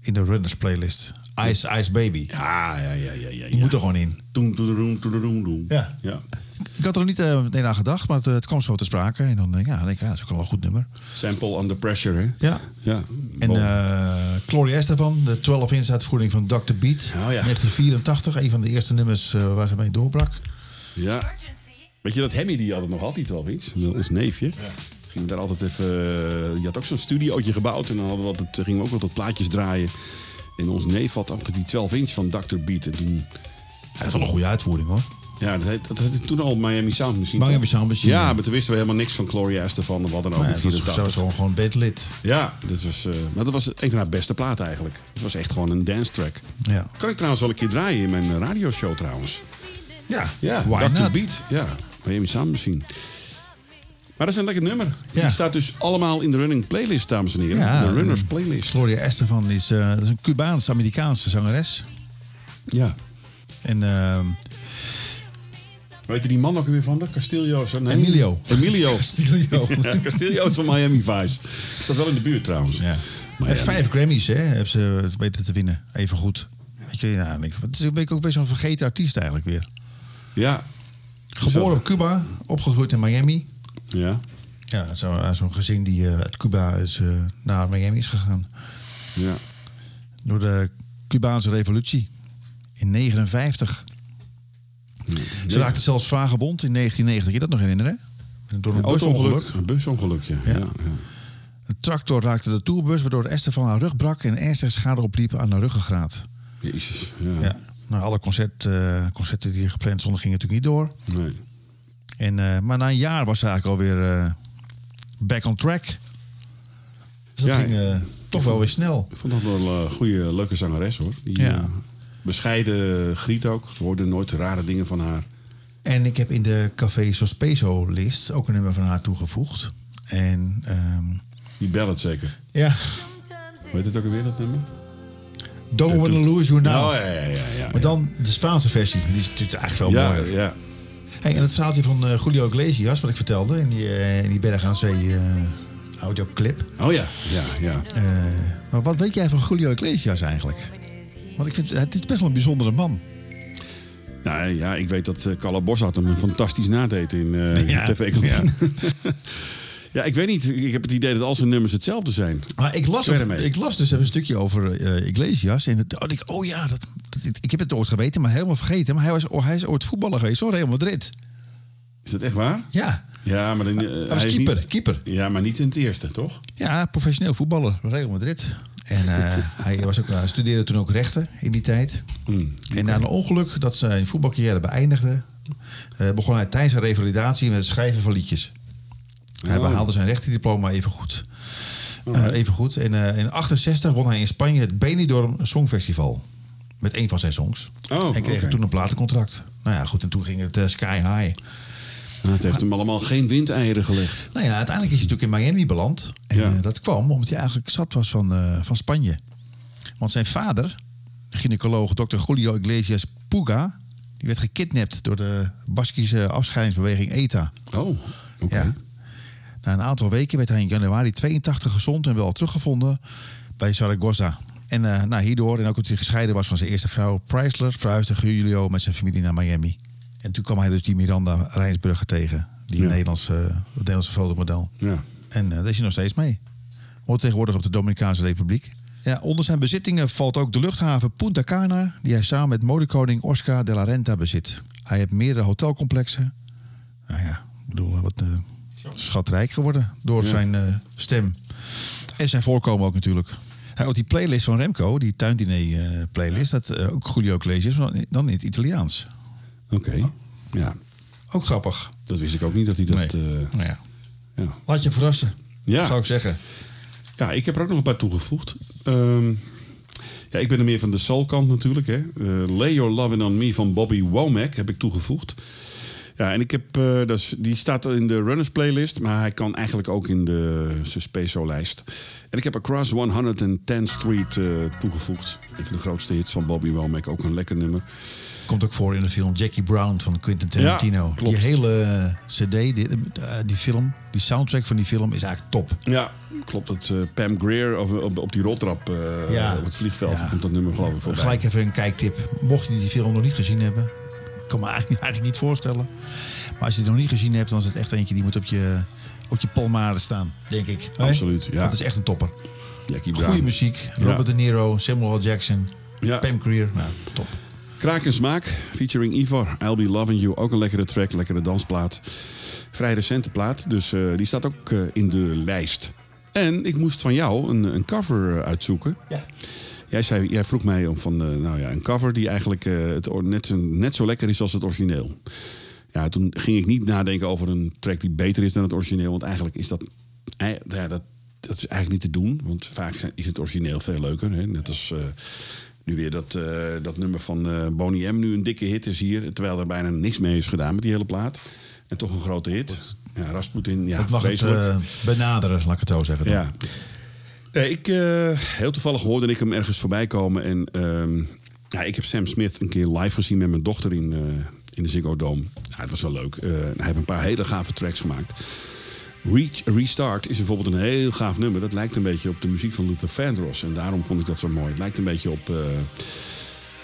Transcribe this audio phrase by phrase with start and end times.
[0.00, 1.12] In de Runners playlist.
[1.48, 2.26] Ice Ice Baby.
[2.30, 3.28] Ja, ja, ja, ja.
[3.28, 4.20] ja, Die moet er gewoon in.
[4.32, 5.64] Doen, doen, doen, doen, doen.
[5.68, 5.96] Ja.
[6.00, 6.20] ja.
[6.76, 9.22] Ik had er niet eh, meteen aan gedacht, maar het, het kwam zo te sprake.
[9.22, 10.86] En dan denk ik, ja, denk ja, dat is ook wel een goed nummer.
[11.12, 12.46] Sample under pressure, hè?
[12.46, 12.60] Ja.
[12.80, 13.02] Ja.
[13.38, 14.14] En eh
[14.46, 16.74] Gloria Estefan, de 12-inch uitvoering van Dr.
[16.74, 17.10] Beat.
[17.14, 17.42] Oh ja.
[17.42, 20.32] 1984, een van de eerste nummers waar ze mee doorbrak.
[20.92, 21.32] Ja.
[22.00, 23.74] Weet je dat Hemmy die had het nog altijd wel iets?
[23.74, 24.50] Ons neefje.
[25.14, 25.84] Daar altijd even.
[26.50, 27.88] eh, Die had ook zo'n studiootje gebouwd.
[27.88, 29.90] En dan hadden we altijd, gingen we ook wat plaatjes draaien.
[30.56, 32.56] En ons neef had altijd die 12 inch van Dr.
[32.64, 32.86] Beat.
[32.86, 33.24] En toen.
[33.98, 35.02] Dat is wel een goede uitvoering hoor.
[35.38, 37.46] Ja, dat heette, dat heette toen al Miami Sound Machine.
[37.46, 37.66] Miami?
[37.66, 38.12] Sound Machine.
[38.12, 40.04] Ja, maar toen wisten we helemaal niks van Gloria Estefan.
[40.04, 40.38] en Wat dan ook.
[40.38, 41.14] Maar in ja, dat was 84.
[41.14, 42.06] gewoon, gewoon bandlid.
[42.22, 45.00] Ja, dat was, eh, maar dat was een van haar beste platen eigenlijk.
[45.12, 46.40] Het was echt gewoon een dance track.
[46.62, 46.86] Ja.
[46.96, 49.40] Kan ik trouwens wel een keer draaien in mijn eh, radioshow trouwens.
[50.06, 51.02] Ja, Ja, Dr.
[51.02, 51.12] not?
[51.12, 51.42] Beat.
[51.48, 51.66] Ja,
[52.04, 52.80] Miami Sound Machine.
[54.16, 54.86] Maar dat is een lekker nummer.
[55.12, 55.20] Ja.
[55.20, 57.58] Die staat dus allemaal in de running playlist, dames en heren.
[57.58, 58.70] Ja, de Runners playlist.
[58.70, 61.84] Gloria Estefan is, eh, dat is een Cubaans-Amerikaanse zangeres.
[62.64, 62.94] Ja.
[63.62, 64.26] En ehm,
[66.06, 66.98] Weet je die man ook weer van?
[66.98, 67.66] De Castillo?
[67.80, 67.94] Nee.
[67.96, 68.40] Emilio.
[68.46, 68.96] Emilio.
[68.96, 69.66] Castillo.
[69.82, 71.38] ja, Castillo is van Miami Vice.
[71.80, 72.78] Staat wel in de buurt trouwens.
[72.78, 72.96] ja.
[73.40, 75.82] Vijf Grammys, hè, hebben ze weten te winnen.
[75.92, 76.48] Even goed.
[76.86, 79.68] Weet je, ja, en ik- het is ook weer zo'n vergeten artiest eigenlijk weer.
[80.32, 80.62] Ja.
[81.28, 83.46] Geboren op Cuba, opgegroeid in Miami.
[83.86, 84.20] Ja.
[84.66, 87.08] Ja, zo- eh, zo'n gezin die eh, uit Cuba is, eh,
[87.42, 88.46] naar Miami is gegaan.
[89.14, 89.34] Ja.
[90.22, 90.70] Door de
[91.08, 92.08] Cubaanse revolutie.
[92.72, 93.84] In 59.
[95.48, 97.24] Ze raakte zelfs vagebond in 1990.
[97.24, 97.98] Kun je dat nog herinneren?
[98.60, 99.48] Door een busongeluk.
[99.54, 100.36] Een busongeluk, ja.
[100.44, 100.58] Ja.
[101.66, 105.34] Een tractor raakte de tourbus, waardoor Esther van haar rug brak en ernstig schade opliep
[105.36, 106.22] aan de ruggengraat.
[106.60, 107.12] Jezus.
[107.20, 107.40] Ja.
[107.40, 107.56] Ja.
[107.88, 108.68] Nou, alle concert,
[109.12, 110.92] concerten die gepland stonden gingen natuurlijk niet door.
[111.22, 111.36] Nee.
[112.16, 114.30] En, eh, maar na een jaar was ze eigenlijk alweer eh
[115.18, 115.84] back on track.
[115.84, 115.96] Dus
[117.34, 117.96] dat Ja, ging eh,
[118.28, 119.06] toch wel weer snel.
[119.10, 121.12] Ik vond dat wel een goede, leuke zangeres hoor.
[121.24, 121.64] Die, Ja.
[122.22, 123.68] bescheiden griet ook.
[123.78, 125.22] We hoorden nooit rare dingen van haar.
[125.82, 129.72] En ik heb in de Café Sospeso list ook een nummer van haar toegevoegd.
[130.04, 131.04] En ehm,
[131.58, 132.38] Die ballad zeker.
[132.50, 132.74] Ja.
[133.62, 134.58] Hoe heet het ook alweer, dat nummer?
[135.70, 136.84] Don't wanna lose you now.
[136.84, 137.46] Oh, ja, ja, ja.
[137.58, 139.00] ja, Maar dan de Spaanse versie.
[139.10, 140.32] Die is natuurlijk eigenlijk veel ja, mooier.
[140.32, 140.54] ja.
[141.20, 144.30] Hey, en het verhaaltje van eh, Julio Iglesias, wat ik vertelde, in die, eh, in
[144.30, 145.20] die Berg aan Zee eh,
[146.00, 146.64] audioclip.
[146.80, 147.82] Oh ja, ja, ja.
[148.70, 150.56] Maar wat weet jij van Julio Iglesias eigenlijk?
[151.36, 153.00] Want ik vind, het is best wel een bijzondere man.
[154.22, 157.34] Nou ja, ik weet dat uh, Carla Boshart hem fantastisch nadeed in
[157.66, 158.52] Ja, tv-kantine.
[159.02, 159.12] Ja.
[160.02, 160.48] ik weet niet.
[160.48, 162.42] Ik heb het idee dat al zijn nummers hetzelfde zijn.
[162.56, 163.44] Maar ik las, mee.
[163.44, 165.66] ik las dus even een stukje over eh, Iglesias.
[165.66, 168.56] En het, oh, ik, oh ja, dat, dat- ik heb het ooit geweten, maar helemaal
[168.56, 168.94] vergeten.
[168.94, 171.10] Maar hij, was, oh, hij is ooit voetballer geweest hoor, Real Madrid.
[172.04, 172.60] Is dat echt waar?
[172.70, 175.00] Ja, Ja, maar dan, eh, hij was is keeper, Niet, keeper.
[175.04, 176.40] ja, maar niet in het eerste, toch?
[176.54, 178.46] Ja, professioneel voetballer, Real Madrid.
[178.84, 182.04] En eh, hij, was ook, hij studeerde toen ook rechten in die tijd.
[182.24, 185.22] Hmm, En na een ongeluk dat zijn voetbalcarrière beëindigde...
[185.96, 188.52] eh, begon hij tijdens zijn revalidatie met het schrijven van liedjes.
[189.46, 189.62] Hij Oh.
[189.62, 191.24] behaalde zijn rechtendiploma even goed.
[192.12, 192.76] Eh, even goed.
[192.76, 196.22] En eh, in 68 won hij in Spanje het Benidorm Songfestival.
[196.78, 197.70] Met een van zijn songs.
[197.90, 198.48] Oh, en kreeg oké.
[198.50, 199.42] toen een platencontract.
[199.62, 200.02] Nou ja, goed.
[200.02, 201.38] En toen ging het eh, sky high.
[202.22, 204.28] Nou, het heeft hem allemaal geen windeieren gelegd.
[204.32, 206.12] Nou ja, uiteindelijk is hij natuurlijk in Miami beland.
[206.26, 206.44] En Ja.
[206.54, 209.18] eh, dat kwam omdat hij eigenlijk zat was van, eh, van Spanje.
[209.98, 210.76] Want zijn vader,
[211.30, 212.16] de gynaecoloog Dr.
[212.26, 213.78] Julio Iglesias Puga...
[214.16, 217.52] die werd gekidnapt door de Baskische afscheidingsbeweging ETA.
[217.74, 217.98] Oh,
[218.40, 218.56] oké.
[218.56, 218.74] Ja.
[219.64, 222.98] Na een aantal weken werd hij in januari 82 gezond en wel teruggevonden
[223.56, 224.38] bij Zaragoza.
[224.66, 227.72] En eh nou, hierdoor, en ook omdat hij gescheiden was van zijn eerste vrouw Chrysler,
[227.72, 229.78] verhuisde Julio met zijn familie naar Miami.
[230.20, 232.88] En toen kwam hij dus die Miranda Rijnsburger tegen, die Ja.
[232.88, 234.70] Nederlandse, het Nederlandse fotomodel.
[234.76, 235.02] Ja.
[235.28, 236.38] En eh, daar is hij nog steeds mee.
[237.04, 238.72] Woont tegenwoordig op de Dominicaanse Republiek.
[239.02, 243.22] Ja, onder zijn bezittingen valt ook de luchthaven Punta Cana, die hij samen met modekoning
[243.22, 244.62] Oscar de la Renta bezit.
[244.82, 246.34] Hij heeft meerdere hotelcomplexen.
[247.06, 248.28] Nou ja, ik bedoel, wat eh,
[248.94, 250.28] schatrijk geworden door Ja.
[250.28, 251.34] zijn eh, stem.
[252.16, 253.28] En zijn voorkomen ook natuurlijk.
[253.74, 257.74] Hij had die playlist van Remco, die tuindiner eh, playlist, dat eh, ook Julio Iglesias,
[257.76, 259.06] maar dan in het Italiaans.
[259.70, 260.10] Oké.
[260.52, 260.74] Ja,
[261.30, 261.90] Ook grappig.
[262.04, 262.96] dat wist ik ook niet dat hij dat...
[262.96, 263.08] Nee.
[263.52, 263.78] Nou ja.
[264.36, 264.48] ja.
[264.66, 265.84] Laat je verrassen, Ja.
[265.86, 266.36] zou ik zeggen.
[267.16, 268.54] Ja, ik heb er ook nog een paar toegevoegd.
[268.82, 269.28] Ehm,
[270.30, 271.86] ja, ik ben er meer van de soul-kant natuurlijk.
[271.86, 272.02] Hè.
[272.46, 275.34] Lay Your Lovin' On Me van Bobby Womack heb ik toegevoegd.
[276.16, 279.30] Ja, en ik heb, eh, dat is, die staat in de Runners playlist, maar hij
[279.32, 281.84] kan eigenlijk ook in de Suspeso-lijst.
[282.30, 284.44] En ik heb Across 110th Street eh,
[284.80, 285.38] toegevoegd.
[285.58, 287.80] Een van de grootste hits van Bobby Womack, ook een lekker nummer.
[288.46, 291.12] Komt ook voor in de film Jackie Brown van Quentin Tarantino.
[291.16, 292.88] Ja, die hele eh, CD, die,
[293.46, 295.70] die film, die soundtrack van die film is eigenlijk top.
[295.80, 296.10] Ja,
[296.44, 296.66] klopt.
[296.66, 298.90] Dat eh, Pam Greer op, op, op die roltrap
[299.30, 299.56] Ja.
[299.58, 300.26] op het vliegveld Ja.
[300.28, 301.20] komt dat nummer geloof ik voorbij.
[301.22, 302.36] Gelijk even een kijktip.
[302.40, 303.90] Mocht je die film nog niet gezien hebben,
[304.58, 305.88] kan me eigenlijk niet voorstellen.
[306.52, 308.36] Maar als je die nog niet gezien hebt, dan is het echt eentje die moet
[308.36, 308.78] op je,
[309.28, 310.90] op je palmade staan, denk ik.
[310.98, 311.64] Absoluut, ja.
[311.64, 312.30] Dat is echt een topper.
[313.12, 313.88] Goede muziek.
[313.94, 315.20] Robert De Niro, Samuel L.
[315.20, 315.68] Jackson,
[316.00, 316.18] Ja.
[316.18, 316.68] Pam Grier.
[316.74, 317.26] Nou, top.
[317.78, 319.56] Kraak en Smaak, featuring Ivor.
[319.62, 322.00] I'll Be Loving You, ook een lekkere track, lekkere dansplaat.
[322.70, 325.92] Vrij recente plaat, dus eh, die staat ook eh, in de lijst.
[326.32, 328.96] En ik moest van jou een, een cover eh, uitzoeken.
[329.08, 329.24] Ja.
[329.94, 332.88] Jij, zei, jij vroeg mij om van eh, nou ja, een cover die eigenlijk eh,
[332.88, 335.18] het, net, zo- net zo lekker is als het origineel.
[335.92, 339.10] Ja, toen ging ik niet nadenken over een track die beter is dan het origineel.
[339.10, 339.84] Want eigenlijk is dat,
[340.36, 341.02] ei- ja, dat,
[341.40, 342.40] dat is eigenlijk niet te doen.
[342.44, 344.32] Want vaak zijn- is het origineel veel leuker.
[344.32, 344.46] Hè?
[344.46, 344.98] Net als eh,
[345.84, 346.42] nu weer dat, eh,
[346.82, 348.18] dat nummer van eh Boney M.
[348.18, 349.32] nu een dikke hit is hier.
[349.32, 351.40] Terwijl er bijna niks mee is gedaan met die hele plaat.
[351.88, 352.78] En toch een grote hit.
[353.16, 356.24] Ja, Rasputin, ja, Het mag het eh, benaderen, laat ik het zo zeggen.
[356.24, 356.34] dan.
[356.34, 356.52] Ja.
[357.54, 360.42] Nee, ik, eh, heel toevallig hoorde ik hem ergens voorbij komen.
[360.42, 361.18] En ehm,
[361.68, 364.18] ja, ik heb Sam Smith een keer live gezien met mijn dochter in, eh,
[364.74, 365.42] in de Ziggo Dome.
[365.70, 366.36] Ja, het was wel leuk.
[366.36, 368.32] Eh, hij heeft een paar hele gave tracks gemaakt.
[369.22, 371.60] Reach, Restart is bijvoorbeeld een heel gaaf nummer.
[371.60, 373.62] Dat lijkt een beetje op de muziek van Luther Vandross.
[373.62, 374.68] En daarom vond ik dat zo mooi.
[374.68, 375.54] Het lijkt een beetje op eh,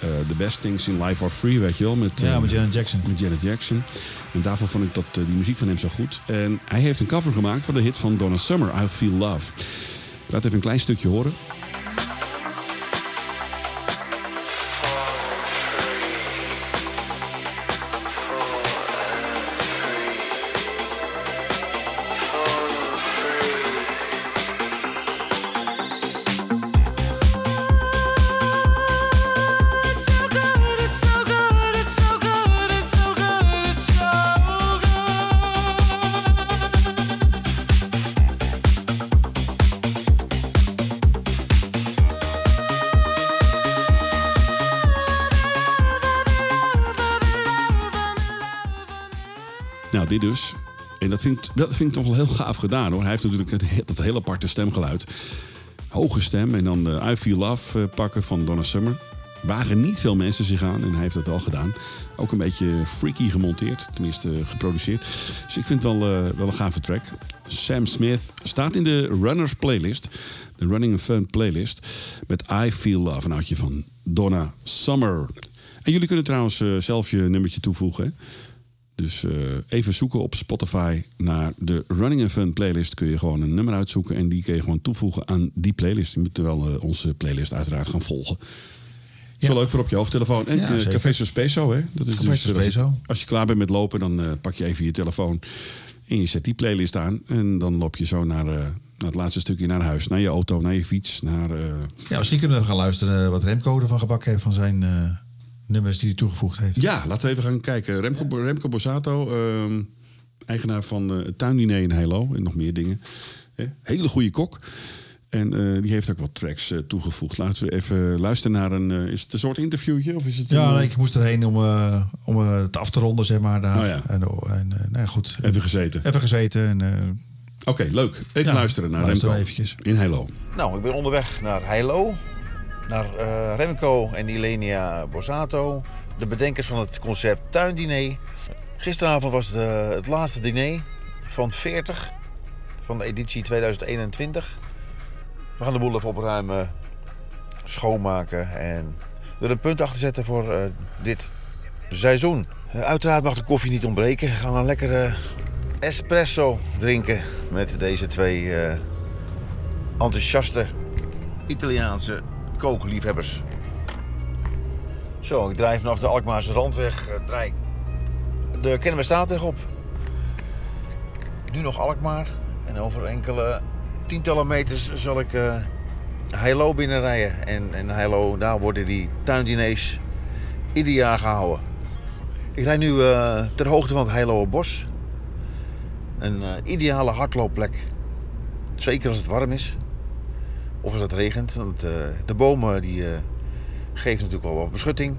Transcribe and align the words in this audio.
eh, 0.01 0.09
The 0.29 0.35
Best 0.35 0.61
Things 0.61 0.89
in 0.89 1.03
Life 1.03 1.25
Are 1.25 1.33
Free, 1.33 1.59
weet 1.59 1.79
je 1.79 1.85
wel. 1.85 1.97
Met, 1.97 2.21
Ja, 2.21 2.35
eh, 2.35 2.41
met 2.41 2.51
Janet 2.51 2.75
Jackson. 2.75 3.01
met 3.09 3.21
Janet 3.21 3.43
Jackson. 3.43 3.83
En 4.33 4.43
daarvoor 4.43 4.69
vond 4.69 4.85
ik 4.85 4.95
dat, 4.95 5.05
eh, 5.11 5.27
die 5.27 5.35
muziek 5.35 5.59
van 5.59 5.69
hem 5.69 5.79
zo 5.79 5.89
goed. 5.89 6.21
En 6.27 6.61
hij 6.65 6.81
heeft 6.81 7.01
een 7.01 7.07
cover 7.07 7.33
gemaakt 7.33 7.65
van 7.65 7.75
de 7.75 7.81
hit 7.81 7.97
van 7.97 8.17
Donna 8.17 8.37
Summer, 8.37 8.83
I 8.85 8.89
Feel 8.89 9.13
Love. 9.13 9.53
Laat 10.31 10.45
even 10.45 10.57
een 10.57 10.63
klein 10.63 10.81
stukje 10.81 11.09
horen. 11.09 11.33
Dit 50.11 50.21
dus. 50.21 50.55
En 50.99 51.11
dat 51.11 51.21
vind, 51.21 51.51
dat 51.55 51.77
vind 51.77 51.89
ik 51.89 51.95
toch 51.95 52.07
wel 52.07 52.15
heel 52.27 52.35
gaaf 52.35 52.57
gedaan 52.57 52.93
hoor. 52.93 53.01
Hij 53.01 53.11
heeft 53.11 53.23
natuurlijk 53.23 53.51
het, 53.51 53.63
he- 53.71 53.83
dat 53.85 53.99
hele 53.99 54.19
aparte 54.19 54.49
stemgeluid. 54.49 55.05
Hoge 55.89 56.21
stem 56.21 56.55
en 56.55 56.65
dan 56.65 56.85
de 56.85 57.01
I 57.11 57.17
Feel 57.17 57.37
Love 57.39 57.79
eh, 57.81 57.95
pakken 57.95 58.23
van 58.23 58.45
Donna 58.45 58.63
Summer. 58.63 58.99
Wagen 59.43 59.81
niet 59.81 60.01
veel 60.01 60.17
mensen 60.17 60.45
zich 60.45 60.63
aan 60.63 60.83
en 60.83 60.93
hij 60.93 61.01
heeft 61.03 61.15
dat 61.15 61.27
wel 61.27 61.39
gedaan. 61.41 61.75
Ook 62.17 62.33
een 62.33 62.39
beetje 62.39 62.67
freaky 62.87 63.29
gemonteerd, 63.31 63.89
tenminste 63.93 64.31
eh, 64.31 64.47
geproduceerd. 64.47 65.01
Dus 65.47 65.57
ik 65.57 65.67
vind 65.67 65.83
het 65.83 65.93
wel, 65.93 65.95
eh, 66.03 66.31
wel 66.37 66.47
een 66.47 66.53
gave 66.53 66.81
track. 66.81 67.05
Sam 67.49 67.87
Smith 67.87 68.21
staat 68.43 68.77
in 68.77 68.85
de 68.85 69.07
Runners 69.07 69.55
playlist. 69.55 70.09
De 70.57 70.67
Running 70.67 71.01
Fun 71.01 71.27
playlist. 71.27 71.87
Met 72.27 72.45
I 72.67 72.73
Feel 72.73 73.01
Love, 73.01 73.25
een 73.27 73.33
oudje 73.33 73.57
van 73.57 73.85
Donna 74.03 74.53
Summer. 74.63 75.27
En 75.83 75.93
jullie 75.93 76.07
kunnen 76.07 76.25
trouwens 76.25 76.61
eh, 76.61 76.69
zelf 76.79 77.11
je 77.11 77.17
nummertje 77.17 77.61
toevoegen. 77.61 78.05
hè? 78.05 78.11
Dus 79.03 79.25
eh, 79.25 79.33
even 79.69 79.95
zoeken 79.95 80.21
op 80.21 80.35
Spotify 80.35 81.03
naar 81.17 81.53
de 81.57 81.85
Running 81.89 82.23
and 82.23 82.31
Fun 82.31 82.53
playlist. 82.53 82.95
Kun 82.95 83.07
je 83.07 83.19
gewoon 83.19 83.43
een 83.43 83.55
nummer 83.55 83.75
uitzoeken 83.75 84.17
en 84.17 84.29
die 84.29 84.43
kun 84.43 84.55
je 84.55 84.61
gewoon 84.61 84.81
toevoegen 84.81 85.29
aan 85.29 85.51
die 85.55 85.73
playlist. 85.73 86.15
Je 86.15 86.21
moet 86.21 86.39
wel 86.39 86.69
eh, 86.69 86.83
onze 86.83 87.15
playlist 87.15 87.53
uiteraard 87.53 87.89
gaan 87.89 88.03
volgen. 88.03 88.39
Wel 89.39 89.57
leuk 89.57 89.71
voor 89.71 89.81
op 89.81 89.89
je 89.89 89.97
hoofdtelefoon. 89.97 90.47
En 90.47 90.57
Ja, 90.57 90.79
zeker. 90.79 90.93
Café 90.93 91.09
hè? 91.09 91.81
Dat 91.93 92.07
is 92.07 92.15
Café 92.15 92.31
dus, 92.31 92.55
als, 92.55 92.67
je, 92.67 92.89
als 93.07 93.21
je 93.21 93.27
klaar 93.27 93.47
bent 93.47 93.59
met 93.59 93.71
lopen, 93.71 94.01
dan 94.01 94.39
pak 94.41 94.55
je 94.55 94.65
even 94.65 94.85
je 94.85 94.91
telefoon 94.91 95.41
en 96.07 96.21
je 96.21 96.27
zet 96.27 96.45
die 96.45 96.55
playlist 96.55 96.97
aan. 96.97 97.23
En 97.27 97.59
dan 97.59 97.75
loop 97.75 97.97
je 97.97 98.07
zo 98.07 98.25
naar, 98.25 98.45
naar 98.45 98.73
het 98.99 99.15
laatste 99.15 99.41
stukje 99.41 99.67
naar 99.67 99.83
huis. 99.83 100.09
Naar 100.09 100.21
je 100.21 100.29
auto, 100.29 100.61
naar 100.61 100.75
je 100.75 100.85
fiets, 100.85 101.23
naar... 101.23 101.51
Ja, 102.09 102.19
misschien 102.19 102.39
kunnen 102.39 102.61
we 102.61 102.65
gaan 102.65 102.77
luisteren 102.77 103.31
wat 103.31 103.45
Remco 103.45 103.81
ervan 103.81 103.99
gebakken 103.99 104.31
heeft 104.31 104.43
van 104.43 104.53
zijn 104.53 104.85
nummers 105.71 105.99
die 105.99 106.09
hij 106.09 106.17
toegevoegd 106.17 106.59
heeft. 106.61 106.83
Ja, 106.83 107.05
laten 107.09 107.27
we 107.27 107.31
even 107.31 107.43
gaan 107.51 107.61
kijken. 107.61 108.01
Remco, 108.01 108.37
Remco 108.37 108.69
Borsato, 108.69 109.29
ehm, 109.31 109.83
eigenaar 110.47 110.83
van 110.83 111.09
het 111.09 111.39
tuindiner 111.39 111.81
in 111.83 111.91
Heilo 111.91 112.29
en 112.35 112.43
nog 112.43 112.55
meer 112.55 112.73
dingen. 112.73 113.01
Hè, 113.55 113.65
Hele 113.83 114.09
goede 114.09 114.31
kok. 114.31 114.59
En 115.29 115.53
eh, 115.77 115.83
die 115.83 115.93
heeft 115.93 116.11
ook 116.11 116.19
wat 116.19 116.35
tracks 116.35 116.71
eh, 116.71 116.79
toegevoegd. 116.79 117.39
Laten 117.39 117.67
we 117.67 117.73
even 117.75 118.21
luisteren 118.21 118.53
naar 118.57 118.73
een... 118.73 118.91
is 118.91 119.23
het 119.23 119.33
een 119.33 119.39
soort 119.39 119.59
interviewtje? 119.59 120.17
Of 120.17 120.27
is 120.27 120.37
het 120.39 120.51
Ja, 120.51 120.69
een, 120.69 120.75
nee, 120.75 120.85
ik 120.85 120.97
moest 120.97 121.17
erheen 121.17 121.45
om, 121.47 121.55
eh, 121.57 122.03
om 122.25 122.39
het 122.39 122.77
af 122.77 122.91
te 122.91 123.01
ronden, 123.01 123.25
zeg 123.25 123.41
maar. 123.41 123.61
Daar. 123.61 123.79
Oh 123.81 123.87
ja. 123.87 124.03
En, 124.07 124.29
oh, 124.29 124.51
en 124.51 124.73
eh, 124.73 124.79
nou 124.79 124.99
ja, 124.99 125.07
goed. 125.07 125.39
Even 125.43 125.63
gezeten. 125.63 126.01
Even 126.07 126.21
gezeten. 126.21 126.69
En, 126.69 126.81
eh, 126.81 126.93
Oké, 127.65 127.89
leuk. 127.93 128.23
Even 128.33 128.53
Ja, 128.53 128.59
luisteren 128.59 128.91
naar 128.91 129.03
luisteren 129.03 129.35
Remco 129.35 129.51
eventjes. 129.51 129.75
in 129.83 129.97
Heilo. 129.97 130.29
Nou, 130.57 130.77
ik 130.77 130.83
ben 130.83 130.95
onderweg 130.95 131.41
naar 131.41 131.67
Heilo. 131.67 132.15
Naar 132.91 133.17
eh, 133.17 133.55
Remco 133.57 134.11
en 134.13 134.29
Ilenia 134.29 135.07
Borsato. 135.07 135.83
De 136.19 136.27
bedenkers 136.27 136.67
van 136.67 136.79
het 136.79 136.99
concept 136.99 137.41
tuindiner. 137.51 138.17
Gisteravond 138.77 139.33
was 139.33 139.49
het, 139.49 140.05
eh, 140.05 140.11
laatste 140.11 140.41
diner 140.41 140.83
van 141.21 141.51
40 141.51 142.11
van 142.81 142.99
de 142.99 143.05
editie 143.05 143.43
2021. 143.43 144.59
We 145.59 145.65
gaan 145.65 145.73
de 145.73 145.79
boel 145.79 145.97
even 145.97 146.09
opruimen, 146.09 146.73
schoonmaken 147.65 148.51
en 148.59 148.97
er 149.41 149.51
een 149.51 149.59
punt 149.59 149.81
achter 149.81 149.99
zetten 149.99 150.25
voor 150.25 150.53
eh, 150.53 150.65
dit 151.03 151.31
seizoen. 151.91 152.47
Uiteraard 152.73 153.23
mag 153.23 153.35
de 153.35 153.45
koffie 153.45 153.71
niet 153.71 153.85
ontbreken. 153.85 154.29
We 154.29 154.35
gaan 154.35 154.57
een 154.57 154.65
lekkere 154.65 155.15
espresso 155.79 156.59
drinken 156.79 157.21
met 157.51 157.79
deze 157.79 158.07
twee 158.07 158.55
enthousiaste 159.99 160.67
Italiaanse 161.47 162.23
kookliefhebbers. 162.61 163.43
Zo, 165.21 165.49
ik 165.49 165.57
draai 165.57 165.79
vanaf 165.79 165.99
de 165.99 166.07
Alkmaarse 166.07 166.53
Randweg. 166.53 167.09
eh, 167.09 167.25
draai 167.27 167.53
de 168.61 168.79
Kennemerstraatweg 168.79 169.43
op. 169.43 169.55
Nu 171.53 171.61
nog 171.61 171.79
Alkmaar. 171.79 172.29
En 172.67 172.79
over 172.79 173.05
enkele 173.05 173.61
tientallen 174.07 174.47
meters 174.47 174.95
zal 174.95 175.21
ik 175.21 175.33
eh 175.33 175.55
Heilo 176.31 176.75
binnenrijden. 176.75 177.47
En, 177.47 177.75
en 177.75 177.89
Heilo, 177.89 178.39
daar 178.39 178.61
worden 178.61 178.87
die 178.87 179.09
tuindiners 179.23 179.99
ieder 180.73 180.93
jaar 180.93 181.19
gehouden. 181.19 181.61
Ik 182.55 182.65
rijd 182.65 182.79
nu 182.79 183.03
eh, 183.03 183.45
ter 183.55 183.69
hoogte 183.69 183.93
van 183.93 184.03
het 184.03 184.13
Heiloe 184.13 184.47
Bos. 184.47 184.87
Een 186.19 186.43
ideale 186.65 187.11
hardloopplek. 187.11 187.87
Zeker 188.75 189.09
als 189.09 189.19
het 189.19 189.27
warm 189.27 189.53
is. 189.53 189.77
Of 190.81 190.93
als 190.93 191.01
het 191.01 191.13
regent. 191.13 191.55
Want 191.55 191.83
eh, 191.83 191.91
de 192.25 192.35
bomen 192.35 192.81
die, 192.81 193.13
eh, 193.13 193.19
geven 193.93 194.25
natuurlijk 194.25 194.43
wel 194.43 194.55
wat 194.55 194.71
beschutting. 194.71 195.17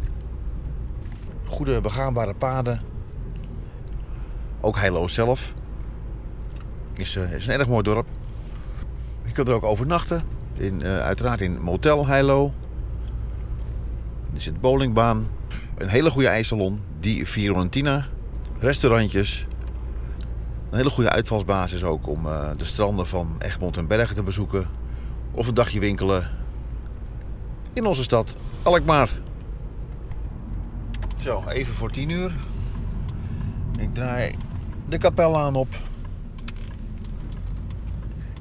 Goede 1.45 1.82
begaanbare 1.82 2.34
paden. 2.34 2.82
Ook 4.62 4.78
Heilo 4.78 5.08
zelf. 5.08 5.54
Is, 6.93 7.15
eh, 7.15 7.34
is 7.34 7.47
een 7.47 7.60
erg 7.60 7.67
mooi 7.67 7.84
dorp. 7.84 8.08
Je 9.24 9.32
kunt 9.32 9.47
er 9.47 9.54
ook 9.54 9.63
overnachten. 9.63 10.24
In, 10.54 10.84
uiteraard 10.84 11.41
in 11.41 11.62
Motel 11.62 12.08
Heilo. 12.08 12.54
Er 14.34 14.41
zit 14.41 14.62
bowlingbaan. 14.62 15.28
Een 15.78 15.88
hele 15.88 16.12
goede 16.12 16.28
ijssalon. 16.28 16.82
Die 17.00 17.26
Fiorentina. 17.26 18.08
Restaurantjes. 18.60 19.47
Een 20.69 20.78
hele 20.78 20.89
goede 20.89 21.10
uitvalsbasis 21.10 21.84
ook 21.84 22.08
om 22.08 22.24
de 22.58 22.65
stranden 22.65 23.08
van 23.08 23.36
Egmond 23.39 23.78
en 23.78 23.88
Bergen 23.88 24.15
te 24.15 24.24
bezoeken. 24.24 24.81
Of 25.32 25.48
een 25.48 25.54
dagje 25.54 25.80
winkelen 25.80 26.30
in 27.74 27.86
onze 27.86 28.04
stad 28.04 28.36
Alkmaar. 28.63 29.10
Zo, 31.17 31.44
even 31.48 31.74
voor 31.74 31.89
10 31.89 32.10
uur. 32.10 32.36
Ik 33.78 33.94
draai 33.94 34.36
de 34.88 34.98
kapel 34.98 35.38
aan 35.38 35.56
op. 35.56 35.67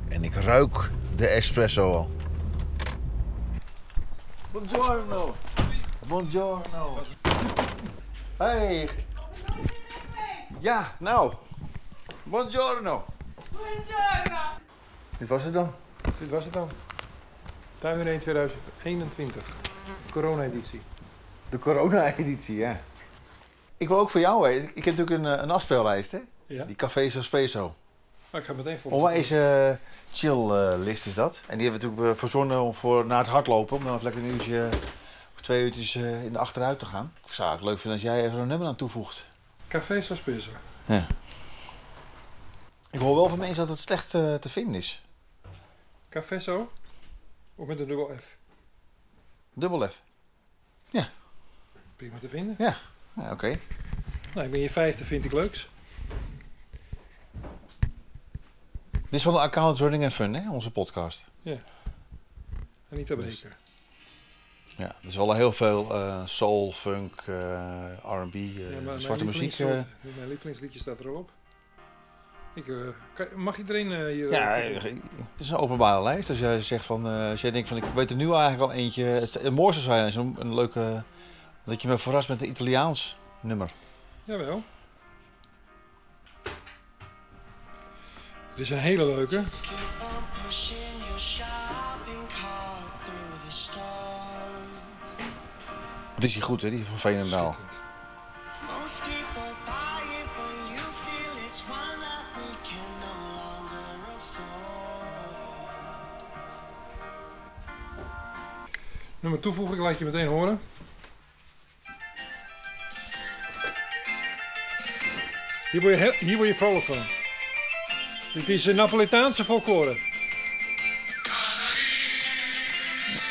En 0.09 0.25
ik 0.25 0.35
ruik 0.35 0.91
de 1.17 1.27
espresso 1.27 1.93
al. 1.93 2.11
Buongiorno. 4.51 5.35
Buongiorno. 6.07 6.99
Hey. 8.37 8.89
Ja, 10.59 10.93
nou. 10.99 11.33
Buongiorno. 12.23 13.05
Buongiorno. 13.51 14.41
Dit 15.19 15.29
was 15.29 15.45
het 15.45 15.53
dan. 15.53 15.73
Dit 16.19 16.31
was 16.31 16.45
het 16.45 16.53
dan. 16.53 16.71
Tuinwinner 17.79 18.21
2021. 18.21 19.45
Corona-editie. 20.11 20.81
De 21.49 21.59
corona-editie, 21.59 22.57
ja. 22.57 22.81
Ik 23.77 23.89
wil 23.89 23.99
ook 23.99 24.11
voor 24.11 24.21
jou, 24.21 24.49
hè. 24.49 24.57
ik 24.57 24.85
heb 24.85 24.97
natuurlijk 24.97 25.11
een, 25.11 25.37
eh, 25.37 25.43
een 25.43 25.51
afspeellijst, 25.51 26.13
hè? 26.13 26.19
Ja? 26.47 26.65
Die 26.65 26.77
Café 26.77 27.11
Sospeso. 27.11 27.75
Maar 28.31 28.41
ik 28.41 28.47
ga 28.47 28.53
meteen 28.53 28.79
voor. 28.79 28.91
Onwijs 28.91 29.31
eh, 29.31 29.71
chill 30.13 30.51
eh, 30.51 30.79
list 30.79 31.07
is 31.07 31.15
dat. 31.15 31.43
En 31.47 31.59
die 31.59 31.71
hebben 31.71 31.89
we 31.89 31.91
natuurlijk 31.91 32.19
verzonnen 32.19 32.63
om 32.63 32.75
voor 32.75 33.07
na 33.07 33.19
het 33.19 33.27
hardlopen, 33.27 33.77
om 33.77 33.85
dan 33.85 33.93
even 33.93 34.05
lekker 34.05 34.23
een 34.23 34.31
uurtje 34.31 34.69
of 35.35 35.41
twee 35.41 35.65
uurtjes 35.65 35.95
in 35.97 36.33
de 36.33 36.39
achteruit 36.39 36.79
te 36.79 36.87
gaan. 36.87 37.13
Ik 37.27 37.33
zou 37.33 37.53
het 37.53 37.63
leuk 37.63 37.79
vinden 37.79 38.01
als 38.01 38.11
jij 38.11 38.25
even 38.25 38.39
een 38.39 38.49
nummer 38.49 38.67
aan 38.69 38.77
toevoegt. 38.77 39.27
Café 39.69 40.01
Suspense. 40.01 40.51
Ja. 40.87 41.07
Ik 42.91 43.01
hoor 43.01 43.15
wel 43.15 43.29
van 43.29 43.39
mensen 43.39 43.67
dat 43.67 43.77
het 43.77 43.87
slecht 43.87 44.11
te 44.11 44.49
vinden 44.49 44.75
is. 44.75 45.03
Café 46.11 46.41
zo? 46.41 46.71
Of 47.55 47.67
met 47.67 47.81
een 47.81 47.87
dubbel 47.87 48.17
F? 48.19 48.37
Dubbel 49.55 49.89
F. 49.89 50.03
Prima 51.97 52.19
te 52.19 52.29
vinden. 52.29 52.55
Ja, 52.59 52.77
ja 53.17 53.33
oké. 53.33 53.59
Nou, 54.35 54.47
ik 54.47 54.53
ben 54.53 54.61
je 54.61 54.71
vijfde, 54.71 55.05
vind 55.05 55.25
ik 55.25 55.33
leuks. 55.33 55.69
Dit 58.91 59.19
is 59.19 59.23
van 59.23 59.33
de 59.33 59.41
account 59.41 59.79
Running 59.79 60.03
and 60.03 60.13
Fun, 60.13 60.35
hè? 60.35 60.51
onze 60.51 60.71
podcast. 60.71 61.25
Anita 62.93 63.17
Beker. 63.17 63.57
Ja, 64.77 64.87
er 64.87 65.09
is 65.09 65.17
wel 65.17 65.35
heel 65.35 65.53
veel 65.53 65.95
eh, 65.95 66.27
soul, 66.27 66.73
funk, 66.73 67.23
eh, 67.27 67.93
R&B, 68.03 68.35
eh, 68.35 68.85
Ja, 68.85 68.97
zwarte 68.97 69.25
muziek. 69.25 69.59
Mijn 69.59 70.29
lievelingsliedje 70.29 70.79
staat 70.79 71.01
er 71.01 71.09
al 71.09 71.15
op. 71.15 71.31
Ik, 72.55 72.69
eh, 72.69 72.75
kan- 73.15 73.27
mag 73.43 73.59
iedereen 73.59 73.93
eh, 73.93 73.99
hier... 73.99 74.31
Ja, 74.31 74.55
eh, 74.55 74.77
eh, 74.77 74.83
het 74.83 74.95
is 75.39 75.51
een 75.51 75.57
openbare 75.57 76.03
lijst. 76.03 76.29
Als 76.31 76.39
jij 76.39 76.63
zegt 76.63 76.85
van, 76.85 77.07
eh, 77.07 77.31
als 77.31 77.41
jij 77.41 77.51
denkt 77.51 77.69
van 77.69 77.77
ik 77.77 77.85
weet 77.95 78.11
er 78.11 78.17
nu 78.17 78.33
eigenlijk 78.33 78.63
al 78.63 78.73
eentje. 78.73 79.05
Het, 79.05 79.35
het 79.35 79.55
mooiste 79.55 79.81
zou 79.83 79.95
zijn 79.95 80.07
is 80.09 80.15
een, 80.15 80.37
een 80.39 80.55
leuke. 80.55 81.03
Dat 81.65 81.83
je 81.83 81.89
me 81.89 81.99
verrast 81.99 82.29
met 82.29 82.41
een 82.43 82.49
Italiaans 82.49 83.17
nummer. 83.41 83.71
Jawel. 84.25 84.63
Dit 88.55 88.65
is 88.67 88.71
een 88.71 88.79
hele 88.79 89.05
leuke. 89.05 89.43
Wat 96.15 96.25
is 96.25 96.33
die 96.33 96.43
goed 96.43 96.63
hè, 96.63 96.71
die 96.71 96.85
van 96.85 96.97
Veenendaal. 96.99 97.57
Nummer 109.21 109.41
toevoegen, 109.41 109.75
ik 109.75 109.81
laat 109.81 109.99
je 109.99 110.05
meteen 110.05 110.27
horen. 110.27 110.61
Hier 115.71 115.81
word 115.81 115.97
je, 115.99 116.03
heel- 116.03 116.13
hier 116.19 116.37
word 116.37 116.49
je 116.49 116.55
vrolijk 116.55 116.85
van. 116.85 116.99
Dit 118.33 118.49
is 118.49 118.67
een 118.67 118.77
Napolitaanse 118.77 119.45
folklore. 119.45 119.97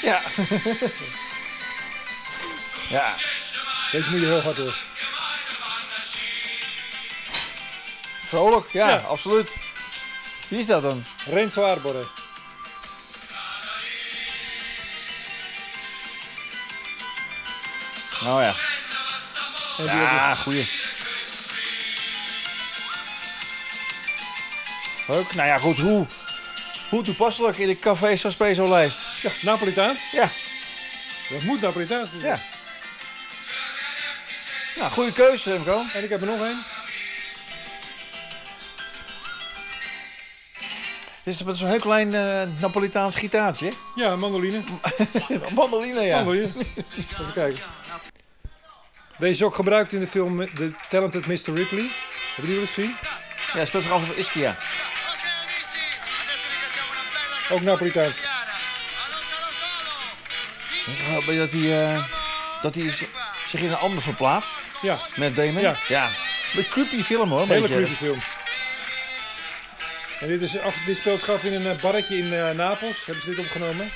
Ja. 0.02 0.10
ja. 2.98 3.16
Deze 3.92 4.10
moet 4.12 4.20
je 4.20 4.26
heel 4.26 4.42
hard 4.42 4.56
door. 4.56 4.76
Vrolijk, 8.28 8.72
ja, 8.72 8.90
Ja. 8.90 8.98
absoluut. 8.98 9.50
Wie 10.48 10.60
is 10.60 10.66
dat 10.66 10.82
dan? 10.82 11.04
Renzo 11.30 11.64
Arbore. 11.64 12.04
Nou 18.24 18.42
ja. 18.44 18.54
Ja, 19.78 20.36
goeie. 20.36 20.68
Leuk. 25.08 25.36
Nou 25.36 25.48
ja, 25.48 25.58
goed. 25.58 25.78
Hoe, 25.78 26.06
hoe 26.90 27.04
toepasselijk 27.04 27.58
in 27.58 27.68
de 27.68 27.80
Café 27.80 28.16
Saspezo 28.18 28.70
lijst. 28.70 29.00
Ja, 29.22 29.32
Napolitaans. 29.42 30.00
Ja, 30.12 30.30
Dat 31.30 31.42
moet 31.44 31.62
Napolitaans 31.62 32.10
zijn. 32.10 32.22
ja. 32.22 32.40
Nou, 34.78 34.92
goede 34.92 35.12
keuze, 35.14 35.52
Remco. 35.52 35.84
En 35.94 36.04
ik 36.04 36.10
heb 36.10 36.22
er 36.22 36.28
nog 36.28 36.42
één. 36.42 36.64
Dit 41.24 41.34
is 41.34 41.44
met 41.44 41.58
zo'n 41.58 41.68
heel 41.68 41.80
klein 41.80 42.14
eh, 42.14 42.42
Napolitaans 42.60 43.16
gitaartje. 43.16 43.72
Ja, 43.96 44.16
mandoline. 44.16 44.62
Een 45.30 45.42
mandoline, 45.56 46.02
ja. 46.02 46.16
Mandoline. 46.16 46.48
Even 46.48 47.34
kijken. 47.34 47.62
Deze 49.20 49.32
is 49.34 49.44
ook 49.44 49.56
gebruikt 49.56 49.94
in 49.94 50.00
de 50.00 50.08
film 50.08 50.54
The 50.56 50.72
Talented 50.90 51.26
Mr. 51.26 51.54
Ripley. 51.54 51.90
Hebben 52.36 52.54
jullie 52.54 52.60
dat 52.60 52.70
gezien? 52.70 52.96
Ja, 53.54 53.66
speelt 53.66 53.84
zich 53.84 53.92
af 53.92 54.10
op 54.10 54.16
Ischia. 54.18 54.56
Ook 57.52 57.62
Napolitaans. 57.62 58.18
Dat 60.86 60.96
is 60.96 61.26
wel 61.26 61.38
dat 61.38 61.52
hij, 61.52 61.94
eh, 61.94 62.04
dat 62.62 62.76
hij 62.76 62.94
zich 63.48 63.62
in 63.62 63.70
een 63.70 63.78
ander 63.78 64.02
verplaatst. 64.02 64.58
Ja, 64.82 64.98
Met 65.16 65.36
Damon. 65.36 65.62
Ja. 65.62 65.76
ja. 65.88 66.10
Een 66.56 66.68
creepy 66.70 67.04
film 67.04 67.30
hoor. 67.30 67.42
een 67.42 67.48
hele 67.48 67.62
beetje. 67.62 67.76
creepy 67.76 67.94
film. 67.94 68.20
En 70.20 70.28
dit, 70.28 70.42
is 70.42 70.60
af, 70.60 70.76
dit 70.86 70.98
speelt 70.98 71.20
zich 71.20 71.30
af 71.30 71.44
in 71.44 71.54
een 71.54 71.76
eh, 71.76 71.82
barretje 71.82 72.18
in 72.18 72.34
eh, 72.34 72.52
Napels. 72.52 73.06
Hebben 73.06 73.24
ze 73.24 73.30
dit 73.30 73.40
opgenomen? 73.40 73.92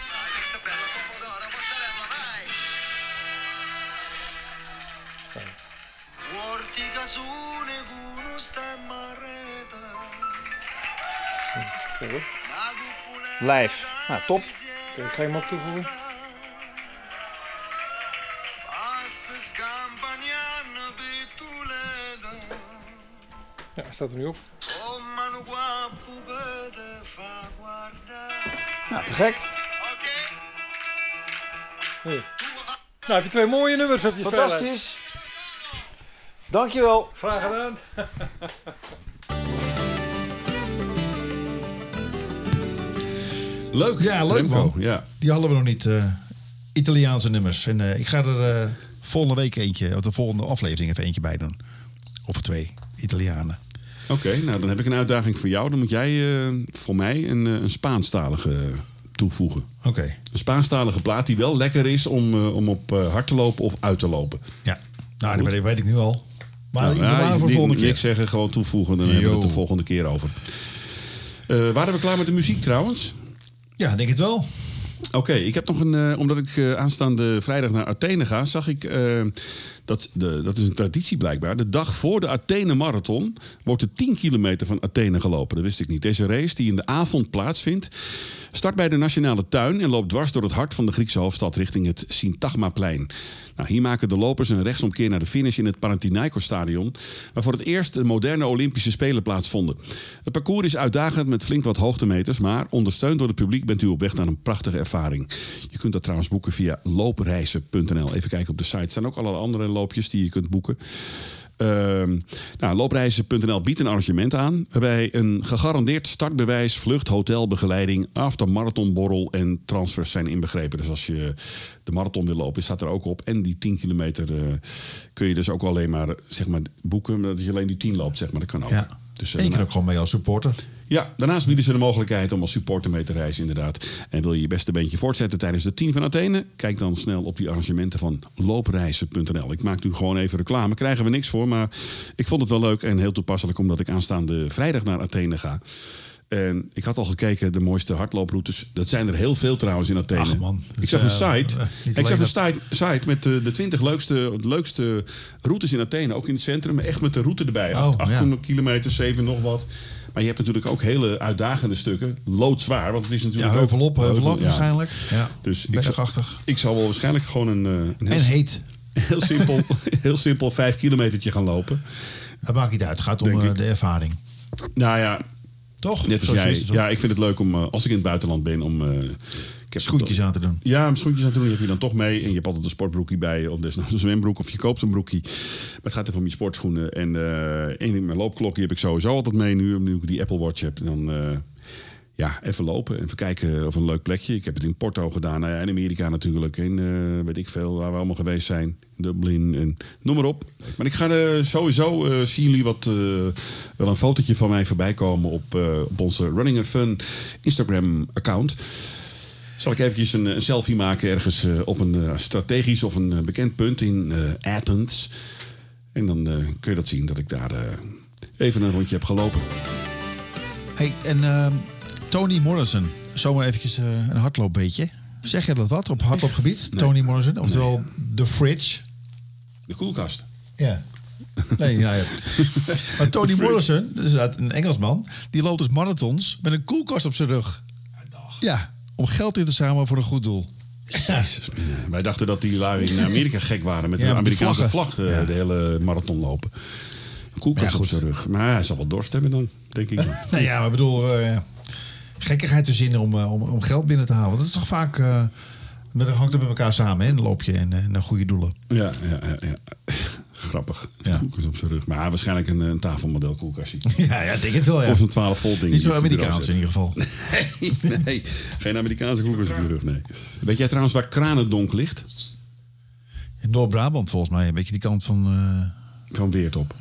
Live. 13.44 13.88
Nou, 14.08 14.22
top. 14.28 14.41
Ik 14.96 15.12
ga 15.12 15.22
je 15.22 15.28
hem 15.28 15.36
ook 15.36 15.44
toevoegen. 15.44 15.88
Ja, 23.76 23.84
staat 23.89 24.12
er 24.12 24.18
nu 24.18 24.26
op. 24.26 24.38
Nou, 28.89 29.06
te 29.06 29.14
gek. 29.14 29.36
Hier. 32.04 32.24
Nou, 33.00 33.14
heb 33.14 33.24
je 33.24 33.30
twee 33.30 33.46
mooie 33.46 33.76
nummers 33.78 34.06
op 34.06 34.18
je. 34.18 34.24
Fantastisch. 34.24 34.98
Dankjewel. 36.50 37.12
Graag 37.16 37.41
gedaan. 37.41 37.78
Leuk. 43.74 44.02
Ja, 44.02 44.26
leuk, 44.26 44.36
Remco, 44.36 44.56
man. 44.56 44.74
Ja. 44.78 45.06
Die 45.20 45.32
hadden 45.32 45.50
we 45.50 45.56
nog 45.56 45.64
niet. 45.66 45.86
eh, 45.86 46.06
Italiaanse 46.74 47.30
nummers. 47.30 47.68
En 47.68 47.82
eh, 47.92 48.00
ik 48.00 48.08
ga 48.08 48.24
er 48.24 48.44
eh, 48.44 48.70
volgende 49.02 49.42
week 49.42 49.56
eentje, 49.56 49.96
of 49.96 50.02
de 50.02 50.12
volgende 50.12 50.44
aflevering 50.46 50.92
even 50.92 51.04
eentje 51.04 51.22
bij 51.22 51.38
doen. 51.38 51.58
Of 52.26 52.42
twee 52.42 52.74
Italianen. 52.96 53.58
Oké, 54.08 54.38
nou 54.46 54.60
dan 54.60 54.70
heb 54.70 54.80
ik 54.80 54.86
een 54.86 54.94
uitdaging 54.94 55.40
voor 55.40 55.50
jou. 55.50 55.70
Dan 55.70 55.80
moet 55.80 55.90
jij 55.90 56.22
voor 56.72 56.96
mij 56.96 57.30
een, 57.30 57.46
een 57.46 57.70
Spaanstalige 57.70 58.70
toevoegen. 59.12 59.64
Oké. 59.84 60.02
Een 60.32 60.38
Spaanstalige 60.38 61.02
plaat 61.02 61.26
die 61.26 61.38
wel 61.38 61.58
lekker 61.58 61.86
is 61.86 62.08
om, 62.08 62.34
om 62.48 62.70
op 62.70 62.90
hard 62.90 63.28
te 63.28 63.36
lopen 63.36 63.64
of 63.64 63.74
uit 63.80 64.00
te 64.00 64.08
lopen. 64.08 64.40
Ja. 64.62 64.80
Nou, 65.18 65.44
dat 65.44 65.62
weet, 65.62 65.78
ik 65.80 65.86
nu 65.86 65.96
al. 65.98 66.26
Maar 66.70 66.84
Nou, 66.84 66.96
ik 66.96 67.02
ja, 67.02 67.18
bewaar 67.18 67.38
voor 67.40 67.48
de 67.48 67.54
volgende 67.54 67.78
keer. 67.78 67.88
Niks 67.88 68.00
zeggen, 68.02 68.28
gewoon 68.28 68.50
toevoegen. 68.50 68.98
Dan 68.98 69.08
hebben 69.08 69.26
we 69.30 69.34
het 69.34 69.42
de 69.42 69.50
volgende 69.50 69.84
keer 69.84 70.06
over. 70.06 70.30
Waren 71.74 71.94
we 71.94 72.00
klaar 72.00 72.18
met 72.18 72.26
de 72.26 72.32
muziek 72.32 72.62
trouwens? 72.62 73.14
Ja, 73.76 73.96
denk 73.96 74.10
het 74.10 74.18
wel. 74.20 74.46
Oké, 75.12 75.34
ik 75.34 75.54
heb 75.54 75.68
nog 75.68 75.80
een. 75.80 75.94
eh, 75.94 76.20
omdat 76.20 76.38
ik 76.38 76.58
eh, 76.58 76.74
aanstaande 76.74 77.42
vrijdag 77.42 77.72
naar 77.72 77.86
Athene 77.86 78.26
ga, 78.26 78.46
zag 78.46 78.68
ik. 78.68 78.84
eh, 78.84 79.22
dat, 79.86 80.10
de, 80.14 80.42
dat 80.42 80.58
is 80.58 80.68
een 80.68 80.74
traditie 80.74 81.18
blijkbaar. 81.18 81.56
De 81.58 81.70
dag 81.70 81.96
voor 81.96 82.20
de 82.20 82.28
Athene 82.28 82.76
Marathon 82.76 83.36
wordt 83.64 83.82
er 83.82 83.90
10 83.94 84.16
kilometer 84.16 84.68
van 84.68 84.82
Athene 84.84 85.20
gelopen. 85.20 85.56
Dat 85.56 85.66
wist 85.66 85.80
ik 85.80 85.88
niet. 85.88 86.02
Deze 86.02 86.26
race, 86.26 86.56
die 86.56 86.68
in 86.70 86.76
de 86.76 86.86
avond 86.86 87.30
plaatsvindt, 87.30 87.90
start 88.52 88.76
bij 88.76 88.90
de 88.90 88.98
Nationale 88.98 89.46
Tuin 89.50 89.82
en 89.82 89.90
loopt 89.90 90.10
dwars 90.10 90.32
door 90.32 90.44
het 90.44 90.52
hart 90.52 90.74
van 90.74 90.86
de 90.86 90.92
Griekse 90.92 91.20
hoofdstad 91.20 91.56
richting 91.56 91.86
het 91.86 92.06
Syntagmaplein. 92.08 93.08
Nou, 93.56 93.70
hier 93.70 93.82
maken 93.82 94.10
de 94.10 94.18
lopers 94.18 94.49
een 94.49 94.64
rechtsomkeer 94.64 95.10
naar 95.10 95.20
de 95.20 95.26
finish 95.26 95.58
in 95.58 95.66
het 95.66 95.80
Panathinaikos-stadion, 95.80 96.93
waar 97.34 97.43
voor 97.43 97.54
het 97.54 97.66
eerst 97.66 97.93
de 97.93 98.04
moderne 98.04 98.45
Olympische 98.45 98.91
Spelen 98.91 99.24
plaatsvonden. 99.24 99.76
Het 100.24 100.34
parcours 100.34 100.68
is 100.68 100.78
uitdagend 100.78 101.28
met 101.28 101.43
flink 101.43 101.64
wat 101.64 101.78
hoogtemeters, 101.78 102.39
maar 102.39 102.66
ondersteund 102.70 103.20
door 103.20 103.28
het 103.28 103.36
publiek 103.36 103.66
bent 103.66 103.82
u 103.82 103.88
op 103.88 103.99
weg 103.99 104.14
naar 104.14 104.28
een 104.28 104.41
prachtige 104.41 104.78
ervaring. 104.78 105.30
Je 105.70 105.78
kunt 105.78 105.93
dat 105.93 106.01
trouwens 106.01 106.30
boeken 106.30 106.51
via 106.51 106.80
loopreizen.nl. 106.84 108.14
Even 108.16 108.30
kijken 108.30 108.49
op 108.49 108.58
de 108.58 108.64
site. 108.64 108.78
Er 108.78 108.89
staan 108.89 109.06
ook 109.06 109.18
allerlei 109.18 109.43
andere 109.43 109.68
loopjes 109.68 110.10
die 110.10 110.24
je 110.24 110.30
kunt 110.30 110.49
boeken. 110.49 110.78
Ehm, 111.58 112.20
nou, 112.60 112.76
loopreizen.nl 112.76 113.62
biedt 113.62 113.80
een 113.80 113.88
arrangement 113.88 114.36
aan. 114.36 114.66
Waarbij 114.72 115.16
een 115.16 115.45
gegarandeerd 115.45 116.08
startbewijs, 116.08 116.78
vlucht, 116.78 117.08
hotel, 117.08 117.47
begeleiding, 117.47 118.08
aftermarathonborrel 118.14 119.32
en 119.32 119.60
transfers 119.66 120.12
zijn 120.12 120.28
inbegrepen. 120.28 120.78
Dus 120.78 120.89
als 120.89 121.06
je 121.06 121.34
de 121.84 121.91
marathon 121.91 122.26
wil 122.26 122.36
lopen, 122.36 122.64
staat 122.64 122.82
er 122.82 122.88
ook 122.88 123.06
op. 123.06 123.22
En 123.22 123.41
die 123.41 123.58
10 123.58 123.78
kilometer 123.78 124.36
eh, 124.36 124.41
kun 125.14 125.28
je 125.28 125.34
dus 125.34 125.49
ook 125.49 125.64
alleen 125.64 125.89
maar, 125.89 126.16
zeg 126.28 126.47
maar 126.47 126.62
boeken. 126.82 127.22
Dat 127.22 127.43
je 127.43 127.49
alleen 127.49 127.68
die 127.68 127.78
10 127.78 127.95
loopt, 127.95 128.18
zeg 128.18 128.32
maar. 128.32 128.41
Dat 128.41 128.51
kan 128.51 128.64
ook. 128.64 128.88
Dus, 129.14 129.36
eh, 129.36 129.45
je 129.45 129.61
ook 129.61 129.72
gewoon 129.72 129.88
mee 129.88 129.99
als 129.99 130.09
supporter. 130.09 130.55
ja, 130.88 131.14
daarnaast 131.18 131.45
bieden 131.45 131.64
ze 131.64 131.72
de 131.72 131.78
mogelijkheid 131.78 132.32
om 132.32 132.41
als 132.41 132.51
supporter 132.51 132.91
mee 132.91 133.03
te 133.03 133.14
reizen, 133.14 133.47
inderdaad. 133.47 134.05
En 134.09 134.22
wil 134.22 134.34
je 134.34 134.41
je 134.41 134.47
beste 134.47 134.72
beentje 134.72 134.97
voortzetten 134.97 135.39
tijdens 135.39 135.64
de 135.64 135.74
10 135.74 135.93
van 135.93 136.03
Athene? 136.03 136.45
Kijk 136.55 136.78
dan 136.78 136.95
snel 136.97 137.24
op 137.24 137.38
die 137.38 137.49
arrangementen 137.49 137.99
van 137.99 138.22
loopreizen.nl. 138.36 139.51
Ik 139.51 139.64
maak 139.64 139.84
nu 139.84 139.93
gewoon 139.93 140.18
even 140.18 140.38
reclame. 140.38 140.74
Krijgen 140.74 141.03
we 141.03 141.09
niks 141.09 141.30
voor, 141.30 141.47
maar 141.47 141.70
ik 142.16 142.28
vond 142.28 142.41
het 142.41 142.49
wel 142.49 142.59
leuk 142.59 142.84
en 142.84 142.97
heel 142.97 143.11
toepasselijk 143.11 143.57
omdat 143.59 143.80
ik 143.80 143.89
aanstaande 143.89 144.49
vrijdag 144.49 144.84
naar 144.84 145.01
Athene 145.01 145.38
ga. 145.38 145.59
En 146.34 146.70
ik 146.74 146.84
had 146.84 146.98
al 146.98 147.04
gekeken, 147.06 147.54
de 147.54 147.60
mooiste 147.60 147.94
hardlooproutes. 147.94 148.70
Dat 148.74 148.90
zijn 148.90 149.08
er 149.08 149.16
heel 149.16 149.36
veel 149.36 149.56
trouwens 149.58 149.90
in 149.90 149.98
Athene. 149.98 150.22
Ach, 150.22 150.38
man. 150.38 150.64
Ik 150.80 150.90
zag 150.90 151.02
een 151.02 151.08
eh, 151.08 151.36
site. 151.36 151.56
eh, 151.58 151.98
ik 151.98 152.08
zag 152.08 152.20
een 152.20 152.28
site, 152.28 152.56
site 152.70 153.02
met 153.06 153.24
de, 153.24 153.42
de 153.42 153.52
20 153.52 153.82
leukste, 153.82 154.34
leukste 154.40 155.04
routes 155.42 155.74
in 155.74 155.80
Athene. 155.80 156.14
Ook 156.14 156.28
in 156.28 156.34
het 156.34 156.44
centrum. 156.44 156.80
Echt 156.80 157.02
met 157.02 157.14
de 157.14 157.22
route 157.22 157.46
erbij. 157.46 157.76
Oh, 157.76 157.98
800 157.98 158.46
kilometer, 158.46 158.92
7 158.92 159.24
nog 159.24 159.42
wat. 159.42 159.66
Maar 160.14 160.22
je 160.22 160.28
hebt 160.28 160.40
natuurlijk 160.40 160.66
ook 160.66 160.82
hele 160.82 161.20
uitdagende 161.20 161.76
stukken. 161.76 162.16
Loodzwaar, 162.26 162.92
want 162.92 163.04
het 163.04 163.14
is 163.14 163.24
natuurlijk 163.24 163.52
Ja, 163.54 163.58
heuvel 163.60 163.80
op, 163.80 163.96
heuvel 163.96 164.32
af 164.32 164.38
ja. 164.40 164.44
waarschijnlijk. 164.44 164.90
Ja, 165.10 165.30
Dus 165.42 165.66
ik 165.66 165.74
zou, 165.74 165.84
bergachtig. 165.86 166.40
ik 166.46 166.58
zou 166.58 166.76
wel 166.76 166.84
waarschijnlijk 166.86 167.26
gewoon 167.26 167.48
een, 167.48 167.66
eh, 167.66 167.72
een 167.72 168.08
heel, 168.08 168.18
En 168.18 168.24
heet. 168.24 168.62
heel 169.00 169.22
simpel, 169.22 169.60
heel 170.02 170.18
simpel 170.18 170.52
5 170.52 170.76
kilometertje 170.76 171.32
gaan 171.32 171.44
lopen. 171.44 171.82
Dat 172.40 172.56
maakt 172.56 172.72
niet 172.72 172.84
uit. 172.84 172.92
Het 172.98 173.02
gaat 173.02 173.22
om 173.22 173.30
Denk 173.30 173.44
eh, 173.44 173.54
de 173.54 173.64
ervaring. 173.66 174.16
Nou 174.74 175.00
ja, 175.00 175.20
Toch? 175.84 176.08
net 176.08 176.20
als 176.20 176.30
Zo 176.30 176.36
jij. 176.36 176.52
is? 176.52 176.64
Ja, 176.72 176.90
ik 176.90 177.00
vind 177.00 177.12
het 177.12 177.22
leuk 177.22 177.40
om, 177.40 177.54
eh, 177.54 177.68
als 177.72 177.84
ik 177.84 177.90
in 177.90 177.96
het 177.98 178.06
buitenland 178.06 178.44
ben, 178.44 178.62
om... 178.62 178.82
eh, 178.82 178.98
ik 179.66 179.74
heb 179.74 179.82
Schoentjes 179.82 180.22
aan 180.22 180.32
te 180.32 180.40
doen. 180.40 180.60
Ja, 180.62 180.96
schoentjes 180.96 181.26
aan 181.26 181.32
te 181.32 181.40
doen 181.40 181.50
heb 181.50 181.60
je 181.60 181.66
dan 181.66 181.78
toch 181.78 181.94
mee. 181.94 182.22
En 182.22 182.28
je 182.28 182.34
hebt 182.34 182.46
altijd 182.46 182.64
een 182.64 182.70
sportbroekje 182.70 183.18
bij 183.18 183.42
je. 183.42 183.52
Of 183.52 183.60
desnoods 183.60 183.92
een 183.94 184.00
zwembroek. 184.00 184.40
Of 184.40 184.50
je 184.50 184.58
koopt 184.58 184.82
een 184.82 184.90
broekje. 184.90 185.20
Maar 185.24 185.80
het 185.84 185.94
gaat 185.94 186.08
even 186.08 186.20
om 186.20 186.26
je 186.26 186.32
sportschoenen. 186.32 186.92
En 186.92 187.16
eh 187.16 187.66
één 187.66 187.94
ding, 187.94 188.06
mijn 188.06 188.18
loopklokje 188.18 188.62
heb 188.62 188.72
ik 188.72 188.78
sowieso 188.78 189.14
altijd 189.16 189.36
mee 189.36 189.56
nu. 189.56 189.80
Nu 189.80 189.96
ik 189.96 190.08
die 190.08 190.22
Apple 190.22 190.38
Watch 190.38 190.62
heb. 190.62 190.80
En 190.80 190.86
dan 190.86 191.10
ja, 192.16 192.39
even 192.43 192.66
lopen. 192.66 192.97
En 192.97 193.03
even 193.03 193.18
kijken 193.18 193.68
of 193.68 193.76
een 193.76 193.86
leuk 193.86 194.01
plekje. 194.01 194.36
Ik 194.36 194.45
heb 194.45 194.53
het 194.53 194.64
in 194.64 194.76
Porto 194.76 195.09
gedaan. 195.09 195.39
Nou 195.39 195.61
in 195.61 195.70
Amerika 195.70 196.09
natuurlijk. 196.09 196.57
In 196.57 196.80
eh, 196.80 197.26
weet 197.26 197.38
ik 197.38 197.49
veel 197.49 197.74
waar 197.74 197.91
we 197.91 197.97
allemaal 197.97 198.16
geweest 198.16 198.45
zijn. 198.45 198.78
Dublin 198.97 199.55
en 199.55 199.78
noem 200.01 200.16
maar 200.16 200.26
op. 200.26 200.45
Maar 200.78 200.86
ik 200.86 200.93
ga 200.93 201.43
sowieso, 201.43 202.05
eh, 202.05 202.26
zien 202.26 202.45
jullie 202.45 202.64
wat, 202.64 202.88
eh, 202.88 202.93
wel 203.76 203.88
een 203.88 203.95
fotootje 203.95 204.36
van 204.36 204.49
mij 204.49 204.66
voorbij 204.66 204.93
komen 204.93 205.30
op, 205.30 205.55
op 205.89 205.99
onze 205.99 206.30
Running 206.30 206.57
and 206.57 206.68
Fun 206.68 206.99
Instagram 207.41 208.07
account. 208.14 208.55
Zal 209.57 209.72
ik 209.72 209.80
eventjes 209.80 210.14
een, 210.14 210.26
een 210.26 210.41
selfie 210.41 210.76
maken 210.76 211.09
ergens 211.09 211.47
op 211.66 211.80
een 211.80 212.20
strategisch 212.20 212.84
of 212.84 212.95
een 212.95 213.26
bekend 213.26 213.55
punt 213.55 213.82
in 213.82 214.14
Athens. 214.41 215.09
En 215.91 216.05
dan 216.05 216.24
kun 216.59 216.72
je 216.72 216.76
dat 216.76 216.88
zien 216.88 217.05
dat 217.05 217.18
ik 217.18 217.30
daar 217.30 217.51
even 218.38 218.61
een 218.61 218.72
rondje 218.72 218.95
heb 218.95 219.03
gelopen. 219.03 219.39
Hey, 220.76 220.93
en 221.03 221.24
ehm, 221.24 221.53
Tony 222.14 222.39
Morrison, 222.39 222.89
zomaar 223.14 223.45
eventjes 223.45 223.78
eh, 223.78 223.86
een 224.09 224.18
hardloopbeetje. 224.18 224.89
Zeg 225.22 225.45
je 225.45 225.53
dat 225.53 225.68
wat 225.68 225.89
op 225.89 226.01
hardloopgebied? 226.01 226.70
Tony 226.78 226.99
Morrison, 227.01 227.38
oftewel 227.38 227.84
The 228.16 228.26
Fridge. 228.26 228.80
De 229.66 229.76
koelkast. 229.76 230.24
Ja. 230.57 230.84
Nee, 231.57 231.78
ja, 231.78 231.93
ja. 231.93 232.03
Maar 232.97 233.09
Tony 233.18 233.34
Morrison, 233.34 233.91
dus 233.95 234.14
een 234.14 234.51
Engelsman, 234.51 235.05
die 235.30 235.41
loopt 235.41 235.57
dus 235.57 235.68
marathons 235.70 236.39
met 236.41 236.53
een 236.53 236.64
koelkast 236.64 237.05
op 237.05 237.14
zijn 237.14 237.28
rug. 237.28 237.64
Ja, 238.39 238.74
om 238.95 239.05
geld 239.05 239.38
in 239.38 239.45
te 239.45 239.51
zamelen 239.51 239.88
voor 239.88 239.97
een 239.97 240.03
goed 240.03 240.24
doel. 240.24 240.45
Wij 241.89 242.01
dachten 242.01 242.28
dat 242.28 242.41
die 242.41 242.55
lui 242.55 242.86
in 242.86 243.03
Amerika 243.05 243.39
gek 243.39 243.64
waren 243.64 243.89
met 243.89 243.99
Ja, 243.99 244.07
de 244.11 244.16
Amerikaanse 244.16 244.70
vlag 244.70 244.99
eh, 244.99 245.09
Ja. 245.09 245.24
de 245.24 245.34
hele 245.34 245.80
marathon 245.82 246.18
lopen. 246.20 246.51
Koelkast 247.39 247.76
op 247.76 247.86
zijn 247.86 248.01
rug. 248.01 248.28
Maar 248.28 248.53
hij 248.53 248.64
zal 248.64 248.78
wel 248.78 248.88
dorst 248.88 249.11
hebben 249.11 249.32
dan, 249.32 249.49
denk 249.70 249.89
ik. 249.89 249.97
dan. 249.97 250.05
Nou 250.32 250.43
ja, 250.43 250.57
maar 250.57 250.66
ik 250.66 250.72
bedoel, 250.72 251.18
eh, 251.20 251.38
gekkigheid 252.26 252.66
te 252.66 252.74
zinnen 252.74 253.00
om, 253.00 253.14
eh, 253.20 253.34
om, 253.34 253.42
om 253.42 253.62
geld 253.62 253.86
binnen 253.86 254.06
te 254.06 254.14
halen. 254.14 254.38
Dat 254.38 254.46
is 254.46 254.52
toch 254.52 254.68
vaak, 254.68 254.98
eh 254.98 255.24
met, 255.94 256.08
hangt 256.08 256.32
het 256.32 256.42
met 256.42 256.50
elkaar 256.50 256.74
samen, 256.74 257.06
hè? 257.06 257.12
Een 257.12 257.22
loopje 257.22 257.52
en, 257.52 257.74
eh, 257.74 257.84
en 257.84 258.02
goede 258.02 258.26
doelen. 258.26 258.54
Ja, 258.68 258.92
ja, 259.02 259.20
ja. 259.22 259.38
ja. 259.40 259.56
Grappig. 260.32 260.90
Ja. 261.02 261.18
Koelkast 261.18 261.48
op 261.48 261.58
zijn 261.58 261.72
rug. 261.72 261.88
Maar 261.88 262.10
waarschijnlijk 262.10 262.48
een, 262.48 262.60
een 262.60 262.80
tafelmodel 262.80 263.36
koelkastje. 263.36 263.78
Ja, 264.08 264.24
ja, 264.24 264.32
ik 264.32 264.42
denk 264.42 264.54
het 264.54 264.66
wel, 264.66 264.84
ja. 264.84 264.92
Of 264.92 265.00
een 265.00 265.08
12 265.08 265.40
volt 265.40 265.60
ding. 265.60 265.72
Niet 265.72 265.82
zo 265.82 265.94
Amerikaans 265.94 266.48
in 266.48 266.54
ieder 266.54 266.68
geval. 266.68 266.94
Nee, 267.82 267.98
nee, 268.06 268.22
geen 268.60 268.78
Amerikaanse 268.78 269.24
koelkast 269.24 269.50
op 269.50 269.58
je 269.58 269.68
rug, 269.68 269.84
nee. 269.84 270.02
Weet 270.40 270.58
jij 270.58 270.68
trouwens 270.68 270.94
waar 270.94 271.08
Kranendonk 271.08 271.74
ligt? 271.74 272.06
In 273.40 273.50
Noord-Brabant 273.50 274.10
volgens 274.10 274.32
mij, 274.32 274.48
een 274.48 274.54
beetje 274.54 274.72
die 274.72 274.82
kant 274.82 275.04
van 275.04 275.28
Van 276.12 276.32
Weert 276.32 276.56
op. 276.56 276.76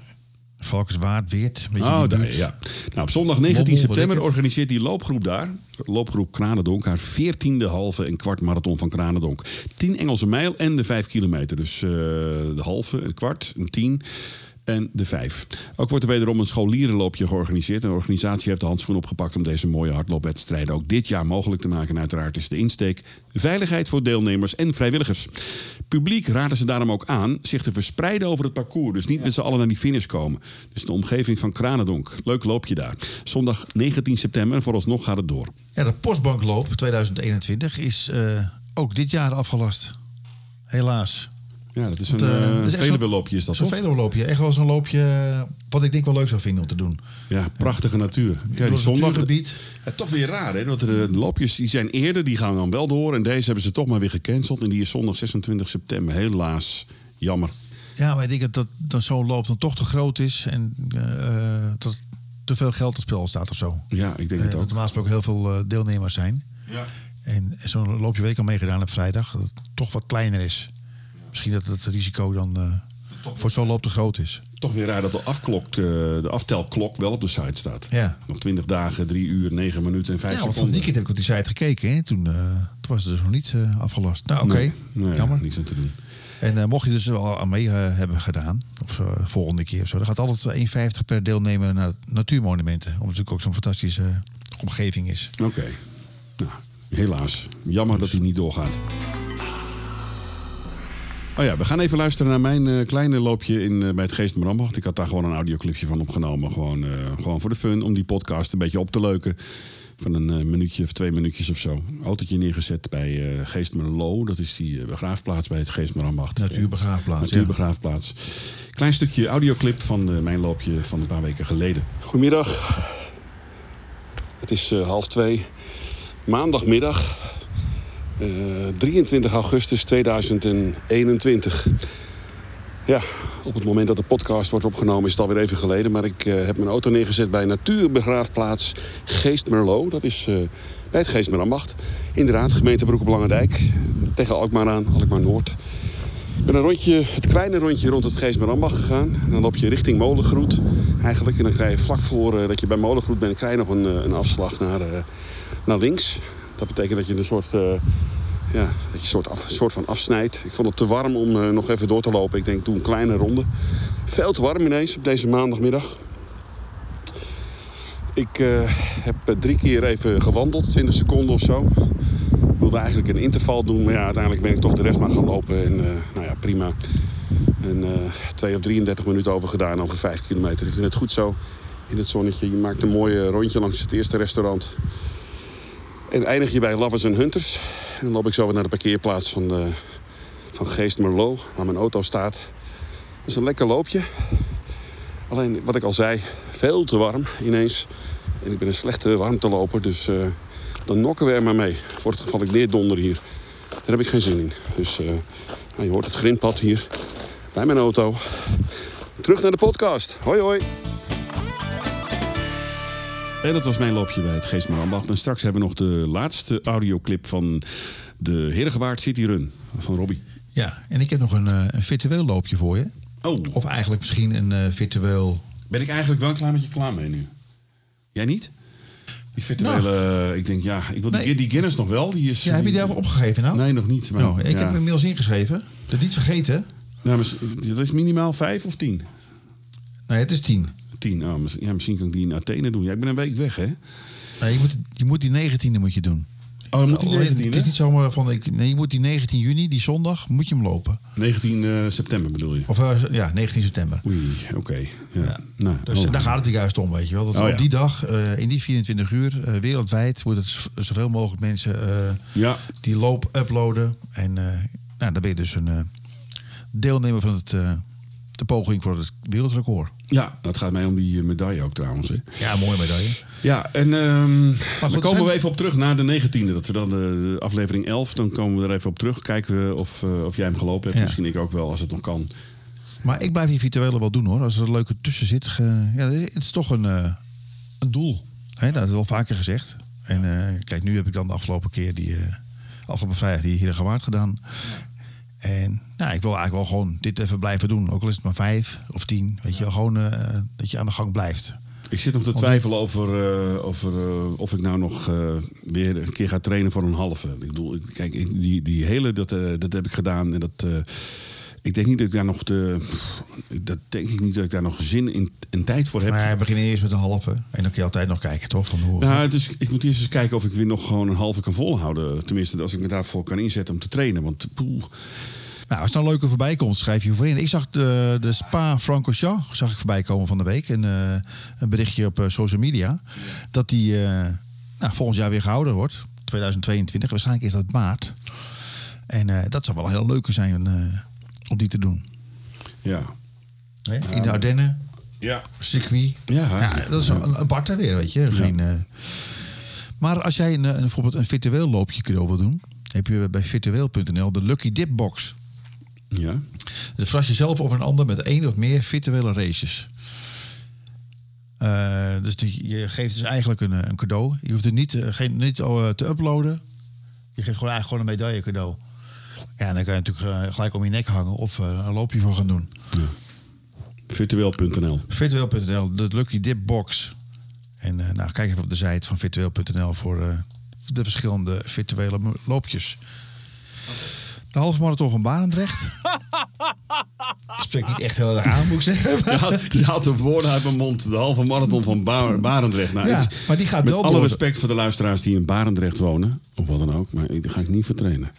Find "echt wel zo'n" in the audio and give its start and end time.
44.25-44.67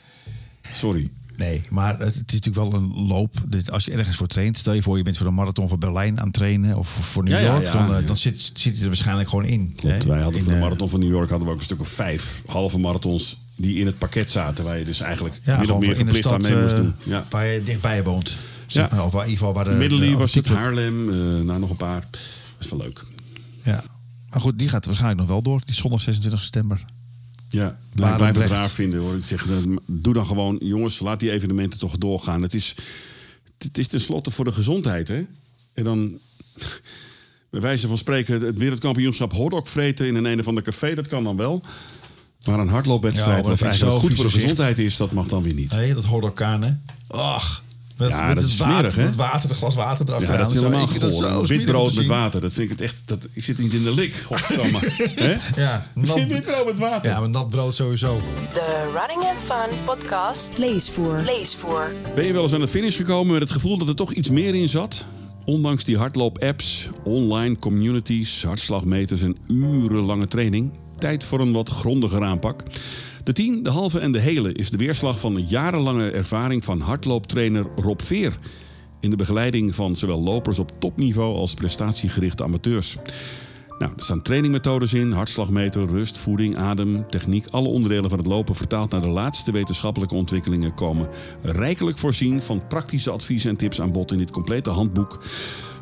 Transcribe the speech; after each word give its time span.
Sorry. 0.72 1.09
Nee, 1.38 1.64
maar 1.70 1.99
het, 1.99 2.16
het 2.16 2.32
is 2.34 2.39
natuurlijk 2.39 2.72
wel 2.72 2.74
een 2.82 3.05
loop. 3.07 3.34
Dit- 3.47 3.72
Als 3.72 3.86
je 3.86 3.91
ergens 3.91 4.16
voor 4.18 4.28
traint, 4.28 4.57
stel 4.57 4.74
je 4.74 4.82
voor 4.82 4.97
je 4.97 5.03
bent 5.03 5.18
voor 5.18 5.26
de 5.26 5.32
marathon 5.32 5.68
van 5.70 5.80
Berlijn 5.80 6.20
aan 6.20 6.26
het 6.26 6.34
trainen 6.34 6.78
of 6.78 6.88
voor 6.89 7.24
New 7.24 7.34
Ja, 7.34 7.41
York, 7.41 7.64
ja, 7.64 7.72
dan, 7.72 7.93
eh, 7.95 8.01
ja. 8.01 8.07
dan 8.07 8.18
zit, 8.18 8.51
zit 8.53 8.80
er 8.82 8.86
waarschijnlijk 8.88 9.30
gewoon 9.30 9.45
in. 9.45 9.74
Klopt, 9.76 10.05
wij 10.05 10.22
hadden 10.22 10.38
In, 10.39 10.43
voor 10.43 10.51
de 10.53 10.57
eh, 10.57 10.64
marathon 10.64 10.89
van 10.89 10.99
New 10.99 11.09
York 11.09 11.30
hadden 11.30 11.47
we 11.47 11.53
ook 11.53 11.59
een 11.59 11.66
stuk 11.66 11.80
of 11.80 11.88
vijf 11.88 12.43
halve 12.47 12.78
marathons 12.80 13.38
die 13.55 13.80
in 13.80 13.86
het 13.86 13.97
pakket 13.97 14.32
zaten. 14.32 14.64
Waar 14.64 14.78
je 14.80 14.86
dus 14.86 14.99
eigenlijk 14.99 15.39
Ja, 15.43 15.51
min 15.51 15.59
of 15.61 15.66
gewoon 15.66 15.82
meer 15.82 15.95
verplicht 15.95 16.32
aan 16.32 16.41
mee 16.41 16.55
moest 16.61 16.72
eh, 16.72 16.78
doen. 16.80 16.93
Ja. 17.03 17.26
waar 17.30 17.45
je 17.47 17.64
dichtbij 17.64 18.03
woont. 18.03 18.36
Zeg 18.68 18.89
maar, 18.91 19.05
of 19.05 19.11
waar, 19.11 19.24
in 19.24 19.30
ieder 19.30 19.45
geval 19.45 19.64
waar 19.64 19.74
de... 19.74 19.80
Middelly 19.80 20.09
de 20.09 20.18
was 20.18 20.34
het, 20.34 20.47
Haarlem, 20.47 21.05
nou 21.45 21.59
nog 21.59 21.70
een 21.70 21.76
paar. 21.76 21.99
Dat 22.11 22.20
is 22.59 22.70
wel 22.70 22.80
leuk. 22.80 23.03
Ja. 23.64 23.84
Maar 24.30 24.41
goed, 24.41 24.59
die 24.59 24.70
gaat 24.70 24.86
waarschijnlijk 24.86 25.20
nog 25.22 25.30
wel 25.30 25.41
door. 25.41 25.61
Die 25.66 25.76
zondag 25.76 26.01
26 26.01 26.41
september. 26.43 26.86
Ja, 27.54 27.68
ik 27.68 27.99
Barendrecht. 27.99 28.34
blijf 28.34 28.49
het 28.49 28.60
raar 28.60 28.70
vinden 28.70 28.99
hoor. 28.99 29.16
Ik 29.16 29.26
zeg, 29.26 29.47
doe 29.86 30.14
dan 30.14 30.26
gewoon, 30.26 30.58
jongens, 30.62 30.99
laat 30.99 31.20
die 31.20 31.32
evenementen 31.32 31.80
toch 31.80 31.97
doorgaan. 31.97 32.41
Het 32.41 32.54
is, 32.54 32.76
het 33.58 33.78
is 33.78 33.88
tenslotte 33.88 34.32
voor 34.32 34.45
de 34.45 34.51
gezondheid, 34.51 35.08
hè? 35.08 35.26
En 35.74 35.84
dan, 35.84 36.18
bij 37.49 37.62
wijze 37.62 37.88
van 37.88 37.97
spreken, 37.97 38.41
het 38.41 38.58
wereldkampioenschap 38.58 39.34
hotdog 39.34 39.70
vreten 39.70 40.08
in 40.08 40.16
een 40.16 40.26
een 40.26 40.39
of 40.39 40.47
ander 40.47 40.64
café, 40.64 40.95
dat 40.95 41.08
kan 41.08 41.24
dan 41.24 41.38
wel. 41.38 41.62
Maar 42.45 42.60
een 42.60 42.68
hardloopwedstrijd, 42.68 43.45
dat 43.45 43.47
wat 43.47 43.62
eigenlijk 43.62 43.93
zo 43.93 43.99
goed 43.99 44.16
voor 44.16 44.26
de 44.26 44.32
gezondheid 44.32 44.80
is, 44.80 44.97
dat 44.97 45.12
mag 45.12 45.28
dan 45.28 45.43
weer 45.43 45.54
niet. 45.54 45.72
Nee, 45.72 45.93
dat 45.93 46.06
elkaar, 46.06 46.62
hè? 46.62 46.72
Ach. 47.08 47.64
Met, 48.04 48.12
Ja, 48.12 48.26
met 48.26 48.36
dat 48.36 48.43
het 48.43 48.54
is 48.54 48.60
water, 48.60 48.76
smerig, 48.76 48.95
hè? 48.95 49.01
Het 49.04 49.16
water, 49.16 49.49
een 49.49 49.56
glas 49.56 49.76
water 49.76 50.06
eraf. 50.08 50.22
Ja, 50.22 50.38
dat 50.38 50.47
is 50.47 50.54
helemaal 50.54 50.88
goor. 50.88 51.47
Wit 51.47 51.66
brood 51.66 51.93
met 51.95 52.06
water, 52.06 52.41
dat 52.41 52.54
vind 52.54 52.72
ik 52.72 52.78
het 52.78 52.88
echt... 52.89 53.01
Dat, 53.06 53.28
ik 53.34 53.43
zit 53.43 53.58
niet 53.58 53.74
in 53.74 53.84
de 53.84 53.93
lik? 53.93 54.14
Ja, 55.56 55.86
nat, 55.93 56.26
Wit 56.26 56.41
brood 56.45 56.66
met 56.66 56.80
water. 56.80 57.12
ja, 57.12 57.20
maar 57.20 57.30
nat 57.30 57.49
brood 57.49 57.76
sowieso. 57.76 58.22
De 58.54 58.91
Running 58.95 59.30
and 59.30 59.39
Fun 59.45 59.80
podcast 59.86 60.58
Leesvoer. 60.58 61.22
Leesvoer. 61.26 61.93
Ben 62.16 62.26
je 62.26 62.34
wel 62.34 62.43
eens 62.43 62.54
aan 62.54 62.60
de 62.60 62.68
finish 62.68 62.95
gekomen 62.95 63.34
met 63.34 63.41
het 63.41 63.51
gevoel 63.51 63.78
dat 63.78 63.88
er 63.88 63.95
toch 63.95 64.12
iets 64.12 64.30
meer 64.30 64.56
in 64.56 64.70
zat? 64.70 65.06
Ondanks 65.45 65.84
die 65.84 65.97
hardloop-apps, 65.97 66.89
online 67.04 67.58
communities, 67.60 68.43
hartslagmeters 68.43 69.22
en 69.22 69.36
urenlange 69.47 70.28
training. 70.28 70.72
Tijd 70.99 71.24
voor 71.24 71.39
een 71.39 71.51
wat 71.51 71.70
grondiger 71.70 72.24
aanpak. 72.24 72.64
De 73.24 73.34
10, 73.34 73.63
de 73.63 73.69
halve 73.69 73.99
en 73.99 74.11
de 74.11 74.19
hele 74.19 74.53
is 74.53 74.69
de 74.69 74.78
weerslag 74.78 75.19
van 75.19 75.36
een 75.36 75.47
jarenlange 75.47 76.09
ervaring 76.09 76.63
van 76.63 76.80
hardlooptrainer 76.80 77.65
Rob 77.76 77.99
Veer. 78.01 78.36
In 78.99 79.09
de 79.09 79.15
begeleiding 79.15 79.76
van 79.76 79.95
zowel 79.95 80.21
lopers 80.21 80.59
op 80.59 80.71
topniveau 80.80 81.36
als 81.36 81.53
prestatiegerichte 81.53 82.43
amateurs. 82.43 82.97
Nou, 83.80 83.91
er 83.95 84.03
staan 84.03 84.21
trainingmethodes 84.21 84.93
in, 84.93 85.11
hartslagmeter, 85.11 85.88
rust, 85.88 86.17
voeding, 86.17 86.57
adem, 86.57 87.09
techniek. 87.09 87.45
Alle 87.51 87.67
onderdelen 87.67 88.09
van 88.09 88.19
het 88.19 88.28
lopen 88.28 88.55
vertaald 88.55 88.91
naar 88.91 89.01
de 89.01 89.07
laatste 89.07 89.51
wetenschappelijke 89.51 90.15
ontwikkelingen 90.15 90.74
komen 90.74 91.07
rijkelijk 91.41 91.97
voorzien 91.97 92.41
van 92.41 92.67
praktische 92.67 93.11
adviezen 93.11 93.49
en 93.49 93.57
tips 93.57 93.82
aan 93.82 93.91
bod 93.91 94.11
in 94.11 94.17
dit 94.17 94.32
complete 94.32 94.69
handboek. 94.69 95.24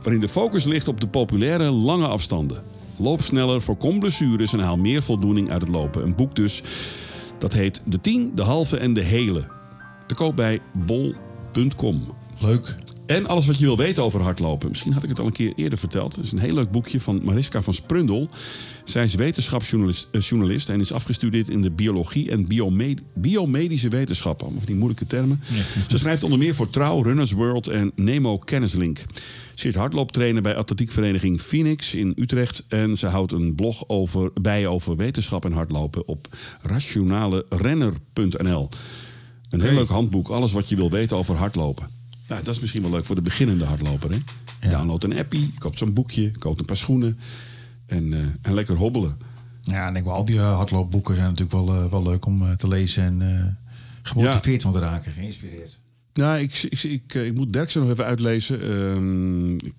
Waarin 0.04 0.22
de 0.22 0.30
focus 0.30 0.66
ligt 0.66 0.88
op 0.88 1.02
de 1.02 1.08
populaire 1.08 1.72
lange 1.72 2.08
afstanden. 2.08 2.64
Loop 2.96 3.22
sneller, 3.22 3.62
voorkom 3.62 4.00
blessures 4.00 4.54
en 4.54 4.60
haal 4.60 4.78
meer 4.78 5.04
voldoening 5.04 5.52
uit 5.52 5.62
het 5.62 5.70
lopen. 5.70 6.04
Een 6.04 6.16
boek 6.16 6.36
dus, 6.36 6.64
dat 7.42 7.54
heet 7.54 7.82
De 7.86 8.02
10, 8.02 8.32
de 8.36 8.42
halve 8.42 8.78
en 8.78 8.94
de 8.94 9.02
hele. 9.02 9.44
Te 10.06 10.16
koop 10.16 10.36
bij 10.36 10.60
bol.com. 10.72 12.04
Leuk. 12.40 12.76
En 13.12 13.28
alles 13.28 13.48
wat 13.48 13.60
je 13.60 13.66
wil 13.66 13.78
weten 13.78 14.04
over 14.04 14.22
hardlopen. 14.22 14.70
Misschien 14.70 14.94
had 14.94 15.04
ik 15.04 15.10
het 15.10 15.20
al 15.20 15.26
een 15.26 15.32
keer 15.32 15.54
eerder 15.56 15.78
verteld. 15.78 16.16
Het 16.16 16.26
is 16.26 16.32
een 16.32 16.40
heel 16.40 16.54
leuk 16.54 16.72
boekje 16.72 17.00
van 17.00 17.22
Mariska 17.24 17.62
van 17.62 17.74
Sprundel. 17.74 18.30
Zij 18.84 19.04
is 19.04 19.16
wetenschapsjournalist 19.16 20.08
eh, 20.12 20.22
journalist 20.22 20.70
en 20.70 20.80
is 20.80 20.94
afgestudeerd 20.94 21.50
in 21.50 21.62
de 21.62 21.72
biologie 21.72 22.32
en 22.32 22.48
biome- 22.48 22.96
biomedische 23.14 23.90
wetenschappen. 23.90 24.42
Allemaal 24.42 24.60
van 24.60 24.72
die 24.72 24.80
moeilijke 24.80 25.08
termen. 25.08 25.42
Ze 25.90 25.98
schrijft 25.98 26.24
onder 26.24 26.40
meer 26.40 26.56
voor 26.56 26.70
Trouw, 26.70 27.02
Runners 27.02 27.32
World 27.32 27.68
en 27.68 27.92
Nemo 27.96 28.38
Kennislink. 28.38 29.00
Ze 29.54 29.68
is 29.68 29.76
hardlooptrainer 29.76 30.42
bij 30.42 30.56
atletiekvereniging 30.56 31.42
Phoenix 31.42 31.96
in 31.96 32.14
Utrecht. 32.16 32.64
En 32.68 32.98
ze 32.98 33.08
houdt 33.08 33.32
een 33.32 33.56
blog 33.56 33.84
over, 33.88 34.32
bij 34.42 34.68
over 34.68 34.96
wetenschap 34.96 35.46
en 35.46 35.52
hardlopen 35.52 36.08
op 36.08 36.28
rationalerenner.nl. 36.62 38.70
Een 39.50 39.62
heel 39.62 39.74
leuk 39.74 39.90
handboek. 39.90 40.30
Alles 40.30 40.52
wat 40.52 40.70
je 40.70 40.76
wil 40.76 40.90
weten 40.90 41.18
over 41.18 41.36
hardlopen. 41.36 42.01
Nou, 42.32 42.44
dat 42.44 42.54
is 42.56 42.60
misschien 42.62 42.82
wel 42.82 42.92
leuk 42.92 43.06
voor 43.06 43.16
de 43.16 43.22
beginnende 43.22 43.66
hardloper. 43.66 44.12
Hè? 44.12 44.18
Ja. 44.62 44.70
Download 44.70 45.04
een 45.04 45.18
appie, 45.18 45.54
koopt 45.58 45.78
zo'n 45.78 45.94
boekje, 45.94 46.32
koopt 46.32 46.60
een 46.60 46.66
paar 46.66 46.78
schoenen. 46.78 47.20
En, 47.86 48.14
eh, 48.14 48.20
en 48.42 48.54
lekker 48.54 48.76
hobbelen. 48.76 49.18
Ja, 49.62 49.88
en 49.88 49.96
ik 49.96 50.04
wel, 50.04 50.14
al 50.14 50.26
die 50.26 50.38
eh, 50.38 50.56
hardloopboeken 50.56 51.16
zijn 51.16 51.28
natuurlijk 51.28 51.52
wel, 51.66 51.76
eh, 51.76 51.92
wel 51.92 52.04
leuk 52.04 52.26
om 52.26 52.58
te 52.58 52.68
lezen 52.68 53.04
en 53.04 53.58
gemotiveerd 54.02 54.62
van 54.62 54.72
te 54.72 54.80
raken, 54.80 55.12
geïnspireerd. 55.12 55.78
Nou, 56.14 56.40
ik, 56.40 56.64
ik, 56.64 56.84
ik, 56.84 57.14
ik 57.14 57.36
moet 57.36 57.54
Derksen 57.54 57.82
nog 57.82 57.90
even 57.90 58.06
uitlezen. 58.06 58.62
Ehm, 58.62 59.54
ik, 59.54 59.74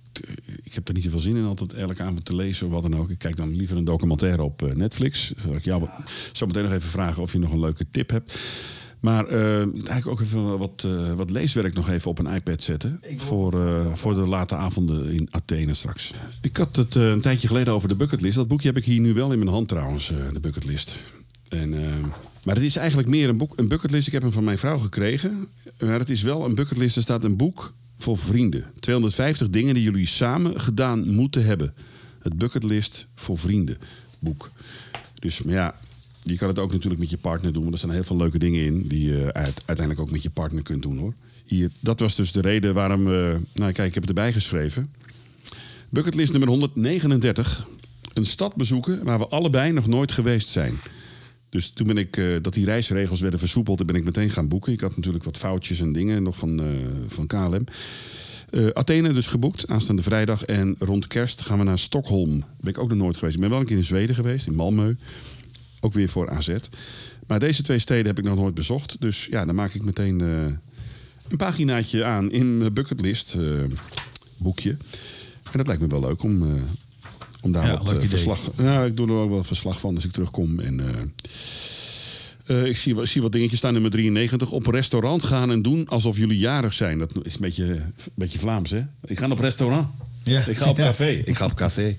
ik 0.62 0.74
heb 0.74 0.88
er 0.88 0.94
niet 0.94 1.03
zoveel 1.03 1.20
zin 1.20 1.36
in 1.36 1.44
altijd 1.44 1.72
elke 1.72 2.03
avond 2.03 2.24
te 2.24 2.34
lezen 2.34 2.66
of 2.66 2.72
wat 2.72 2.82
dan 2.82 2.96
ook. 2.96 3.11
Ik 3.11 3.18
kijk 3.18 3.36
dan 3.36 3.57
liever 3.57 3.76
een 3.76 3.84
documentaire 3.84 4.42
op 4.42 4.74
Netflix. 4.74 5.32
Zal 5.36 5.55
ik 5.55 5.64
jou 5.64 5.88
zo 6.32 6.46
meteen 6.46 6.62
nog 6.62 6.72
even 6.72 6.90
vragen 6.90 7.22
of 7.22 7.32
je 7.32 7.38
nog 7.38 7.53
een 7.53 7.61
leuke 7.61 7.86
tip 7.90 8.11
hebt. 8.11 8.38
Maar 9.03 9.26
eh, 9.26 9.59
eigenlijk 9.59 10.07
ook 10.07 10.20
even 10.20 10.59
wat, 10.59 10.84
eh, 10.86 11.12
wat 11.12 11.30
leeswerk 11.30 11.74
nog 11.74 11.88
even 11.88 12.11
op 12.11 12.18
een 12.18 12.34
iPad 12.34 12.62
zetten. 12.62 13.00
Voor, 13.16 13.66
eh, 13.66 13.94
voor 13.94 14.14
de 14.14 14.20
late 14.20 14.55
avonden 14.55 15.12
in 15.12 15.28
Athene 15.30 15.74
straks. 15.74 16.12
Ik 16.40 16.57
had 16.57 16.76
het 16.76 16.94
een 16.94 17.20
tijdje 17.20 17.48
geleden 17.48 17.74
over 17.74 17.88
de 17.88 17.94
bucketlist. 17.94 18.36
Dat 18.36 18.48
boekje 18.48 18.68
heb 18.68 18.76
ik 18.76 18.84
hier 18.84 19.00
nu 19.00 19.14
wel 19.14 19.32
in 19.32 19.38
mijn 19.38 19.50
hand 19.50 19.68
trouwens, 19.68 20.12
de 20.32 20.40
bucketlist. 20.40 20.98
En, 21.48 21.70
maar 22.42 22.55
het 22.55 22.64
is 22.64 22.76
eigenlijk 22.76 23.09
meer 23.09 23.28
een, 23.28 23.36
boek, 23.36 23.59
een 23.59 23.68
bucketlist. 23.68 24.07
Ik 24.07 24.12
heb 24.12 24.22
hem 24.22 24.32
van 24.32 24.44
mijn 24.44 24.59
vrouw 24.59 24.78
gekregen. 24.78 25.46
Maar 25.80 25.98
het 25.98 26.11
is 26.11 26.22
wel 26.22 26.44
een 26.44 26.55
bucketlist. 26.55 26.96
Er 26.96 27.03
staat 27.03 27.24
een 27.24 27.36
boek 27.36 27.72
voor 27.96 28.18
vrienden. 28.18 28.64
250 28.80 29.50
dingen 29.50 29.74
die 29.74 29.82
jullie 29.82 30.07
samen 30.07 30.61
gedaan 30.61 31.09
moeten 31.09 31.44
hebben. 31.44 31.74
Het 32.18 32.38
bucketlist 32.38 33.07
voor 33.14 33.38
vrienden 33.38 33.78
boek. 34.18 34.50
Dus 35.18 35.42
maar 35.42 35.55
ja, 35.55 35.74
je 36.22 36.36
kan 36.36 36.48
het 36.48 36.58
ook 36.58 36.72
natuurlijk 36.72 37.00
met 37.00 37.10
je 37.10 37.16
partner 37.18 37.52
doen. 37.52 37.62
Want 37.62 37.72
er 37.74 37.78
staan 37.80 37.90
heel 37.90 38.04
veel 38.04 38.16
leuke 38.16 38.38
dingen 38.38 38.64
in 38.64 38.82
die 38.88 39.06
je 39.06 39.32
uit- 39.32 39.62
uiteindelijk 39.66 40.00
ook 40.00 40.10
met 40.10 40.22
je 40.22 40.30
partner 40.30 40.62
kunt 40.62 40.82
doen 40.82 40.98
hoor. 40.98 41.14
Hier, 41.44 41.70
dat 41.80 42.00
was 42.00 42.16
dus 42.16 42.32
de 42.32 42.40
reden 42.40 42.74
waarom. 42.74 43.06
eh, 43.06 43.34
nou, 43.54 43.72
kijk, 43.72 43.88
ik 43.88 43.94
heb 43.94 44.02
het 44.02 44.08
erbij 44.08 44.32
geschreven. 44.32 44.90
Bucketlist 45.88 46.30
nummer 46.32 46.48
139. 46.48 47.66
Een 48.14 48.26
stad 48.26 48.54
bezoeken 48.56 49.04
waar 49.04 49.18
we 49.18 49.28
allebei 49.28 49.72
nog 49.72 49.86
nooit 49.86 50.12
geweest 50.12 50.48
zijn. 50.48 50.74
Dus 51.48 51.70
toen 51.70 51.86
ben 51.86 51.96
ik, 51.96 52.16
eh, 52.16 52.24
dat 52.42 52.52
die 52.52 52.64
reisregels 52.64 53.20
werden 53.20 53.38
versoepeld, 53.38 53.86
ben 53.86 53.96
ik 53.96 54.04
meteen 54.04 54.30
gaan 54.30 54.48
boeken. 54.48 54.72
Ik 54.72 54.80
had 54.80 54.96
natuurlijk 54.96 55.24
wat 55.24 55.36
foutjes 55.36 55.80
en 55.80 55.92
dingen 55.92 56.22
nog 56.22 56.36
van, 56.36 56.60
eh, 56.60 56.66
van 57.06 57.26
KLM. 57.26 57.64
Eh, 58.50 58.66
Athene 58.66 59.12
dus 59.12 59.28
geboekt, 59.28 59.68
aanstaande 59.68 60.02
vrijdag. 60.02 60.44
En 60.44 60.74
rond 60.78 61.06
kerst 61.06 61.40
gaan 61.42 61.58
we 61.58 61.64
naar 61.64 61.78
Stockholm. 61.78 62.44
Ben 62.60 62.70
ik 62.70 62.78
ook 62.78 62.88
nog 62.88 62.98
nooit 62.98 63.16
geweest. 63.16 63.34
Ik 63.34 63.40
ben 63.40 63.50
wel 63.50 63.60
een 63.60 63.66
keer 63.66 63.76
in 63.76 63.84
Zweden 63.84 64.14
geweest, 64.14 64.46
in 64.46 64.52
Malmö. 64.54 64.96
Ook 65.84 65.92
weer 65.92 66.08
voor 66.08 66.30
AZ. 66.30 66.54
Maar 67.26 67.40
deze 67.40 67.62
twee 67.62 67.78
steden 67.78 68.06
heb 68.06 68.18
ik 68.18 68.24
nog 68.24 68.36
nooit 68.36 68.54
bezocht. 68.54 68.96
Dus 69.00 69.26
ja, 69.30 69.44
dan 69.44 69.54
maak 69.54 69.74
ik 69.74 69.84
meteen 69.84 70.20
eh, 70.20 70.28
een 71.28 71.36
paginaatje 71.36 72.04
aan 72.04 72.30
in 72.30 72.58
mijn 72.58 72.72
bucketlist 72.72 73.34
eh, 73.34 73.42
boekje. 74.36 74.70
En 75.50 75.58
dat 75.58 75.66
lijkt 75.66 75.82
me 75.82 75.88
wel 75.88 76.00
leuk 76.00 76.22
om, 76.22 76.42
eh, 76.42 76.62
om 77.40 77.52
daar 77.52 77.66
Ja, 77.66 77.82
wat 77.82 78.04
verslag... 78.04 78.50
Ja, 78.58 78.84
ik 78.84 78.96
doe 78.96 79.08
er 79.08 79.14
ook 79.14 79.30
wel 79.30 79.44
verslag 79.44 79.80
van 79.80 79.94
als 79.94 80.04
ik 80.04 80.12
terugkom. 80.12 80.60
En, 80.60 80.80
ik 82.64 82.76
zie, 82.76 83.06
zie 83.06 83.22
wat 83.22 83.32
dingetjes 83.32 83.58
staan, 83.58 83.72
nummer 83.72 83.90
93. 83.90 84.50
Op 84.50 84.66
restaurant 84.66 85.24
gaan 85.24 85.50
en 85.50 85.62
doen 85.62 85.88
alsof 85.88 86.16
jullie 86.16 86.38
jarig 86.38 86.72
zijn. 86.72 86.98
Dat 86.98 87.14
is 87.22 87.34
een 87.34 87.40
beetje, 87.40 87.64
een 87.64 88.12
beetje 88.14 88.38
Vlaams, 88.38 88.70
hè? 88.70 88.82
Ik 89.04 89.18
ga 89.18 89.28
op 89.28 89.38
restaurant. 89.38 89.88
Ja. 90.24 90.44
Ik 90.46 90.56
ga 90.56 90.68
op 90.68 90.76
Ja. 90.76 90.84
café. 90.84 91.08
Ik 91.08 91.36
ga 91.36 91.44
op 91.44 91.54
café. 91.54 91.96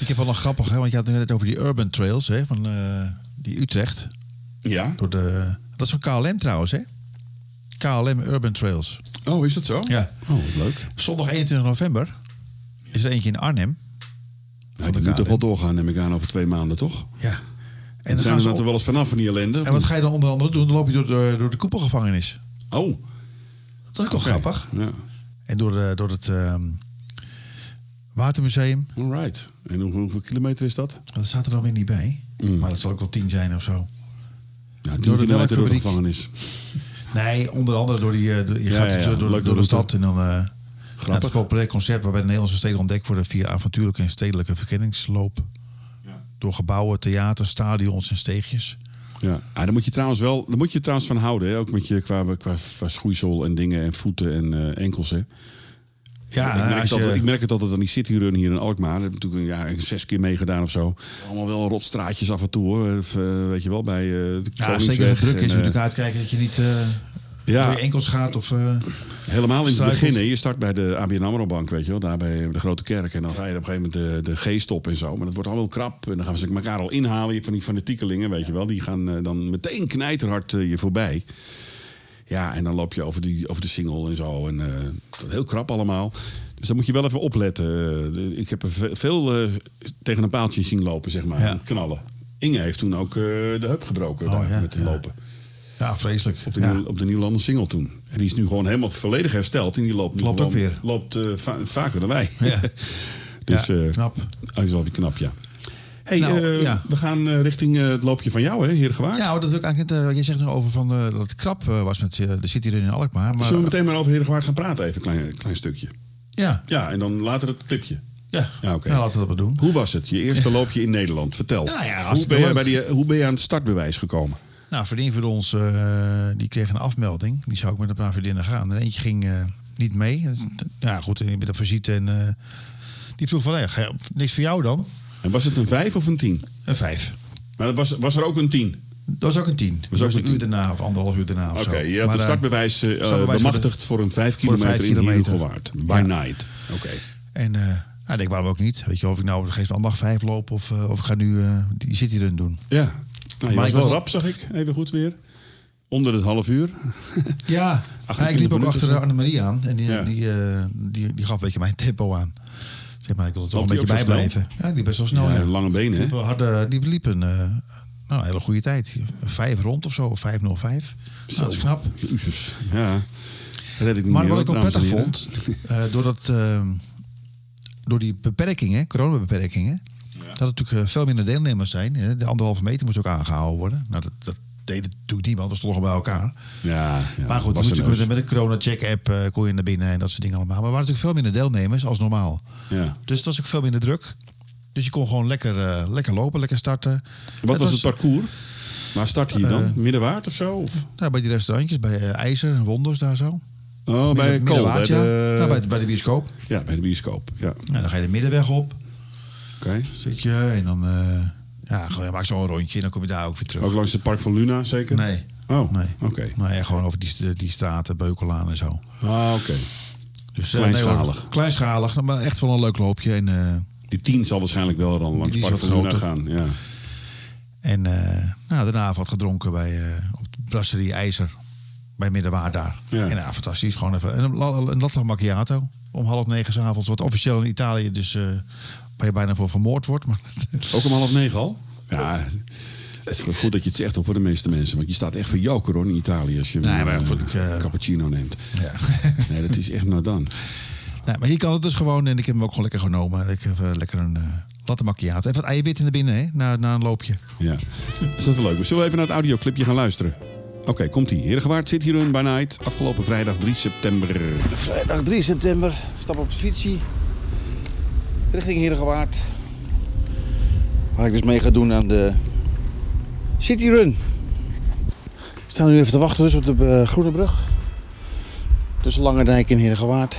Ik 0.00 0.08
heb 0.08 0.16
wel 0.16 0.26
nog 0.26 0.38
grappig, 0.38 0.68
hè, 0.68 0.76
want 0.78 0.90
je 0.90 0.96
had 0.96 1.06
het 1.06 1.16
net 1.16 1.32
over 1.32 1.46
die 1.46 1.58
urban 1.58 1.90
trails 1.90 2.28
hè, 2.28 2.46
van 2.46 2.66
eh, 2.66 3.08
die 3.36 3.60
Utrecht. 3.60 4.08
Ja? 4.60 4.92
Door 4.96 5.10
de, 5.10 5.54
dat 5.76 5.86
is 5.86 5.90
van 5.90 5.98
KLM 5.98 6.38
trouwens, 6.38 6.70
hè? 6.70 6.78
KLM 7.78 8.20
Urban 8.20 8.52
Trails. 8.52 9.00
Oh, 9.24 9.46
is 9.46 9.54
dat 9.54 9.64
zo? 9.64 9.82
Ja. 9.88 10.10
Oh, 10.28 10.28
wat 10.44 10.54
leuk. 10.54 10.86
Zondag 10.94 11.30
21 11.30 11.66
november 11.66 12.14
is 12.90 13.04
er 13.04 13.10
eentje 13.10 13.28
in 13.28 13.38
Arnhem. 13.38 13.76
Nou, 14.76 14.92
die 14.92 15.02
moet 15.02 15.16
toch 15.16 15.26
wel 15.28 15.38
doorgaan, 15.38 15.74
neem 15.74 15.88
ik 15.88 15.96
aan, 15.98 16.14
over 16.14 16.28
twee 16.28 16.46
maanden, 16.46 16.76
toch? 16.76 17.06
Ja. 17.18 17.28
En, 17.28 17.36
En 18.02 18.14
dan 18.14 18.18
zijn 18.18 18.18
gaan 18.18 18.34
we 18.34 18.40
ze 18.42 18.48
dat 18.48 18.58
er 18.58 18.64
wel 18.64 18.72
eens 18.72 18.82
vanaf 18.82 19.08
van 19.08 19.18
die 19.18 19.28
ellende? 19.28 19.62
en 19.62 19.72
wat 19.72 19.84
ga 19.84 19.94
je 19.94 20.00
dan 20.00 20.12
onder 20.12 20.30
andere 20.30 20.50
doen? 20.50 20.66
Dan 20.66 20.76
loop 20.76 20.86
je 20.86 20.92
door 20.92 21.06
de, 21.06 21.34
door 21.38 21.50
de 21.50 21.56
koepelgevangenis. 21.56 22.40
Oh, 22.70 22.86
Dat 23.84 23.92
is 23.98 24.00
ook 24.04 24.10
wel 24.10 24.20
grappig. 24.20 24.68
Ja, 24.72 24.88
En 25.44 25.56
door, 25.56 25.70
de, 25.70 25.92
door 25.94 26.08
het 26.10 26.28
ehm, 26.28 26.62
Watermuseum. 28.14 28.86
alright. 28.96 29.48
En 29.66 29.80
hoe- 29.80 29.92
hoeveel 29.92 30.20
kilometer 30.20 30.66
is 30.66 30.74
dat? 30.74 31.00
Dat 31.14 31.26
staat 31.26 31.44
er 31.44 31.50
dan 31.50 31.62
weer 31.62 31.72
niet 31.72 31.86
bij. 31.86 32.20
Maar 32.60 32.70
dat 32.70 32.78
zal 32.78 32.90
ook 32.90 32.98
wel 32.98 33.08
tien 33.08 33.30
zijn 33.30 33.54
of 33.54 33.62
zo. 33.62 33.86
Ja, 34.82 34.96
Door 34.96 35.16
10 35.16 35.26
de 35.26 35.32
melkfabriek. 35.36 35.72
gevangenis. 35.72 36.28
Nee, 37.14 37.52
onder 37.52 37.74
andere 37.74 37.98
door 37.98 38.12
die. 38.12 38.34
eh, 38.34 38.46
door- 38.46 38.58
je 38.60 38.70
Ja, 38.70 38.76
gaat 38.80 38.90
ja, 38.90 38.96
ja. 38.96 39.14
door, 39.14 39.42
door, 39.42 39.54
de 39.54 39.62
stad 39.62 39.92
en 39.92 40.00
dan. 40.00 40.18
eh 40.18 40.46
ja, 41.06 41.12
het 41.12 41.22
is 41.22 41.28
een 41.28 41.34
populair 41.34 41.66
concept 41.66 42.02
waarbij 42.02 42.20
de 42.20 42.26
Nederlandse 42.26 42.58
steden 42.58 42.78
ontdekt 42.78 43.06
worden 43.06 43.24
via 43.24 43.48
avontuurlijke 43.48 44.02
en 44.02 44.10
stedelijke 44.10 44.56
verkenningsloop. 44.56 45.44
Door 46.38 46.52
gebouwen, 46.52 47.00
theaters, 47.00 47.48
stadions 47.48 48.10
en 48.10 48.16
steegjes. 48.16 48.76
Ja. 49.20 49.40
Ah, 49.52 49.64
daar 49.64 49.72
moet 49.72 49.84
je 49.84 49.90
trouwens 49.90 50.20
wel, 50.20 50.44
daar 50.48 50.56
moet 50.56 50.72
je 50.72 50.80
trouwens 50.80 51.08
van 51.08 51.16
houden, 51.16 51.48
hè? 51.48 51.58
ook 51.58 51.70
met 51.70 51.88
je 51.88 52.00
qua, 52.00 52.22
qua, 52.36 52.54
qua 52.76 52.88
schoeisel 52.88 53.44
en 53.44 53.54
dingen 53.54 53.82
en 53.84 53.92
voeten 53.92 54.32
en 54.34 54.54
eh, 54.76 54.84
enkels. 54.84 55.10
Hè? 55.10 55.20
Ja, 56.34 56.54
ik, 56.54 56.64
merk 56.68 56.72
als 56.80 56.82
het 56.82 56.92
altijd, 56.92 57.10
je, 57.10 57.16
ik 57.18 57.24
merk 57.24 57.40
het 57.40 57.50
altijd 57.52 57.72
aan 57.72 57.78
die 57.78 57.88
cityrun 57.88 58.34
hier 58.34 58.50
in 58.50 58.58
Alkmaar. 58.58 58.96
Ik 58.96 59.02
heb 59.02 59.12
natuurlijk 59.12 59.40
een 59.42 59.46
jaar 59.48 59.74
zes 59.78 60.06
keer 60.06 60.20
meegedaan 60.20 60.62
of 60.62 60.70
zo. 60.70 60.94
Allemaal 61.26 61.46
wel 61.46 61.68
rotstraatjes 61.68 62.30
af 62.30 62.42
en 62.42 62.50
toe, 62.50 62.64
hoor. 62.64 62.98
Of, 62.98 63.16
eh, 63.16 63.22
weet 63.48 63.62
je 63.62 63.70
wel, 63.70 63.82
bij 63.82 64.04
eh 64.04 64.10
de 64.12 64.42
ja, 64.50 64.78
zeker 64.78 65.08
als 65.08 65.20
het 65.20 65.28
druk 65.28 65.34
is, 65.40 65.40
en, 65.40 65.40
moet 65.40 65.40
je 65.40 65.40
eh, 65.40 65.48
natuurlijk 65.48 65.76
uitkijken 65.76 66.20
dat 66.20 66.30
je 66.30 66.36
niet 66.36 66.60
Ja. 67.44 67.70
je 67.70 67.78
enkels 67.78 68.06
gaat. 68.06 68.36
Of, 68.36 68.52
Helemaal 69.24 69.66
in 69.66 69.74
het 69.74 69.84
begin. 69.84 70.14
hè. 70.14 70.20
Je 70.20 70.36
start 70.36 70.58
bij 70.58 70.72
de 70.72 70.96
ABN 70.96 71.22
AMRO 71.22 71.46
Bank, 71.46 71.70
weet 71.70 71.84
je 71.84 71.90
wel. 71.90 72.00
Daar 72.00 72.16
bij 72.16 72.48
de 72.52 72.58
Grote 72.58 72.82
Kerk. 72.82 73.14
En 73.14 73.22
dan 73.22 73.34
ga 73.34 73.44
je 73.46 73.50
op 73.50 73.58
een 73.58 73.64
gegeven 73.64 73.90
moment 73.92 74.24
de, 74.24 74.30
de 74.32 74.36
G 74.36 74.60
stop 74.60 74.86
en 74.86 74.96
zo. 74.96 75.16
Maar 75.16 75.24
dat 75.24 75.34
wordt 75.34 75.48
allemaal 75.48 75.68
krap. 75.68 76.08
En 76.08 76.16
dan 76.16 76.24
gaan 76.24 76.36
ze 76.36 76.48
elkaar 76.54 76.78
al 76.78 76.90
inhalen. 76.90 77.26
Je 77.28 77.32
hebt 77.32 77.44
van 77.44 77.54
die 77.54 77.62
fanatiekelingen, 77.62 78.30
weet 78.30 78.46
je 78.46 78.52
wel. 78.52 78.66
Die 78.66 78.80
gaan 78.80 79.22
dan 79.22 79.50
meteen 79.50 79.86
knijterhard 79.86 80.50
je 80.50 80.78
voorbij. 80.78 81.24
Ja, 82.26 82.54
en 82.54 82.64
dan 82.64 82.74
loop 82.74 82.94
je 82.94 83.02
over, 83.02 83.20
die, 83.20 83.48
over 83.48 83.62
de 83.62 83.68
single 83.68 84.10
en 84.10 84.16
zo. 84.16 84.46
En 84.48 84.56
dat 85.20 85.30
heel 85.30 85.44
krap 85.44 85.70
allemaal. 85.70 86.12
Dus 86.58 86.66
daar 86.66 86.76
moet 86.76 86.86
je 86.86 86.92
wel 86.92 87.04
even 87.04 87.20
opletten. 87.20 87.66
Eh, 88.14 88.38
ik 88.38 88.50
heb 88.50 88.62
er 88.62 88.70
ve- 88.70 88.96
veel 88.96 89.34
eh, 89.42 89.48
tegen 90.02 90.22
een 90.22 90.30
paaltje 90.30 90.62
zien 90.62 90.82
lopen, 90.82 91.10
zeg 91.10 91.24
maar. 91.24 91.40
Ja. 91.40 91.58
knallen. 91.64 92.00
Inge 92.38 92.58
heeft 92.60 92.78
toen 92.78 92.96
ook 92.96 93.12
de 93.14 93.56
heup 93.60 93.84
gebroken 93.84 94.26
Oh, 94.26 94.32
daar, 94.32 94.48
ja, 94.50 94.60
met 94.60 94.74
het 94.74 94.82
ja. 94.84 94.90
lopen. 94.90 95.12
ja, 95.78 95.96
vreselijk. 95.96 96.38
Op 96.46 96.54
de, 96.54 96.60
Ja. 96.60 96.72
nieuw, 96.72 96.84
op 96.84 96.98
de 96.98 97.04
Nieuwlander 97.04 97.40
single 97.40 97.66
toen. 97.66 97.90
En 98.10 98.18
die 98.18 98.26
is 98.26 98.34
nu 98.34 98.46
gewoon 98.46 98.66
helemaal 98.66 98.90
volledig 98.90 99.32
hersteld. 99.32 99.76
En 99.76 99.82
die 99.82 99.94
loopt 99.94 100.14
nu 100.14 100.22
Loopt 100.22 100.40
ook 100.40 100.52
weer. 100.52 100.78
Loopt 100.82 101.18
va- 101.36 101.58
vaker 101.64 102.00
dan 102.00 102.08
wij. 102.08 102.28
Ja. 102.40 102.60
dus, 103.44 103.66
Ja, 103.66 103.90
knap. 103.92 104.16
Oh, 104.58 104.64
is 104.64 104.70
wel 104.70 104.82
weer 104.82 104.92
knap, 104.92 105.16
ja. 105.16 105.32
Hey, 106.04 106.18
Nou, 106.18 106.40
eh, 106.54 106.62
ja. 106.62 106.82
we 106.88 106.96
gaan 106.96 107.28
eh, 107.28 107.40
richting 107.40 107.78
eh, 107.78 107.88
het 107.88 108.02
loopje 108.02 108.30
van 108.30 108.42
jou, 108.42 108.68
hè, 108.68 108.74
Heergewaard. 108.74 109.16
Ja, 109.16 109.32
dat 109.38 109.48
wil 109.48 109.58
ik 109.58 109.64
eigenlijk 109.64 109.94
net. 110.04 110.14
jij 110.14 110.24
zegt 110.24 110.38
nog 110.38 110.48
over 110.54 110.70
van, 110.70 110.88
dat 110.88 111.12
het 111.20 111.34
krap 111.34 111.64
was 111.64 111.98
met 111.98 112.16
de 112.16 112.38
City 112.42 112.68
in 112.68 112.90
Alkmaar. 112.90 113.34
Maar, 113.34 113.44
Zullen 113.44 113.58
we 113.58 113.64
meteen 113.70 113.84
maar 113.84 113.94
over 113.94 114.12
Heergewaard 114.12 114.44
gaan 114.44 114.54
praten? 114.54 114.84
Even 114.84 115.06
een 115.06 115.12
klein, 115.12 115.36
klein 115.36 115.56
stukje. 115.56 115.88
ja, 116.30 116.62
Ja, 116.66 116.90
en 116.90 116.98
dan 116.98 117.20
later 117.20 117.48
het 117.48 117.68
tipje. 117.68 117.98
ja. 118.30 118.48
Ja, 118.62 118.74
oké. 118.74 118.88
Nou, 118.88 119.00
laten 119.00 119.12
we 119.20 119.26
dat 119.26 119.36
maar 119.36 119.46
doen. 119.46 119.56
Hoe 119.60 119.72
was 119.72 119.92
het? 119.92 120.08
Je 120.08 120.22
eerste 120.22 120.50
loopje 120.50 120.82
in 120.82 120.90
Nederland. 120.90 121.36
Vertel. 121.36 121.64
Nou 121.64 121.84
ja, 121.84 122.14
hoe, 122.14 122.26
ben 122.26 122.40
je 122.40 122.52
bij 122.52 122.64
die, 122.64 122.82
hoe 122.82 123.04
ben 123.04 123.16
je 123.16 123.24
aan 123.24 123.32
het 123.32 123.42
startbewijs 123.42 123.96
gekomen? 123.96 124.36
Nou, 124.70 124.86
vriendin 124.86 125.12
van 125.12 125.24
ons, 125.24 125.56
die 126.36 126.48
kreeg 126.48 126.68
een 126.70 126.76
afmelding. 126.76 127.44
Die 127.44 127.56
zou 127.56 127.72
ook 127.72 127.78
met 127.78 127.88
een 127.88 127.94
paar 127.94 128.12
vriendinnen 128.12 128.44
gaan. 128.44 128.72
En 128.72 128.78
eentje 128.78 129.00
ging 129.00 129.26
niet 129.76 129.94
mee. 129.94 130.22
Dus, 130.22 130.38
Ja, 130.78 131.00
goed, 131.00 131.20
ik 131.20 131.38
ben 131.38 131.48
op 131.48 131.56
visite. 131.56 131.94
En 131.94 132.36
die 133.16 133.28
vroeg 133.28 133.42
van, 133.42 133.60
je- 133.60 133.92
niks 134.14 134.32
voor 134.32 134.42
jou 134.42 134.62
dan? 134.62 134.86
En 135.24 135.30
was 135.30 135.44
het 135.44 135.56
een 135.56 135.68
vijf 135.68 135.96
of 135.96 136.06
een 136.06 136.16
tien? 136.16 136.44
Een 136.64 136.76
vijf. 136.76 137.14
Maar 137.56 137.66
dat 137.66 137.76
was, 137.76 137.90
was 137.98 138.16
er 138.16 138.24
ook 138.24 138.36
een 138.36 138.48
tien? 138.48 138.74
Dat 139.04 139.32
was 139.32 139.42
ook 139.42 139.48
een 139.48 139.54
tien. 139.56 139.78
Dat 139.80 139.90
was, 139.90 140.00
ook 140.00 140.08
ook 140.08 140.14
een 140.14 140.24
een 140.24 140.32
uur 140.32 140.38
daarna 140.38 140.72
of 140.72 140.80
anderhalf 140.80 141.16
uur 141.16 141.26
daarna 141.26 141.52
of 141.52 141.66
Oké, 141.66 141.78
je 141.78 141.96
had 141.98 142.06
Maar, 142.06 142.14
een 142.14 142.20
eh, 142.20 142.26
startbewijs, 142.26 142.76
startbewijs 142.76 143.08
voor 143.26 143.26
bemachtigd 143.36 143.82
voor, 143.82 144.00
een 144.00 144.10
vijf 144.10 144.32
voor 144.32 144.40
kilometer 144.42 144.68
vijf 144.68 144.80
in 144.82 144.88
kilometer. 144.88 145.30
Heergewaard. 145.30 145.70
By 145.86 145.92
Ja. 145.94 146.00
night. 146.22 146.46
Oké. 146.72 146.88
En 147.32 147.54
eh, 147.54 147.80
nou, 148.06 148.20
ik 148.20 148.28
waarom 148.28 148.48
ook 148.48 148.58
niet. 148.58 148.82
Weet 148.86 149.00
je, 149.00 149.08
of 149.08 149.18
ik 149.18 149.24
nou 149.24 149.50
geef 149.50 149.70
een 149.70 149.82
dag 149.82 149.96
vijf 149.96 150.22
loop 150.22 150.50
of, 150.50 150.70
eh, 150.70 150.90
of 150.90 150.98
ik 150.98 151.04
ga 151.04 151.14
nu 151.14 151.42
die 151.76 151.94
City 151.96 152.18
Run 152.18 152.36
doen. 152.36 152.58
Ja. 152.68 152.92
Nou, 153.38 153.54
Maar 153.54 153.66
ik 153.66 153.72
was 153.72 153.84
rap, 153.84 154.08
zag 154.08 154.24
ik. 154.24 154.36
Even 154.52 154.74
goed 154.74 154.90
weer. 154.90 155.12
Onder 155.88 156.14
het 156.14 156.22
half 156.24 156.48
uur. 156.48 156.70
Ja, 157.46 157.82
28 158.04 158.28
ik 158.34 158.38
liep 158.38 158.52
ook 158.52 158.64
achter. 158.74 158.98
Annemarie 159.00 159.42
aan. 159.42 159.60
En 159.66 159.76
die, 159.76 159.86
Ja. 159.86 160.02
die, 160.02 160.26
die, 160.90 161.14
die 161.14 161.24
gaf 161.24 161.34
een 161.34 161.44
beetje 161.44 161.58
mijn 161.58 161.74
tempo 161.74 162.14
aan. 162.14 162.32
Zeg 163.06 163.16
maar, 163.16 163.26
ik 163.26 163.34
wil 163.34 163.42
er 163.42 163.48
toch 163.48 163.60
een 163.62 163.66
beetje 163.66 163.82
ook 163.82 163.88
bij 163.88 164.04
blijven. 164.04 164.46
Ja, 164.62 164.72
die 164.72 164.82
best 164.82 164.98
wel 164.98 165.06
snel. 165.06 165.30
Ja, 165.30 165.44
lange 165.44 165.70
benen? 165.70 166.08
Die 166.38 166.80
die 166.80 166.88
liep 166.88 167.06
een, 167.06 167.22
eh, 167.22 167.38
nou, 168.08 168.20
een 168.20 168.24
hele 168.24 168.40
goede 168.40 168.60
tijd. 168.60 168.96
Vijf 169.24 169.60
rond 169.60 169.86
of 169.86 169.92
zo, 169.92 170.06
of 170.06 170.20
505. 170.20 170.94
Nou, 171.26 171.40
dat 171.40 171.52
is 171.52 171.58
knap. 171.58 171.84
Jezus. 171.94 172.52
Ja. 172.72 173.02
Red 173.78 173.96
ik 173.96 174.04
niet 174.04 174.12
Maar 174.12 174.24
meer, 174.24 174.34
wat 174.34 174.48
ik 174.48 174.54
en 174.54 174.60
prettig 174.60 174.86
vond, 174.86 175.28
eh, 175.66 175.84
doordat, 175.92 176.28
eh, 176.28 176.60
door 177.80 177.98
die 177.98 178.14
beperkingen, 178.14 178.86
coronabeperkingen, 178.86 179.82
dat 180.18 180.40
er 180.40 180.46
natuurlijk 180.46 180.82
eh, 180.82 180.92
veel 180.92 181.04
minder 181.04 181.24
deelnemers 181.24 181.70
zijn. 181.70 181.92
De 182.18 182.24
anderhalve 182.24 182.62
meter 182.62 182.86
moest 182.86 182.98
ook 182.98 183.06
aangehouden 183.06 183.58
worden. 183.58 183.86
Nou, 183.88 184.02
dat, 184.02 184.12
dat, 184.18 184.38
deed 184.64 184.84
het 184.84 184.94
natuurlijk 185.00 185.26
niemand, 185.26 185.50
we 185.50 185.56
stonden 185.56 185.82
gewoon 185.82 186.02
bij 186.02 186.12
elkaar. 186.12 186.32
Ja, 186.60 186.98
ja, 187.16 187.26
maar 187.26 187.40
goed, 187.40 187.54
was 187.54 187.70
een 187.70 187.76
natuurlijk 187.76 188.08
met 188.08 188.16
de 188.16 188.24
corona-check-app 188.34 189.08
eh, 189.08 189.16
kon 189.32 189.46
je 189.46 189.52
naar 189.52 189.62
binnen 189.62 189.88
en 189.88 189.98
dat 189.98 190.10
soort 190.10 190.22
dingen 190.22 190.36
allemaal. 190.36 190.56
Maar 190.56 190.64
er 190.66 190.72
waren 190.72 190.86
natuurlijk 190.86 191.14
veel 191.14 191.22
minder 191.22 191.42
deelnemers 191.42 191.86
als 191.86 191.98
normaal. 191.98 192.42
Ja. 192.68 192.96
Dus 193.04 193.16
het 193.16 193.26
was 193.26 193.40
ook 193.40 193.46
veel 193.46 193.60
minder 193.60 193.80
druk. 193.80 194.14
Dus 194.72 194.84
je 194.84 194.90
kon 194.90 195.06
gewoon 195.08 195.26
lekker, 195.26 195.68
eh, 195.68 195.88
lekker 195.88 196.14
lopen, 196.14 196.40
lekker 196.40 196.58
starten. 196.58 197.02
Wat 197.42 197.56
was 197.58 197.72
het 197.72 197.80
parcours? 197.80 198.26
Waar 198.94 199.06
startte 199.06 199.38
je 199.38 199.46
dan? 199.46 199.62
Eh, 199.64 199.72
Middenwaard 199.72 200.26
of 200.26 200.32
zo? 200.32 200.54
Of? 200.56 200.84
Nou, 200.96 201.10
bij 201.10 201.20
die 201.20 201.30
restaurantjes, 201.30 201.78
bij 201.78 202.10
IJzer, 202.10 202.58
Wonders 202.58 202.98
daar 202.98 203.16
zo. 203.16 203.40
Oh, 203.84 204.12
bij 204.12 204.40
Kool, 204.40 204.62
bij 204.64 204.80
ja. 204.80 204.86
de... 204.86 205.34
Nou, 205.38 205.48
bij, 205.50 205.60
de- 205.60 205.66
bij 205.66 205.78
de 205.78 205.86
bioscoop. 205.86 206.28
Ja, 206.48 206.62
bij 206.62 206.74
de 206.74 206.80
bioscoop. 206.80 207.30
Ja, 207.36 207.48
oké. 207.48 207.70
Nou, 207.70 207.80
dan 207.80 207.90
ga 207.90 207.96
je 207.96 208.02
de 208.02 208.08
middenweg 208.08 208.48
op, 208.48 208.74
zit 209.92 210.22
je 210.22 210.50
en 210.54 210.64
dan 210.64 210.84
ja, 211.64 211.88
gewoon, 211.88 212.04
je 212.06 212.10
maakt 212.12 212.26
zo'n 212.26 212.46
rondje 212.46 212.74
en 212.76 212.80
dan 212.80 212.90
kom 212.90 213.02
je 213.02 213.08
daar 213.08 213.26
ook 213.26 213.34
weer 213.36 213.46
terug. 213.48 213.62
Ook 213.64 213.72
langs 213.72 213.92
het 213.92 214.02
Park 214.02 214.18
van 214.20 214.34
Luna, 214.34 214.64
zeker? 214.64 214.96
Nee. 214.96 215.24
Oh, 215.46 215.70
Nee. 215.72 215.86
oké. 216.00 216.28
Maar 216.36 216.54
ja, 216.54 216.62
gewoon 216.62 216.84
over 216.84 216.98
die, 216.98 217.32
die 217.32 217.50
straten, 217.50 217.96
Beukelaan 217.96 218.50
en 218.50 218.56
zo. 218.56 218.78
Ah, 219.02 219.32
oké. 219.34 219.54
Dus, 220.32 220.54
eh, 220.54 220.60
Kleinschalig. 220.60 221.14
nee 221.20 221.28
kleinschalig, 221.28 222.00
maar 222.00 222.20
echt 222.20 222.40
wel 222.40 222.50
een 222.52 222.60
leuk 222.60 222.78
loopje. 222.78 223.14
En, 223.14 223.28
eh, 223.28 223.54
Die 223.88 224.00
tien 224.00 224.24
zal 224.24 224.38
waarschijnlijk 224.38 224.78
wel 224.78 224.98
dan 224.98 225.16
langs 225.16 225.36
het 225.36 225.48
Park 225.48 225.58
van 225.58 225.76
Luna 225.76 225.94
gaan. 225.94 226.24
Ja. 226.26 226.44
en 227.60 227.86
eh, 227.86 228.24
nou, 228.48 228.64
daarna 228.64 228.92
wat 228.92 229.08
gedronken 229.08 229.50
bij, 229.52 229.80
op 230.12 230.24
de 230.30 230.38
brasserie 230.44 230.92
IJzer. 230.92 231.30
Bij 231.96 232.10
Middenwaard 232.10 232.52
daar. 232.52 232.76
Ja. 232.88 233.06
En 233.08 233.16
ja, 233.16 233.32
fantastisch. 233.32 233.74
Gewoon 233.74 233.94
even. 233.94 234.16
En 234.16 234.24
een, 234.24 234.40
een 234.40 234.78
latte 234.78 235.04
macchiato. 235.04 235.68
Om 235.94 236.06
half 236.06 236.26
negen 236.26 236.52
s'avonds. 236.52 236.88
Wat 236.88 237.00
officieel 237.00 237.42
in 237.42 237.48
Italië 237.48 237.90
dus... 237.90 238.14
eh 238.14 238.22
waar 238.96 239.06
je 239.06 239.12
bijna 239.12 239.34
voor 239.34 239.50
vermoord 239.50 239.86
wordt. 239.86 240.06
Maar, 240.06 240.20
Ook 240.74 240.84
om 240.84 240.92
half 240.92 241.12
negen 241.12 241.38
al? 241.38 241.58
Ja, 241.88 242.24
het 243.04 243.26
is 243.26 243.38
goed 243.38 243.52
dat 243.52 243.62
je 243.62 243.68
het 243.68 243.78
zegt 243.78 243.98
voor 244.02 244.14
de 244.14 244.20
meeste 244.20 244.48
mensen. 244.48 244.76
Want 244.76 244.88
je 244.88 244.94
staat 244.94 245.14
echt 245.14 245.28
voor 245.28 245.38
joker 245.38 245.74
hoor 245.74 245.88
in 245.88 245.96
Italië 245.96 246.38
als 246.38 246.52
je 246.52 246.60
Nee, 246.60 246.80
een 246.80 246.88
eh, 246.88 247.54
eh, 247.54 247.58
cappuccino 247.58 248.08
neemt. 248.08 248.36
ja. 248.60 248.72
Nee, 249.30 249.46
dat 249.46 249.56
is 249.56 249.70
echt 249.70 249.86
nou 249.86 250.02
dan. 250.02 250.26
nee, 251.04 251.18
maar 251.18 251.28
hier 251.28 251.38
kan 251.38 251.52
het 251.52 251.62
dus 251.62 251.74
gewoon. 251.74 252.06
En 252.06 252.18
ik 252.18 252.26
heb 252.26 252.34
hem 252.34 252.44
ook 252.44 252.48
gewoon 252.50 252.62
lekker 252.70 252.80
genomen. 252.80 253.28
Ik 253.28 253.42
heb 253.42 253.76
lekker 253.76 253.98
een 253.98 254.18
latte 254.64 254.84
macchiato. 254.84 255.28
Even 255.28 255.40
wat 255.40 255.50
eiwit 255.50 255.78
in 255.78 255.84
de 255.84 255.90
binnen, 255.90 256.14
hè? 256.16 256.26
Na, 256.32 256.56
na 256.56 256.74
een 256.74 256.82
loopje. 256.82 257.14
Ja, 257.38 257.56
dat 258.00 258.26
is 258.26 258.36
wel 258.36 258.42
leuk. 258.44 258.58
We 258.58 258.64
zullen 258.64 258.84
even 258.84 258.96
naar 258.96 259.06
het 259.06 259.14
audioclipje 259.14 259.64
gaan 259.64 259.74
luisteren. 259.74 260.14
Oké, 260.66 260.88
komt-ie. 260.88 261.22
Herengewaard 261.22 261.68
zit 261.68 261.82
hier 261.82 261.94
in 261.94 262.10
by 262.10 262.20
night. 262.20 262.58
Afgelopen 262.62 263.04
vrijdag 263.04 263.36
3 263.36 263.54
september. 263.54 264.20
Vrijdag 264.52 265.02
3 265.02 265.22
september, 265.22 265.74
stap 265.98 266.18
op 266.18 266.30
de 266.30 266.36
fietsie. 266.36 266.78
Richting 268.30 268.60
Herengewaard. 268.60 269.16
Waar 270.96 271.06
ik 271.06 271.12
dus 271.12 271.22
mee 271.22 271.40
ga 271.40 271.50
doen 271.50 271.72
aan 271.72 271.88
de 271.88 272.12
City 273.38 273.68
Run. 273.68 273.96
We 275.34 275.40
staan 275.46 275.70
nu 275.70 275.78
even 275.78 275.92
te 275.92 275.98
wachten 275.98 276.24
dus 276.24 276.34
op 276.34 276.44
de 276.44 276.66
eh, 276.66 276.86
Groene 276.86 277.10
Brug. 277.10 277.48
Tussen 278.82 279.02
Langendijk 279.02 279.50
en 279.50 279.58
Herengewaard. 279.58 280.16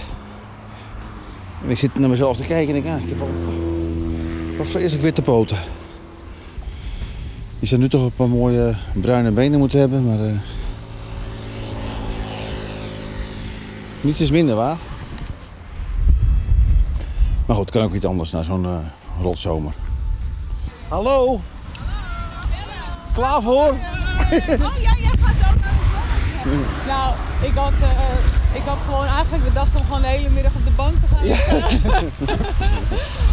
En 1.63 1.69
ik 1.69 1.77
zit 1.77 1.99
naar 1.99 2.09
mezelf 2.09 2.37
te 2.37 2.45
kijken 2.45 2.75
en 2.75 2.81
denk, 2.81 2.95
ah, 2.95 3.03
ik 3.03 3.09
heb 3.09 3.21
al 3.21 3.29
wat 4.57 4.67
vreselijk 4.67 5.03
witte 5.03 5.21
poten. 5.21 5.57
Die 7.65 7.73
zou 7.73 7.83
nu 7.83 7.89
toch 7.89 8.03
een 8.03 8.11
paar 8.11 8.29
mooie 8.29 8.75
bruine 8.93 9.31
benen 9.31 9.59
moeten 9.59 9.79
hebben, 9.79 10.05
maar... 10.05 10.25
eh, 10.25 10.31
Niets 14.01 14.21
is 14.21 14.29
minder 14.31 14.55
waar. 14.55 14.77
Maar 17.45 17.55
goed, 17.55 17.65
het 17.65 17.75
kan 17.75 17.81
ook 17.83 17.93
iets 17.93 18.05
anders 18.05 18.31
na 18.31 18.41
zo'n 18.43 18.65
eh 18.65 18.77
rotzomer. 19.21 19.73
Hallo? 20.87 21.41
Klaar 23.13 23.41
voor? 23.41 23.69
Oh 23.69 23.75
ja, 24.81 24.95
jij 24.99 25.13
gaat 25.21 25.35
ook 25.49 25.61
Nou, 26.87 27.13
ik 27.41 27.53
had, 27.55 27.73
eh, 27.81 28.55
ik 28.55 28.61
had 28.65 28.77
gewoon 28.85 29.05
eigenlijk 29.05 29.43
bedacht 29.43 29.79
om 29.79 29.85
gewoon 29.85 30.01
de 30.01 30.07
hele 30.07 30.29
middag 30.29 30.53
op 30.55 30.65
de 30.65 30.71
bank 30.75 30.93
te 30.99 31.07
gaan 31.07 31.25
liggen. 31.27 32.11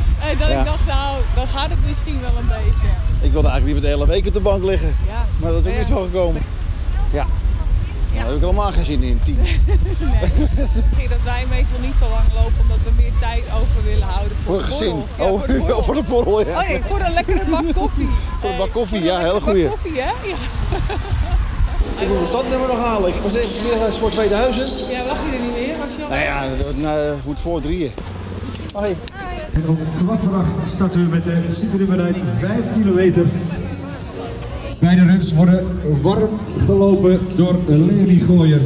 en 0.30 0.38
dat 0.38 0.48
Ja. 0.48 0.58
ik 0.58 0.64
dacht, 0.64 0.86
nou, 0.86 1.16
dan 1.34 1.46
gaat 1.46 1.70
het 1.70 1.78
misschien 1.86 2.20
wel 2.20 2.30
een 2.40 2.48
beetje. 2.48 2.88
Ik 3.20 3.32
wilde 3.32 3.48
eigenlijk 3.48 3.64
liever 3.64 3.82
de 3.82 3.88
hele 3.88 4.06
week 4.06 4.26
op 4.26 4.32
de 4.32 4.40
bank 4.40 4.62
liggen. 4.64 4.94
Ja. 5.06 5.24
Maar 5.40 5.50
dat 5.52 5.60
is 5.60 5.66
ook 5.66 5.72
Ja. 5.72 5.78
niet 5.78 5.88
zo 5.88 6.02
gekomen. 6.02 6.42
Ja. 7.12 7.26
Nou, 8.12 8.24
daar 8.24 8.32
heb 8.32 8.34
ik 8.34 8.40
helemaal 8.48 8.72
geen 8.72 8.84
zin 8.84 9.02
in. 9.02 9.20
Tien. 9.24 9.38
Nee. 10.96 11.08
Dat 11.08 11.22
wij 11.24 11.44
meestal 11.50 11.78
niet 11.80 11.94
zo 11.98 12.06
lang 12.16 12.26
lopen 12.34 12.60
omdat 12.60 12.76
we 12.84 12.90
meer 12.96 13.12
tijd 13.20 13.42
over 13.60 13.78
willen 13.90 14.06
houden 14.08 14.36
voor, 14.44 14.56
het 14.56 14.64
de 14.66 14.70
gezin. 14.72 15.02
Ja, 15.18 15.24
oh, 15.24 15.38
voor 15.38 15.46
de 15.46 15.58
borrel. 15.58 15.82
voor 15.82 15.94
de 15.94 16.02
borrel, 16.02 16.40
ja. 16.46 16.60
Oh 16.60 16.68
nee, 16.68 16.80
voor 16.88 17.00
een 17.00 17.12
lekkere 17.12 17.44
bak 17.50 17.64
koffie. 17.74 18.08
Voor 18.40 18.50
een 18.50 18.56
bak 18.56 18.66
Eh, 18.66 18.72
koffie, 18.72 18.98
een 18.98 19.04
ja, 19.04 19.18
hele 19.18 19.32
lekkere 19.32 19.50
goeie. 19.50 19.68
bak 19.68 19.72
koffie, 19.82 20.00
hè? 20.00 20.10
Ja. 20.30 20.36
Ik 22.00 22.08
moet 22.08 22.16
mijn 22.16 22.26
stadnummer 22.28 22.68
nog 22.68 22.78
halen. 22.84 23.08
Ik 23.08 23.20
was 23.22 23.34
even 23.34 23.62
weer 23.64 23.92
voor 24.00 24.10
2000. 24.10 24.68
ja, 24.90 25.04
lag 25.04 25.16
je 25.30 25.36
er 25.36 25.42
niet 25.42 25.54
meer? 25.66 25.76
Was 25.78 25.96
je 25.96 26.02
al... 26.02 26.08
Nou 26.08 26.20
ja, 26.22 26.44
dat 26.64 26.76
nou, 26.76 27.16
moet 27.24 27.40
voor 27.40 27.60
drieën. 27.60 27.92
Hoi. 28.74 28.96
En 29.52 29.68
om 29.68 29.78
kwart 30.04 30.22
voor 30.22 30.34
acht 30.34 30.68
starten 30.68 31.04
we 31.04 31.08
met 31.08 31.24
de 31.24 31.44
Citroën 31.48 32.14
5 32.38 32.72
kilometer. 32.74 33.26
Beide 34.78 35.04
runs 35.04 35.34
worden 35.34 35.66
warm 36.02 36.28
gelopen 36.58 37.18
door 37.36 37.56
Leonie 37.66 38.20
Gooyer 38.20 38.60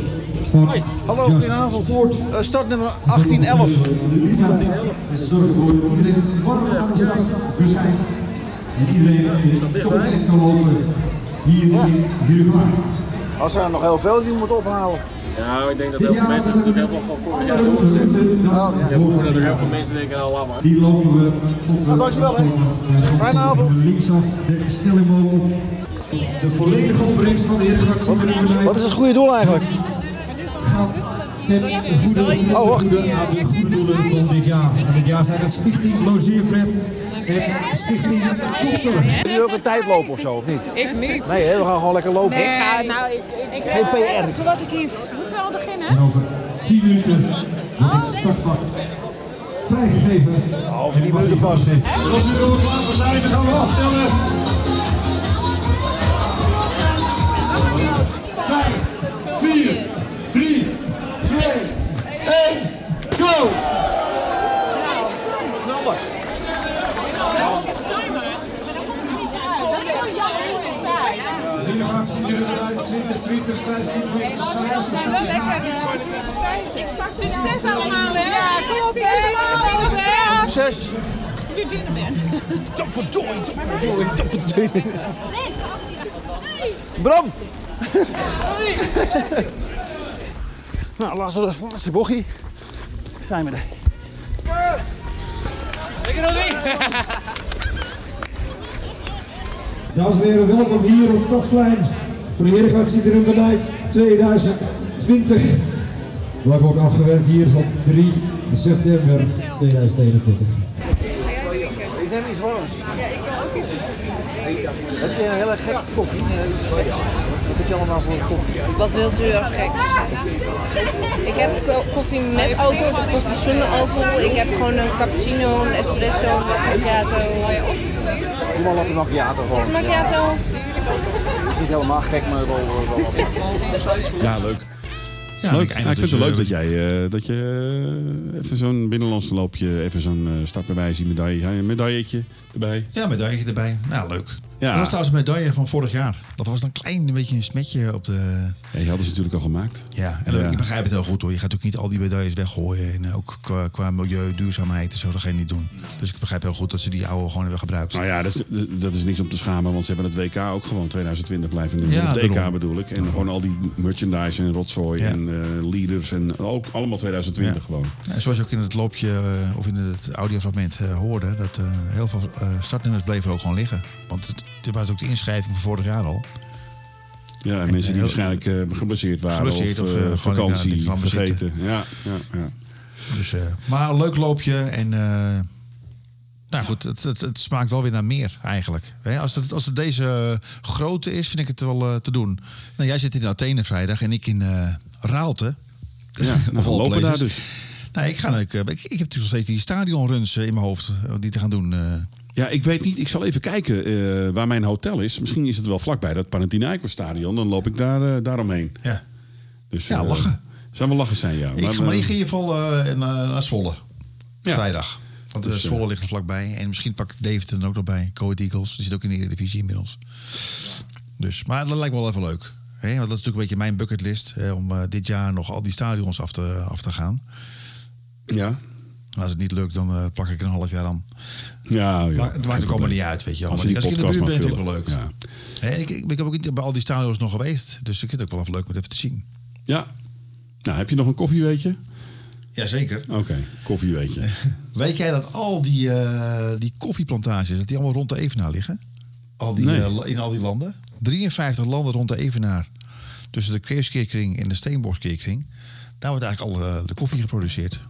van 0.50 0.68
Hallo, 1.06 1.30
Just. 1.30 1.50
Sport. 1.68 2.14
Eh, 2.32 2.42
startnummer 2.42 2.92
1811. 3.04 3.70
Lisa 4.22 4.48
en 4.48 5.16
ze 5.16 5.26
zorgen 5.26 5.48
ervoor 5.48 5.66
dat 5.66 5.90
iedereen 5.90 6.22
warm 6.44 6.76
aan 6.76 6.90
de 6.92 6.96
start 6.96 7.20
verschijnt. 7.56 7.98
En 8.78 8.96
iedereen 8.96 9.26
in 9.42 9.80
top 9.82 9.92
1 9.92 10.26
kan 10.26 10.38
lopen 10.38 10.76
hier 11.44 11.62
in 11.62 12.04
Heergewaard. 12.22 12.74
Als 13.38 13.54
er 13.54 13.70
nog 13.70 13.82
heel 13.82 13.98
veel 13.98 14.22
die 14.22 14.32
moeten 14.32 14.56
ophalen. 14.56 14.98
Ja, 15.38 15.68
ik 15.70 15.78
denk 15.78 15.92
dat 15.92 16.00
heel 16.00 16.12
veel 16.14 16.28
mensen, 16.28 16.50
het 16.50 16.58
is 16.60 16.64
natuurlijk 16.64 16.92
heel 16.92 17.02
veel 17.04 17.14
van 17.14 17.18
vorig 17.32 17.46
jaar 17.46 17.56
dan 17.56 17.66
Oh, 17.66 18.80
ja. 18.88 19.24
Dat 19.24 19.34
er 19.34 19.44
heel 19.44 19.56
veel 19.56 19.66
mensen 19.66 19.94
denken, 19.94 20.16
nou 20.16 20.32
laat 20.32 20.46
maar. 20.48 20.62
Die 20.62 20.80
lopen 20.80 21.22
we 21.24 21.30
tot 21.66 21.86
Nou, 21.86 21.98
dankjewel, 21.98 22.36
hè. 22.36 22.44
Fijne 23.18 23.38
avond. 23.38 23.70
linksaf 23.84 24.24
de 24.46 24.60
stelling 24.68 25.32
op. 25.32 25.44
De 26.40 26.50
volledige 26.50 27.02
opbrengst 27.02 27.44
van 27.44 27.56
de 27.58 27.76
Citroën 27.98 28.64
Wat 28.64 28.76
is 28.76 28.82
het 28.82 28.92
goede 28.92 29.12
doel 29.12 29.34
eigenlijk? 29.34 29.64
gaat 30.58 30.88
ten 31.46 31.62
goede, 32.04 32.20
Oh, 32.52 32.68
wacht. 32.68 32.88
goede 32.88 33.12
aan 33.12 33.26
de 33.34 33.44
goede 33.44 33.68
doelen 33.68 34.04
van 34.04 34.26
dit 34.30 34.44
jaar. 34.44 34.70
En 34.76 34.92
dit 34.94 35.06
jaar 35.06 35.24
zijn 35.24 35.40
het 35.40 35.52
Stichting 35.52 35.94
Logeerpret 36.04 36.76
en 37.28 37.76
Stichting. 37.76 38.22
Hebben 38.22 39.32
jullie 39.32 39.42
ook 39.42 39.52
een 39.52 39.60
tijdlopen 39.60 40.12
of 40.12 40.20
zo, 40.20 40.34
of 40.34 40.46
niet? 40.46 40.70
Ik 40.72 40.94
niet. 40.94 41.26
Nee, 41.26 41.42
hè, 41.42 41.58
we 41.58 41.64
gaan 41.64 41.78
gewoon 41.78 41.92
lekker 41.92 42.12
lopen. 42.12 42.36
Ik 42.36 42.44
ga, 42.44 42.82
nou, 42.82 43.12
ik, 43.12 43.20
ik, 43.50 43.64
ik 43.64 43.70
Geen 43.70 43.84
PR. 43.88 44.34
Toen 44.34 44.44
was 44.44 44.60
ik 44.60 44.68
hier. 44.68 44.90
Moeten 45.16 45.36
we 45.36 45.42
al 45.42 45.52
beginnen? 45.52 45.88
En 45.88 45.98
over 45.98 46.20
10 46.66 46.80
minuten 46.82 47.34
wordt 47.78 48.06
het 48.06 48.16
startvak 48.16 48.58
vrijgegeven. 49.66 50.34
Over 50.74 51.00
10 51.00 51.14
minuten 51.14 51.38
pas. 51.38 51.58
Als 52.12 52.24
u 52.24 52.30
er 52.30 52.60
klaar 52.60 52.82
voor 52.82 52.94
zijn, 52.94 53.22
dan 53.22 53.30
gaan 53.30 53.44
we 53.44 53.52
aftellen. 53.52 54.06
5, 58.46 58.66
4, 59.40 59.86
3, 60.30 60.66
2, 61.22 61.38
1, 62.24 62.70
go! 63.18 63.48
Knallen. 65.64 65.98
Hier 72.06 72.14
gaat 72.14 72.26
ze 72.26 72.34
jullie 72.34 72.46
uit 72.62 72.84
2020, 72.84 73.58
5 73.60 73.86
kilometer. 74.00 74.38
We 74.38 74.84
zijn 74.90 75.10
wel 75.10 75.22
lekker. 75.22 76.00
Ik 76.74 76.88
start 76.88 77.14
succes 77.14 77.64
allemaal, 77.64 78.14
hè? 78.14 78.28
Ja, 78.28 78.60
kom 78.68 78.88
op, 78.88 78.94
hè? 78.94 80.48
Succes. 80.48 80.92
Wie 81.54 81.66
binnen 81.66 81.94
bent. 81.94 82.16
Bram. 87.02 87.32
nou, 90.96 91.16
laatste, 91.16 91.40
laatste 91.60 91.90
bochtje. 91.90 92.24
Zijn 93.24 93.44
we 93.44 93.50
er. 93.50 93.64
Dames 99.96 100.20
en 100.20 100.28
heren, 100.28 100.56
welkom 100.56 100.80
hier 100.80 101.08
op 101.08 101.14
het 101.14 101.22
Stadsplein 101.22 101.76
voor 102.36 102.44
de 102.44 102.84
Citroën 102.86 103.24
Beleid 103.24 103.62
2020. 103.88 105.42
Wat 106.42 106.60
wordt 106.60 106.78
afgewerkt 106.78 107.26
hier 107.26 107.46
op 107.56 107.64
3 107.84 108.12
september 108.54 109.20
2021. 109.58 110.48
Ik 112.02 112.10
neem 112.10 112.22
iets 112.30 112.40
warms. 112.40 112.74
Ja, 112.98 113.06
ik 113.06 113.22
wil 113.24 113.38
ook 113.44 113.54
iets. 113.62 113.70
Heb 115.02 115.10
je 115.18 115.24
een 115.26 115.34
hele 115.42 115.56
gekke 115.56 115.80
koffie? 115.94 116.20
Iets 116.56 116.66
geks? 116.66 116.96
Wat, 117.46 117.56
heb 117.60 117.68
je 117.68 117.74
allemaal 117.74 118.00
voor 118.00 118.14
koffie? 118.28 118.60
Wat 118.76 118.92
wilt 118.92 119.20
u 119.20 119.34
als 119.34 119.48
geks? 119.60 119.82
Ik 121.30 121.36
heb 121.42 121.50
ko- 121.66 121.84
koffie 121.94 122.20
met 122.20 122.56
alcohol, 122.58 122.92
koffie 123.12 123.36
zonder 123.36 123.66
alcohol. 123.80 124.20
Ik 124.20 124.36
heb 124.40 124.48
gewoon 124.52 124.76
een 124.76 124.92
cappuccino, 124.98 125.62
een 125.64 125.72
espresso, 125.82 126.28
een 126.36 126.46
latte 126.50 126.68
macchiato. 126.72 127.16
Doe 128.56 128.64
maar 128.64 128.74
latte 128.74 128.92
macchiato 128.92 129.42
gewoon. 129.42 129.58
Latte 129.58 129.70
macchiato. 129.70 130.34
is 131.48 131.58
niet 131.58 131.68
helemaal 131.68 132.00
gek, 132.00 132.22
maar 132.22 132.46
wel, 132.46 132.66
wel 132.66 132.88
wel 132.88 133.02
wat. 133.02 133.14
Ja, 134.20 134.38
leuk. 134.38 134.56
Ja, 135.40 135.52
leuk. 135.52 135.62
ik 135.62 135.68
Ja, 135.68 135.74
eindig 135.74 135.78
ik 135.78 135.98
vind 135.98 136.00
dus, 136.00 136.10
het 136.10 136.20
leuk 136.20 136.30
eh, 136.30 136.36
dat 136.36 136.48
jij 136.48 136.66
uh, 137.04 137.10
dat 137.10 137.26
je, 137.26 137.32
uh, 138.32 138.38
even 138.38 138.56
zo'n 138.56 138.88
binnenlands 138.88 139.30
loopje, 139.30 139.82
even 139.82 140.00
zo'n 140.00 140.26
uh, 140.28 140.46
startbewijs, 140.46 141.04
medaille, 141.04 141.62
medailletje 141.62 142.24
erbij. 142.52 142.86
Ja, 142.92 143.06
medaille 143.06 143.44
erbij. 143.44 143.78
Nou, 143.88 144.08
leuk. 144.08 144.28
Ja. 144.58 144.68
Dat 144.70 144.78
was 144.78 144.86
trouwens 144.88 145.14
een 145.14 145.18
medaille 145.24 145.52
van 145.52 145.68
vorig 145.68 145.92
jaar. 145.92 146.20
Dat 146.36 146.46
was 146.46 146.62
een 146.62 146.72
klein 146.72 147.12
beetje 147.12 147.36
een 147.36 147.42
smetje 147.42 147.94
op 147.94 148.04
de... 148.04 148.12
Ja, 148.72 148.78
die 148.78 148.88
hadden 148.88 149.04
ze 149.06 149.10
natuurlijk 149.10 149.34
al 149.34 149.40
gemaakt. 149.40 149.82
Ja, 149.88 150.20
en 150.24 150.38
Ja. 150.38 150.50
ik 150.50 150.56
begrijp 150.56 150.82
het 150.82 150.92
heel 150.92 151.04
goed 151.04 151.22
hoor. 151.22 151.32
Je 151.32 151.38
gaat 151.38 151.54
ook 151.54 151.62
niet 151.62 151.76
al 151.76 151.88
die 151.88 151.98
medailles 151.98 152.32
weggooien. 152.32 152.92
En 152.94 153.12
ook 153.14 153.38
qua, 153.40 153.68
qua 153.68 153.90
milieu, 153.90 154.34
duurzaamheid 154.34 154.92
en 154.92 154.98
zo, 154.98 155.10
dat 155.10 155.20
ga 155.20 155.28
je 155.28 155.34
niet 155.34 155.48
doen. 155.48 155.68
Dus 155.98 156.12
ik 156.12 156.18
begrijp 156.18 156.42
heel 156.42 156.54
goed 156.54 156.70
dat 156.70 156.80
ze 156.80 156.90
die 156.90 157.06
oude 157.06 157.26
gewoon 157.28 157.40
hebben 157.42 157.58
gebruikt. 157.58 157.92
Nou 157.92 158.06
ja, 158.06 158.22
dat 158.22 158.34
is, 158.34 158.42
dat 158.80 158.94
is 158.94 159.04
niks 159.04 159.20
om 159.20 159.28
te 159.30 159.36
schamen, 159.36 159.72
want 159.72 159.84
ze 159.84 159.92
hebben 159.94 160.10
het 160.12 160.34
WK 160.34 160.36
ook 160.42 160.64
gewoon 160.66 160.88
2020 160.88 161.50
blijven 161.50 161.78
doen. 161.78 161.90
Ja, 161.90 162.02
of 162.04 162.08
het 162.20 162.36
EK 162.36 162.50
bedoel 162.52 162.78
ik. 162.78 162.90
En 162.90 163.04
gewoon 163.04 163.28
al 163.28 163.40
die 163.40 163.58
merchandise 163.74 164.42
en 164.42 164.52
rotzooi 164.52 165.02
Ja. 165.02 165.08
en 165.08 165.28
eh, 165.28 165.68
leaders 165.70 166.12
en 166.12 166.38
ook 166.38 166.66
allemaal 166.72 166.98
2020 166.98 167.54
Ja. 167.62 167.66
gewoon. 167.66 167.84
Ja, 168.06 168.18
zoals 168.20 168.36
je 168.38 168.44
ook 168.44 168.50
in 168.50 168.58
het 168.58 168.74
loopje 168.74 169.08
eh, 169.08 169.56
of 169.58 169.66
in 169.66 169.74
het 169.74 170.10
audiofragment 170.12 170.80
eh, 170.80 170.96
hoorde, 170.98 171.36
dat 171.36 171.60
heel 171.88 172.08
veel 172.08 172.30
startnummers 172.60 173.04
bleven 173.04 173.30
ook 173.30 173.40
gewoon 173.40 173.56
liggen. 173.56 173.82
Want 174.08 174.26
het, 174.26 174.42
dit 174.60 174.74
was 174.74 174.90
ook 174.90 174.98
de 174.98 175.06
inschrijving 175.08 175.52
van 175.52 175.62
vorig 175.62 175.84
jaar 175.84 176.04
al. 176.04 176.24
Ja, 177.42 177.52
en 177.60 177.66
En, 177.66 177.72
mensen 177.72 177.76
eh, 177.76 177.82
die 177.82 177.92
heel- 177.92 178.00
waarschijnlijk 178.00 178.46
eh, 178.70 178.78
geblesseerd 178.78 179.20
waren 179.20 179.36
Geblesseerd 179.36 179.78
of, 179.80 179.94
eh, 179.94 180.12
eh, 180.12 180.18
vakantie 180.18 180.90
aan 180.90 180.98
vergeten. 180.98 181.52
Ja, 181.56 181.84
ja, 182.04 182.38
ja. 182.38 182.48
Dus, 183.16 183.32
eh, 183.32 183.42
maar 183.66 183.90
een 183.90 183.96
leuk 183.96 184.16
loopje 184.16 184.58
en 184.62 184.92
eh, 184.92 185.40
nou 186.50 186.64
goed, 186.64 186.82
het, 186.82 187.02
het, 187.02 187.20
het 187.20 187.40
smaakt 187.40 187.70
wel 187.70 187.82
weer 187.82 187.90
naar 187.92 188.04
meer 188.04 188.38
eigenlijk. 188.42 188.92
Als, 189.20 189.34
het, 189.34 189.52
als 189.52 189.66
het 189.66 189.76
deze 189.76 190.38
grootte 190.62 191.12
is, 191.12 191.26
vind 191.28 191.40
ik 191.40 191.46
het 191.48 191.60
wel 191.60 191.88
eh, 191.90 191.96
te 191.96 192.10
doen. 192.10 192.38
Nou, 192.76 192.88
jij 192.88 192.98
zit 192.98 193.14
in 193.14 193.26
Athene 193.26 193.64
vrijdag 193.64 194.02
en 194.02 194.12
ik 194.12 194.26
in 194.26 194.42
eh 194.42 194.74
Raalte. 195.00 195.54
Ja, 196.12 196.36
nou, 196.52 196.64
we 196.64 196.70
lopen 196.70 197.00
daar 197.02 197.18
dus. 197.18 197.38
Nou, 197.92 198.08
ik, 198.08 198.16
ga, 198.18 198.38
ik, 198.38 198.54
eh, 198.54 198.60
ik, 198.60 198.68
ik 198.68 198.76
heb 198.82 198.82
natuurlijk 198.90 199.16
nog 199.16 199.26
steeds 199.26 199.46
die 199.46 199.60
stadionruns 199.60 200.36
eh, 200.36 200.46
in 200.46 200.54
mijn 200.54 200.66
hoofd 200.66 200.88
eh, 201.06 201.14
die 201.20 201.30
te 201.30 201.38
gaan 201.38 201.50
doen. 201.50 201.74
Ja, 202.36 202.48
ik 202.48 202.64
weet 202.64 202.84
niet. 202.84 202.98
Ik 202.98 203.08
zal 203.08 203.24
even 203.24 203.40
kijken 203.40 203.84
eh, 203.84 204.28
waar 204.32 204.46
mijn 204.46 204.64
hotel 204.64 205.00
is. 205.00 205.18
Misschien 205.18 205.46
is 205.46 205.56
het 205.56 205.66
wel 205.66 205.78
vlakbij 205.78 206.14
dat 206.14 206.28
Panathinaikos 206.28 206.90
stadion. 206.90 207.34
Dan 207.34 207.46
loop 207.46 207.66
ik 207.66 207.76
daar, 207.76 208.16
eh, 208.16 208.22
daaromheen. 208.22 208.76
Ja. 208.82 209.02
Dus, 209.68 209.86
Ja, 209.86 210.00
eh, 210.00 210.08
lachen. 210.08 210.40
Zou 210.70 210.88
wel 210.88 210.98
lachen 210.98 211.16
zijn, 211.16 211.36
ja. 211.38 211.50
ik, 211.50 211.64
ga- 211.68 211.82
maar 211.82 211.94
ik 211.94 212.02
ga 212.02 212.08
in 212.08 212.12
ieder 212.18 212.28
geval 212.28 212.46
naar, 212.96 213.42
Zwolle. 213.42 213.74
Ja. 214.42 214.52
Vrijdag. 214.54 215.00
Want 215.30 215.44
Dus, 215.44 215.62
Zwolle 215.62 215.86
ligt 215.86 216.02
er 216.02 216.08
vlakbij. 216.08 216.54
En 216.56 216.68
misschien 216.68 216.94
pak 216.94 217.12
ik 217.12 217.22
Deventer 217.22 217.60
er 217.60 217.66
ook 217.66 217.74
nog 217.74 217.84
bij. 217.84 218.10
Coed 218.14 218.40
Eagles. 218.40 218.74
Die 218.76 218.84
zit 218.84 218.94
ook 218.94 219.02
in 219.04 219.08
de 219.08 219.16
Eredivisie 219.16 219.58
inmiddels. 219.60 219.98
Dus, 221.16 221.44
maar 221.44 221.66
dat 221.66 221.76
lijkt 221.78 221.94
me 221.94 222.00
wel 222.00 222.08
even 222.10 222.22
leuk. 222.22 222.52
Hè? 222.76 222.96
Want 222.96 223.08
dat 223.10 223.18
is 223.18 223.24
natuurlijk 223.24 223.34
een 223.34 223.40
beetje 223.40 223.56
mijn 223.56 223.76
bucketlist. 223.76 224.32
Hè, 224.34 224.52
om 224.52 224.72
dit 224.88 225.06
jaar 225.06 225.32
nog 225.32 225.50
al 225.50 225.62
die 225.62 225.72
stadions 225.72 226.20
af 226.20 226.32
te, 226.32 226.64
af 226.68 226.82
te 226.82 226.92
gaan. 226.92 227.20
Ja. 228.26 228.58
Als 229.16 229.30
het 229.30 229.38
niet 229.38 229.52
lukt, 229.52 229.74
dan 229.74 229.90
eh, 229.90 230.04
plak 230.14 230.28
ik 230.28 230.40
een 230.40 230.46
half 230.46 230.70
jaar 230.70 230.84
aan. 230.84 231.04
Ja, 231.62 232.00
ja. 232.04 232.16
maar 232.16 232.32
het 232.32 232.46
maakt 232.46 232.62
ook 232.64 232.70
allemaal 232.70 232.88
niet 232.88 233.00
uit, 233.00 233.24
weet 233.24 233.36
je 233.38 233.42
wel. 233.42 233.52
Als 233.52 233.60
Maar 233.62 233.72
je 233.72 233.74
die 233.80 233.84
als 233.84 233.92
ik 233.92 234.00
in 234.00 234.06
de 234.06 234.12
buurt 234.12 234.24
ben, 234.24 234.34
vind 234.38 234.58
ik 234.58 234.64
wel 234.64 234.72
leuk. 234.72 234.88
Hè, 235.60 235.74
ik, 235.76 235.90
ik, 235.90 236.10
ik 236.10 236.16
heb 236.18 236.26
ook 236.26 236.32
niet 236.32 236.54
bij 236.54 236.64
al 236.64 236.72
die 236.72 236.80
stadions 236.82 237.18
nog 237.18 237.30
geweest. 237.30 237.78
Dus 237.84 238.02
ik 238.02 238.08
vind 238.08 238.20
het 238.20 238.22
ook 238.22 238.30
wel 238.30 238.40
even 238.40 238.52
leuk 238.52 238.62
om 238.62 238.68
het 238.68 238.76
even 238.76 238.90
te 238.90 238.96
zien. 238.96 239.24
Ja. 239.64 239.86
Nou, 240.62 240.78
heb 240.78 240.90
je 240.90 240.96
nog 240.96 241.06
een 241.06 241.14
koffie, 241.14 241.42
weet 241.42 241.62
je? 241.62 241.74
Jazeker. 242.52 243.00
Oké, 243.08 243.36
koffie, 243.62 243.94
weet 243.94 244.14
je. 244.14 244.28
Weet 244.72 244.96
jij 244.96 245.10
dat 245.10 245.32
al 245.32 245.62
die, 245.62 245.92
eh, 245.92 246.50
die 246.58 246.72
koffieplantages, 246.78 247.58
dat 247.58 247.66
die 247.68 247.76
allemaal 247.76 247.94
rond 247.94 248.08
de 248.08 248.18
Evenaar 248.18 248.50
liggen? 248.50 248.80
Al 249.36 249.54
die, 249.54 249.64
Nee. 249.64 249.80
eh, 249.82 249.96
in 250.04 250.18
al 250.18 250.30
die 250.30 250.40
landen? 250.40 250.74
53 250.98 251.64
landen 251.64 251.92
rond 251.92 252.08
de 252.08 252.16
Evenaar. 252.16 252.68
Tussen 253.30 253.52
de 253.52 253.58
Kreefskeerkring 253.58 254.40
en 254.40 254.48
de 254.48 254.54
Steenboskeerkring. 254.54 255.46
Daar 255.98 256.10
wordt 256.10 256.24
eigenlijk 256.26 256.56
al 256.56 256.84
de 256.86 256.94
koffie 256.94 257.20
geproduceerd. 257.20 257.80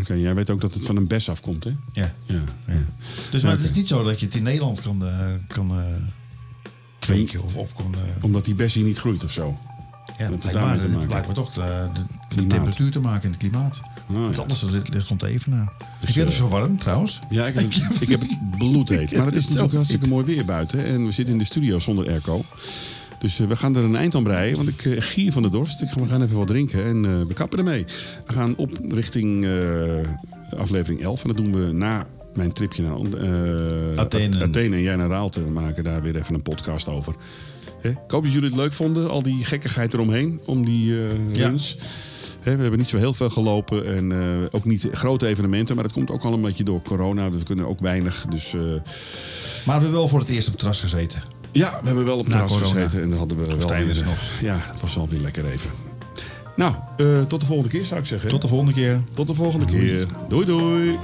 Oké, 0.00 0.14
jij 0.14 0.34
weet 0.34 0.50
ook 0.50 0.60
dat 0.60 0.74
het 0.74 0.82
van 0.86 0.96
een 0.96 1.06
bes 1.06 1.28
afkomt, 1.28 1.64
hè? 1.64 1.70
Ja. 1.92 2.12
Ja. 2.26 2.40
Dus 3.30 3.42
maar 3.42 3.52
het 3.52 3.62
is 3.62 3.72
niet 3.72 3.88
zo 3.88 4.04
dat 4.04 4.20
je 4.20 4.26
het 4.26 4.34
in 4.34 4.42
Nederland 4.42 4.80
kan, 4.80 5.06
eh, 5.06 5.16
kan 5.48 5.70
eh, 5.70 5.84
kweken 6.98 7.42
of 7.44 7.54
op 7.54 7.74
kan... 7.76 7.94
eh, 7.94 8.00
Omdat 8.24 8.44
die 8.44 8.54
bes 8.54 8.74
hier 8.74 8.84
niet 8.84 8.98
groeit 8.98 9.24
of 9.24 9.30
zo. 9.32 9.58
ja, 10.18 10.30
het 10.30 10.38
blijkbaar, 10.40 10.76
te 10.76 10.82
het 10.82 10.92
maken? 10.92 11.06
blijkt 11.06 11.26
maar 11.26 11.34
toch 11.34 11.52
de, 11.52 11.60
de, 11.94 12.00
de 12.00 12.06
Klimaat. 12.28 12.50
temperatuur 12.50 12.90
te 12.90 13.00
maken 13.00 13.22
en 13.22 13.28
het 13.30 13.38
klimaat. 13.38 13.80
Want 14.06 14.34
ja. 14.36 14.42
alles 14.42 14.62
ligt 14.62 14.88
ligt 14.88 15.08
rond. 15.08 15.20
Dus, 15.20 15.30
Heb 15.40 16.14
je 16.14 16.20
het 16.20 16.28
eh, 16.30 16.36
zo 16.36 16.48
warm 16.48 16.78
trouwens? 16.78 17.20
Ja, 17.30 17.46
ik 17.46 17.54
heb, 17.54 17.72
het- 17.72 18.02
ik 18.02 18.08
heb 18.08 18.20
het 18.20 18.58
bloedheet. 18.58 19.12
Maar 19.16 19.26
het 19.26 19.34
is 19.34 19.40
het 19.40 19.48
natuurlijk 19.48 19.74
hartstikke 19.74 20.08
mooi 20.08 20.24
weer 20.24 20.44
buiten. 20.44 20.84
En 20.84 21.04
we 21.04 21.10
zitten 21.10 21.34
in 21.34 21.40
de 21.40 21.46
studio 21.46 21.78
zonder 21.78 22.08
airco. 22.08 22.44
Dus 23.18 23.40
eh, 23.40 23.46
we 23.46 23.56
gaan 23.56 23.76
er 23.76 23.84
een 23.84 23.96
eind 23.96 24.14
aan 24.14 24.22
breien. 24.22 24.56
Want 24.56 24.68
ik 24.68 24.84
eh, 24.84 24.92
gier 24.98 25.32
van 25.32 25.42
de 25.42 25.48
dorst. 25.48 25.82
Ik 25.82 25.88
ga, 25.88 26.00
we 26.00 26.06
gaan 26.06 26.22
even 26.22 26.36
wat 26.36 26.46
drinken 26.46 26.84
en 26.84 27.04
eh, 27.04 27.26
we 27.26 27.34
kappen 27.34 27.58
ermee. 27.58 27.84
We 28.26 28.32
gaan 28.32 28.56
op 28.56 28.78
richting 28.88 29.46
aflevering 30.56 31.02
11. 31.02 31.22
En 31.22 31.28
dat 31.28 31.36
doen 31.36 31.52
we 31.52 31.72
na 31.72 32.06
mijn 32.34 32.52
tripje 32.52 32.82
naar 32.82 32.96
Athene. 33.94 34.42
Athene 34.42 34.76
en 34.76 34.82
jij 34.82 34.96
naar 34.96 35.08
Raalte. 35.08 35.44
We 35.44 35.50
maken 35.50 35.84
daar 35.84 36.02
weer 36.02 36.16
even 36.16 36.34
een 36.34 36.42
podcast 36.42 36.88
over. 36.88 37.14
Hè? 37.80 37.88
Ik 37.88 38.10
hoop 38.10 38.22
dat 38.22 38.32
jullie 38.32 38.48
het 38.48 38.58
leuk 38.58 38.72
vonden. 38.72 39.10
Al 39.10 39.22
die 39.22 39.44
gekkigheid 39.44 39.94
eromheen. 39.94 40.40
Om 40.44 40.64
die 40.64 40.94
Ja. 41.32 41.54
Hè, 42.40 42.56
we 42.56 42.60
hebben 42.62 42.78
niet 42.78 42.88
zo 42.88 42.96
heel 42.98 43.14
veel 43.14 43.30
gelopen 43.30 43.86
en 43.86 44.12
ook 44.50 44.64
niet 44.64 44.88
grote 44.90 45.26
evenementen. 45.26 45.74
Maar 45.74 45.84
dat 45.84 45.92
komt 45.92 46.10
ook 46.10 46.24
al 46.24 46.32
een 46.32 46.40
beetje 46.40 46.64
door 46.64 46.82
corona. 46.82 47.30
Dus 47.30 47.38
we 47.38 47.46
kunnen 47.46 47.66
ook 47.66 47.80
weinig. 47.80 48.26
Dus 48.28 48.52
Maar 48.52 48.82
we 49.64 49.72
hebben 49.72 49.92
wel 49.92 50.08
voor 50.08 50.18
het 50.18 50.28
eerst 50.28 50.46
op 50.46 50.52
het 50.52 50.58
terras 50.58 50.80
gezeten. 50.80 51.22
Ja, 51.52 51.78
we 51.80 51.86
hebben 51.86 52.04
wel 52.04 52.18
op 52.18 52.26
terras 52.26 52.56
gezeten. 52.56 53.02
En 53.02 53.10
dat 53.10 53.18
hadden 53.18 53.38
we 53.38 53.44
wel 53.44 53.68
weer, 53.68 54.04
nog. 54.04 54.40
Ja, 54.40 54.56
het 54.58 54.80
was 54.80 54.94
wel 54.94 55.08
weer 55.08 55.20
lekker 55.20 55.46
even. 55.46 55.70
Nou, 56.56 56.74
eh, 56.96 57.22
tot 57.22 57.40
de 57.40 57.46
volgende 57.46 57.70
keer 57.70 57.84
zou 57.84 58.00
ik 58.00 58.06
zeggen. 58.06 58.30
Tot 58.30 58.42
de 58.42 58.48
volgende 58.48 58.72
keer. 58.72 59.00
Tot 59.12 59.26
de 59.26 59.34
volgende 59.34 59.66
keer. 59.66 60.06
Doei 60.28 60.46
doei. 60.46 60.98